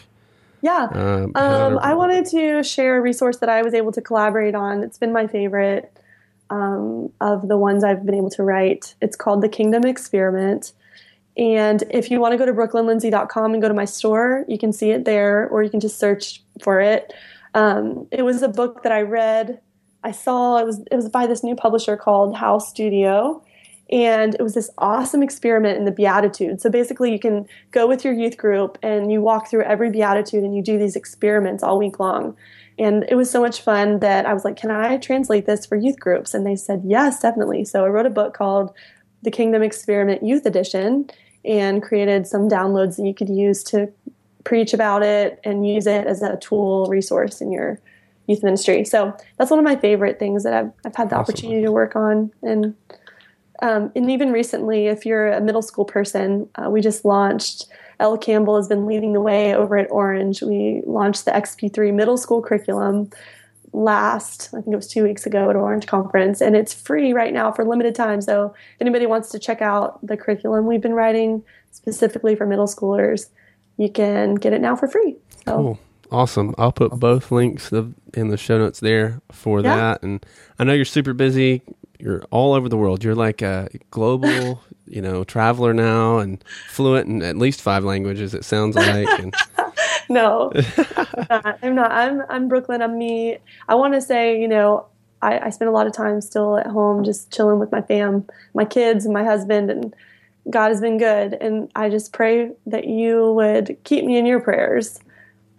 Yeah. 0.61 0.87
Um, 0.91 1.31
Um, 1.35 1.79
I 1.79 1.93
wanted 1.93 2.25
to 2.27 2.63
share 2.63 2.97
a 2.97 3.01
resource 3.01 3.37
that 3.37 3.49
I 3.49 3.61
was 3.61 3.73
able 3.73 3.91
to 3.91 4.01
collaborate 4.01 4.55
on. 4.55 4.83
It's 4.83 4.97
been 4.97 5.11
my 5.11 5.27
favorite 5.27 5.91
um, 6.53 7.11
of 7.19 7.47
the 7.47 7.57
ones 7.57 7.83
I've 7.83 8.05
been 8.05 8.13
able 8.13 8.29
to 8.31 8.43
write. 8.43 8.93
It's 9.01 9.15
called 9.15 9.41
The 9.41 9.49
Kingdom 9.49 9.85
Experiment. 9.85 10.73
And 11.35 11.83
if 11.89 12.11
you 12.11 12.19
want 12.19 12.33
to 12.33 12.37
go 12.37 12.45
to 12.45 12.53
brooklynlindsey.com 12.53 13.53
and 13.53 13.61
go 13.61 13.67
to 13.67 13.73
my 13.73 13.85
store, 13.85 14.45
you 14.47 14.59
can 14.59 14.71
see 14.71 14.91
it 14.91 15.03
there, 15.03 15.49
or 15.49 15.63
you 15.63 15.71
can 15.71 15.79
just 15.79 15.97
search 15.97 16.43
for 16.61 16.79
it. 16.79 17.11
Um, 17.55 18.07
it 18.11 18.21
was 18.21 18.43
a 18.43 18.47
book 18.47 18.83
that 18.83 18.91
I 18.91 19.01
read. 19.01 19.61
I 20.03 20.11
saw 20.11 20.57
it 20.57 20.65
was 20.65 20.81
it 20.91 20.95
was 20.95 21.09
by 21.09 21.25
this 21.25 21.43
new 21.43 21.55
publisher 21.55 21.97
called 21.97 22.35
House 22.35 22.69
Studio, 22.69 23.43
and 23.89 24.35
it 24.35 24.43
was 24.43 24.53
this 24.53 24.69
awesome 24.77 25.23
experiment 25.23 25.79
in 25.79 25.85
the 25.85 25.91
Beatitudes. 25.91 26.61
So 26.61 26.69
basically, 26.69 27.11
you 27.11 27.19
can 27.19 27.47
go 27.71 27.87
with 27.87 28.05
your 28.05 28.13
youth 28.13 28.37
group 28.37 28.77
and 28.83 29.11
you 29.11 29.21
walk 29.21 29.49
through 29.49 29.63
every 29.63 29.89
Beatitude 29.89 30.43
and 30.43 30.55
you 30.55 30.61
do 30.61 30.77
these 30.77 30.95
experiments 30.95 31.63
all 31.63 31.79
week 31.79 31.99
long. 31.99 32.35
And 32.79 33.05
it 33.07 33.15
was 33.15 33.29
so 33.29 33.41
much 33.41 33.61
fun 33.61 33.99
that 33.99 34.25
I 34.25 34.33
was 34.33 34.43
like, 34.43 34.55
"Can 34.55 34.71
I 34.71 34.97
translate 34.97 35.45
this 35.45 35.65
for 35.65 35.75
youth 35.75 35.99
groups?" 35.99 36.33
And 36.33 36.45
they 36.45 36.55
said, 36.55 36.81
"Yes, 36.85 37.19
definitely." 37.19 37.65
So 37.65 37.85
I 37.85 37.89
wrote 37.89 38.05
a 38.05 38.09
book 38.11 38.33
called 38.33 38.73
The 39.21 39.31
Kingdom 39.31 39.61
Experiment 39.61 40.23
Youth 40.23 40.45
Edition 40.45 41.09
and 41.45 41.83
created 41.83 42.25
some 42.25 42.49
downloads 42.49 42.95
that 42.97 43.05
you 43.05 43.13
could 43.13 43.29
use 43.29 43.63
to 43.65 43.91
preach 44.43 44.73
about 44.73 45.03
it 45.03 45.39
and 45.43 45.67
use 45.67 45.87
it 45.87 46.07
as 46.07 46.21
a 46.21 46.37
tool 46.37 46.87
resource 46.87 47.41
in 47.41 47.51
your 47.51 47.79
youth 48.27 48.43
ministry. 48.43 48.85
So 48.85 49.15
that's 49.37 49.51
one 49.51 49.59
of 49.59 49.65
my 49.65 49.75
favorite 49.75 50.19
things 50.19 50.43
that 50.43 50.53
I've, 50.53 50.71
I've 50.85 50.95
had 50.95 51.09
the 51.09 51.15
Awesome. 51.15 51.33
opportunity 51.33 51.61
to 51.63 51.71
work 51.71 51.95
on. 51.95 52.31
And 52.41 52.75
um, 53.61 53.91
and 53.95 54.09
even 54.09 54.31
recently, 54.33 54.87
if 54.87 55.05
you're 55.05 55.31
a 55.31 55.39
middle 55.39 55.61
school 55.61 55.85
person, 55.85 56.49
uh, 56.55 56.69
we 56.69 56.81
just 56.81 57.05
launched. 57.05 57.67
Elle 57.99 58.17
Campbell 58.17 58.57
has 58.57 58.67
been 58.67 58.85
leading 58.85 59.13
the 59.13 59.21
way 59.21 59.53
over 59.55 59.77
at 59.77 59.89
Orange. 59.91 60.41
We 60.41 60.81
launched 60.85 61.25
the 61.25 61.31
XP3 61.31 61.93
middle 61.93 62.17
school 62.17 62.41
curriculum 62.41 63.09
last, 63.71 64.49
I 64.53 64.61
think 64.61 64.73
it 64.73 64.75
was 64.75 64.87
two 64.87 65.03
weeks 65.03 65.25
ago 65.25 65.49
at 65.49 65.55
Orange 65.55 65.87
Conference, 65.87 66.41
and 66.41 66.55
it's 66.55 66.73
free 66.73 67.11
right 67.13 67.33
now 67.33 67.51
for 67.51 67.65
limited 67.65 67.95
time. 67.95 68.21
So 68.21 68.53
if 68.75 68.81
anybody 68.81 69.05
wants 69.05 69.29
to 69.31 69.39
check 69.39 69.61
out 69.61 70.05
the 70.05 70.15
curriculum 70.15 70.67
we've 70.67 70.81
been 70.81 70.93
writing 70.93 71.43
specifically 71.71 72.35
for 72.35 72.45
middle 72.45 72.67
schoolers, 72.67 73.29
you 73.77 73.89
can 73.89 74.35
get 74.35 74.53
it 74.53 74.61
now 74.61 74.75
for 74.75 74.87
free. 74.87 75.15
So 75.45 75.55
Cool. 75.57 75.79
Awesome. 76.11 76.53
I'll 76.59 76.71
put 76.71 76.91
both 76.99 77.31
links 77.31 77.71
in 77.71 78.27
the 78.27 78.37
show 78.37 78.59
notes 78.59 78.79
there 78.79 79.21
for 79.31 79.61
Yeah. 79.61 79.75
that. 79.75 80.03
And 80.03 80.23
I 80.59 80.63
know 80.63 80.73
you're 80.73 80.85
super 80.85 81.13
busy. 81.13 81.63
You're 81.99 82.23
all 82.31 82.53
over 82.53 82.67
the 82.67 82.77
world. 82.77 83.03
You're 83.03 83.15
like 83.15 83.41
a 83.41 83.69
global, 83.91 84.61
you 84.85 85.01
know, 85.01 85.23
traveler 85.23 85.73
now 85.73 86.17
and 86.17 86.43
fluent 86.67 87.07
in 87.07 87.21
at 87.21 87.37
least 87.37 87.61
five 87.61 87.83
languages. 87.83 88.33
It 88.33 88.43
sounds 88.45 88.75
like. 88.75 89.07
And 89.19 89.33
no, 90.09 90.51
I'm 91.29 91.75
not. 91.75 91.91
I'm. 91.91 92.21
I'm 92.21 92.25
I'm 92.29 92.47
Brooklyn. 92.47 92.81
I'm 92.81 92.97
me. 92.97 93.37
I 93.67 93.75
want 93.75 93.93
to 93.93 94.01
say, 94.01 94.39
you 94.41 94.47
know, 94.47 94.87
I, 95.21 95.47
I 95.47 95.49
spend 95.49 95.69
a 95.69 95.71
lot 95.71 95.87
of 95.87 95.93
time 95.93 96.19
still 96.21 96.57
at 96.57 96.67
home, 96.67 97.03
just 97.03 97.31
chilling 97.31 97.57
with 97.57 97.71
my 97.71 97.81
fam, 97.81 98.27
my 98.53 98.65
kids, 98.65 99.05
and 99.05 99.13
my 99.13 99.23
husband, 99.23 99.71
and 99.71 99.95
God 100.49 100.69
has 100.69 100.81
been 100.81 100.97
good. 100.97 101.33
And 101.33 101.71
I 101.75 101.89
just 101.89 102.11
pray 102.11 102.51
that 102.65 102.85
you 102.85 103.31
would 103.33 103.77
keep 103.85 104.03
me 104.03 104.17
in 104.17 104.25
your 104.25 104.41
prayers. 104.41 104.99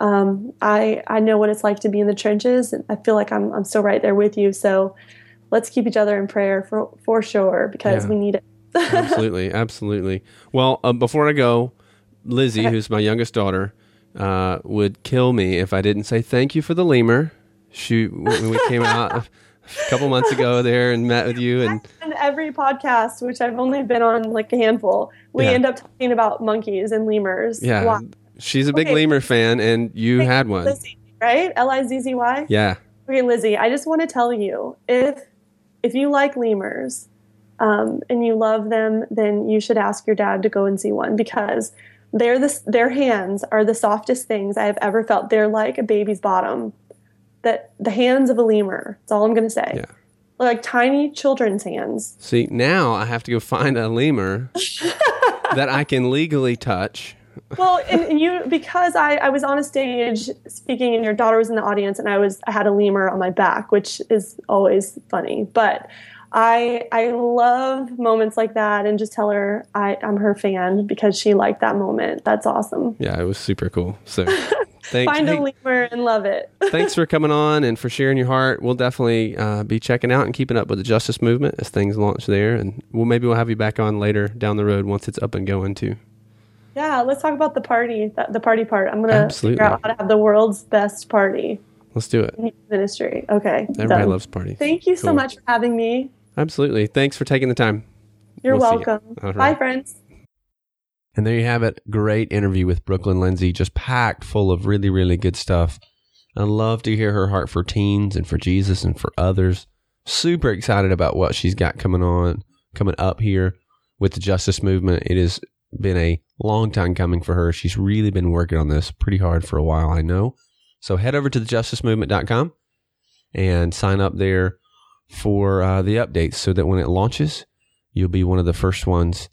Um, 0.01 0.53
I 0.61 1.03
I 1.07 1.21
know 1.21 1.39
what 1.39 1.49
it's 1.49 1.65
like 1.65 1.81
to 1.81 1.89
be 1.89 2.01
in 2.01 2.07
the 2.07 2.15
trenches, 2.15 2.73
and 2.73 2.85
I 2.89 2.97
feel 2.97 3.15
like 3.15 3.33
I'm 3.33 3.53
I'm 3.53 3.65
still 3.65 3.83
right 3.83 4.03
there 4.03 4.15
with 4.15 4.37
you. 4.37 4.53
So 4.53 4.95
let's 5.55 5.71
keep 5.71 5.87
each 5.87 5.97
other 5.97 6.19
in 6.21 6.27
prayer 6.27 6.63
for 6.69 6.91
for 7.05 7.23
sure 7.23 7.69
because 7.73 8.05
Yeah. 8.05 8.11
we 8.11 8.17
need 8.17 8.35
it. 8.35 8.45
absolutely, 8.75 9.53
absolutely. 9.53 10.23
Well, 10.53 10.81
uh, 10.83 10.93
before 10.93 11.29
I 11.29 11.33
go, 11.33 11.73
Lizzie, 12.25 12.65
who's 12.65 12.91
my 12.91 12.99
youngest 12.99 13.33
daughter, 13.35 13.73
uh, 14.17 14.59
would 14.65 15.03
kill 15.05 15.33
me 15.33 15.59
if 15.59 15.73
I 15.73 15.81
didn't 15.81 16.05
say 16.05 16.21
thank 16.23 16.55
you 16.57 16.63
for 16.63 16.75
the 16.75 16.85
lemur. 16.85 17.31
She 17.71 18.07
when 18.07 18.51
we 18.51 18.59
came 18.69 18.83
out 18.99 19.13
a 19.17 19.25
couple 19.91 20.09
months 20.09 20.33
ago 20.33 20.63
there 20.63 20.93
and 20.93 21.07
met 21.09 21.27
with 21.27 21.39
you, 21.39 21.63
and 21.63 21.81
in 22.05 22.13
every 22.15 22.51
podcast, 22.53 23.25
which 23.27 23.41
I've 23.41 23.59
only 23.59 23.83
been 23.85 24.03
on 24.03 24.25
like 24.33 24.53
a 24.53 24.57
handful, 24.57 25.11
we 25.33 25.45
Yeah. 25.45 25.53
end 25.53 25.67
up 25.67 25.77
talking 25.77 26.13
about 26.13 26.43
monkeys 26.43 26.91
and 26.93 27.07
lemurs. 27.07 27.63
yeah, 27.63 27.85
Why? 27.85 28.01
she's 28.39 28.67
a 28.69 28.73
big 28.73 28.89
Okay. 28.89 28.95
lemur 28.95 29.21
fan, 29.21 29.61
and 29.61 29.91
you 29.95 30.21
Hey, 30.21 30.27
had 30.27 30.49
one. 30.49 30.65
Lizzie, 30.65 30.99
right? 31.23 31.53
L 31.57 31.71
I 31.71 31.83
Z 31.85 32.01
Z 32.01 32.15
Y. 32.15 32.47
Yeah, 32.49 32.75
Okay, 33.09 33.23
Lizzie, 33.23 33.57
I 33.57 33.69
just 33.69 33.87
want 33.87 34.01
to 34.01 34.07
tell 34.09 34.33
you 34.33 34.77
if 34.89 35.15
if 35.85 35.95
you 35.95 36.11
like 36.11 36.35
lemurs 36.35 37.09
um, 37.61 38.01
and 38.09 38.25
you 38.27 38.35
love 38.35 38.71
them, 38.71 39.05
then 39.11 39.51
you 39.51 39.61
should 39.61 39.77
ask 39.77 40.07
your 40.07 40.17
dad 40.17 40.43
to 40.43 40.49
go 40.49 40.65
and 40.65 40.81
see 40.81 40.93
one 40.93 41.15
because 41.15 41.73
they're 42.13 42.39
the, 42.39 42.59
their 42.67 42.89
hands 42.89 43.45
are 43.53 43.65
the 43.65 43.75
softest 43.75 44.27
things 44.27 44.57
I 44.57 44.65
have 44.65 44.79
ever 44.81 45.05
felt. 45.05 45.29
They're 45.29 45.47
like 45.47 45.77
a 45.77 45.83
baby's 45.83 46.21
bottom. 46.21 46.73
That 47.43 47.73
the 47.79 47.91
hands 47.91 48.31
of 48.31 48.39
a 48.39 48.43
lemur. 48.43 48.99
That's 49.01 49.13
all 49.13 49.25
I'm 49.25 49.35
going 49.35 49.45
to 49.45 49.51
say. 49.51 49.73
Yeah. 49.77 49.85
Like 50.39 50.63
tiny 50.63 51.11
children's 51.11 51.65
hands. 51.65 52.17
See, 52.19 52.49
now 52.51 52.95
I 52.95 53.05
have 53.05 53.23
to 53.25 53.31
go 53.31 53.39
find 53.39 53.77
a 53.77 53.89
lemur 53.89 54.51
that 55.55 55.69
I 55.69 55.85
can 55.85 56.11
legally 56.11 56.57
touch. 56.57 57.15
Well 57.59 57.81
and, 57.91 58.01
and 58.03 58.21
you 58.21 58.43
because 58.49 58.95
I, 58.97 59.17
I 59.17 59.29
was 59.29 59.45
on 59.45 59.59
a 59.59 59.65
stage 59.65 60.29
speaking 60.49 60.95
and 60.95 61.05
your 61.05 61.15
daughter 61.15 61.39
was 61.39 61.51
in 61.51 61.57
the 61.57 61.63
audience 61.63 61.99
and 61.99 62.09
i 62.09 62.19
was 62.19 62.41
i 62.47 62.51
had 62.53 62.67
a 62.67 62.73
lemur 62.73 63.09
on 63.09 63.19
my 63.19 63.31
back 63.31 63.73
which 63.73 64.01
is 64.11 64.39
always 64.49 64.99
funny 65.09 65.47
but 65.53 65.89
i 66.33 66.83
i 66.93 67.11
love 67.11 67.99
moments 67.99 68.37
like 68.37 68.55
that 68.55 68.87
and 68.87 68.99
just 68.99 69.13
tell 69.13 69.31
her 69.31 69.65
I, 69.75 69.97
i'm 70.03 70.17
her 70.17 70.35
fan 70.35 70.87
because 70.87 71.19
she 71.19 71.35
liked 71.35 71.61
that 71.61 71.77
moment 71.77 72.25
that's 72.25 72.47
awesome 72.47 72.97
Yeah, 72.99 73.21
it 73.21 73.25
was 73.25 73.39
super 73.39 73.69
cool. 73.69 73.97
So, 74.05 74.25
thanks. 74.85 75.13
find 75.13 75.29
a 75.29 75.41
lemur 75.41 75.83
and 75.85 76.05
love 76.05 76.25
it 76.25 76.51
thanks 76.71 76.95
for 76.95 77.07
coming 77.07 77.31
on 77.31 77.63
and 77.65 77.79
for 77.79 77.89
sharing 77.89 78.17
your 78.19 78.27
heart. 78.27 78.63
We'll 78.63 78.75
definitely 78.75 79.37
uh, 79.37 79.63
be 79.63 79.79
checking 79.79 80.11
out 80.11 80.25
and 80.25 80.35
keeping 80.35 80.57
up 80.57 80.67
with 80.69 80.79
the 80.79 80.85
justice 80.85 81.23
movement 81.23 81.55
as 81.59 81.69
things 81.69 81.97
launch 81.97 82.27
there, 82.27 82.55
and 82.57 82.83
we'll 82.93 83.05
maybe 83.05 83.27
we'll 83.27 83.37
have 83.37 83.49
you 83.49 83.57
back 83.57 83.79
on 83.79 83.99
later 84.01 84.29
down 84.29 84.57
the 84.57 84.65
road 84.65 84.85
once 84.87 85.07
it's 85.09 85.19
up 85.23 85.35
and 85.35 85.47
going 85.47 85.75
too. 85.75 85.97
Yeah 86.77 87.01
let's 87.03 87.23
talk 87.23 87.35
about 87.35 87.55
the 87.55 87.61
party 87.61 88.11
the, 88.31 88.41
party 88.41 88.65
part 88.65 88.89
i'm 88.93 89.01
gonna 89.01 89.13
Absolutely. 89.15 89.57
figure 89.57 89.65
out 89.65 89.81
how 89.85 89.91
to 89.93 89.97
have 89.99 90.09
the 90.09 90.17
world's 90.17 90.63
best 90.65 91.09
party 91.09 91.61
Let's 91.95 92.09
do 92.09 92.21
it. 92.23 92.35
ministry 92.71 93.25
okay 93.29 93.67
Everybody 93.71 94.01
done. 94.03 94.09
loves 94.11 94.27
parties. 94.27 94.59
thank 94.59 94.87
you 94.87 94.97
so 94.97 95.13
much 95.13 95.35
for 95.37 95.43
having 95.47 95.77
me 95.77 96.11
Absolutely. 96.37 96.89
Thanks 96.89 97.17
for 97.17 97.25
taking 97.25 97.49
the 97.49 97.55
time. 97.55 97.85
you're 98.43 98.57
We'll 98.57 98.73
welcome 98.75 99.01
All 99.23 99.33
bye 99.33 99.55
friends 99.55 99.95
And 101.15 101.25
there 101.25 101.39
you 101.39 101.45
have 101.45 101.63
it. 101.63 101.79
Great 101.89 102.33
interview 102.33 102.67
with 102.67 102.85
Brooklyn 102.85 103.21
Lindsey, 103.21 103.53
just 103.53 103.75
packed 103.75 104.25
full 104.25 104.51
of 104.51 104.67
really, 104.67 104.91
really 104.91 105.17
good 105.17 105.37
stuff. 105.37 105.79
I 106.37 106.43
love 106.43 106.83
to 106.83 106.97
hear 106.97 107.13
her 107.13 107.29
heart 107.29 107.49
for 107.49 107.63
teens 107.63 108.17
and 108.17 108.27
for 108.27 108.37
Jesus 108.37 108.83
and 108.83 108.99
for 108.99 109.13
others. 109.17 109.69
Super 110.07 110.51
excited 110.51 110.91
about 110.91 111.15
what 111.17 111.37
she's 111.37 111.55
got 111.55 111.79
coming 111.79 112.03
on, 112.03 112.43
coming 112.75 112.97
up 112.99 113.21
here 113.21 113.55
with 114.01 114.15
the 114.15 114.21
justice 114.21 114.61
movement. 114.61 115.05
It 115.07 115.17
has 115.17 115.39
been 115.81 115.97
a 115.97 116.21
long 116.43 116.71
time 116.71 116.95
coming 116.95 117.23
for 117.23 117.35
her. 117.35 117.53
She's 117.53 117.77
really 117.77 118.11
been 118.11 118.31
working 118.31 118.59
on 118.59 118.69
this 118.69 118.91
pretty 118.91 119.19
hard 119.19 119.47
for 119.47 119.57
a 119.57 119.65
while, 119.65 119.91
I 119.91 120.03
know. 120.03 120.35
So 120.81 120.97
head 120.97 121.15
over 121.15 121.31
to 121.31 121.41
thejusticemovement.com 121.41 122.53
and 123.35 123.75
sign 123.75 124.01
up 124.01 124.17
there 124.17 124.59
for 125.09 125.63
uh, 125.63 125.83
the 125.83 125.97
updates 125.97 126.35
so 126.35 126.53
that 126.53 126.67
when 126.67 126.79
it 126.79 126.89
launches, 126.89 127.47
you'll 127.93 128.09
be 128.09 128.25
one 128.25 128.39
of 128.39 128.47
the 128.47 128.53
first 128.53 128.87
ones 128.87 129.29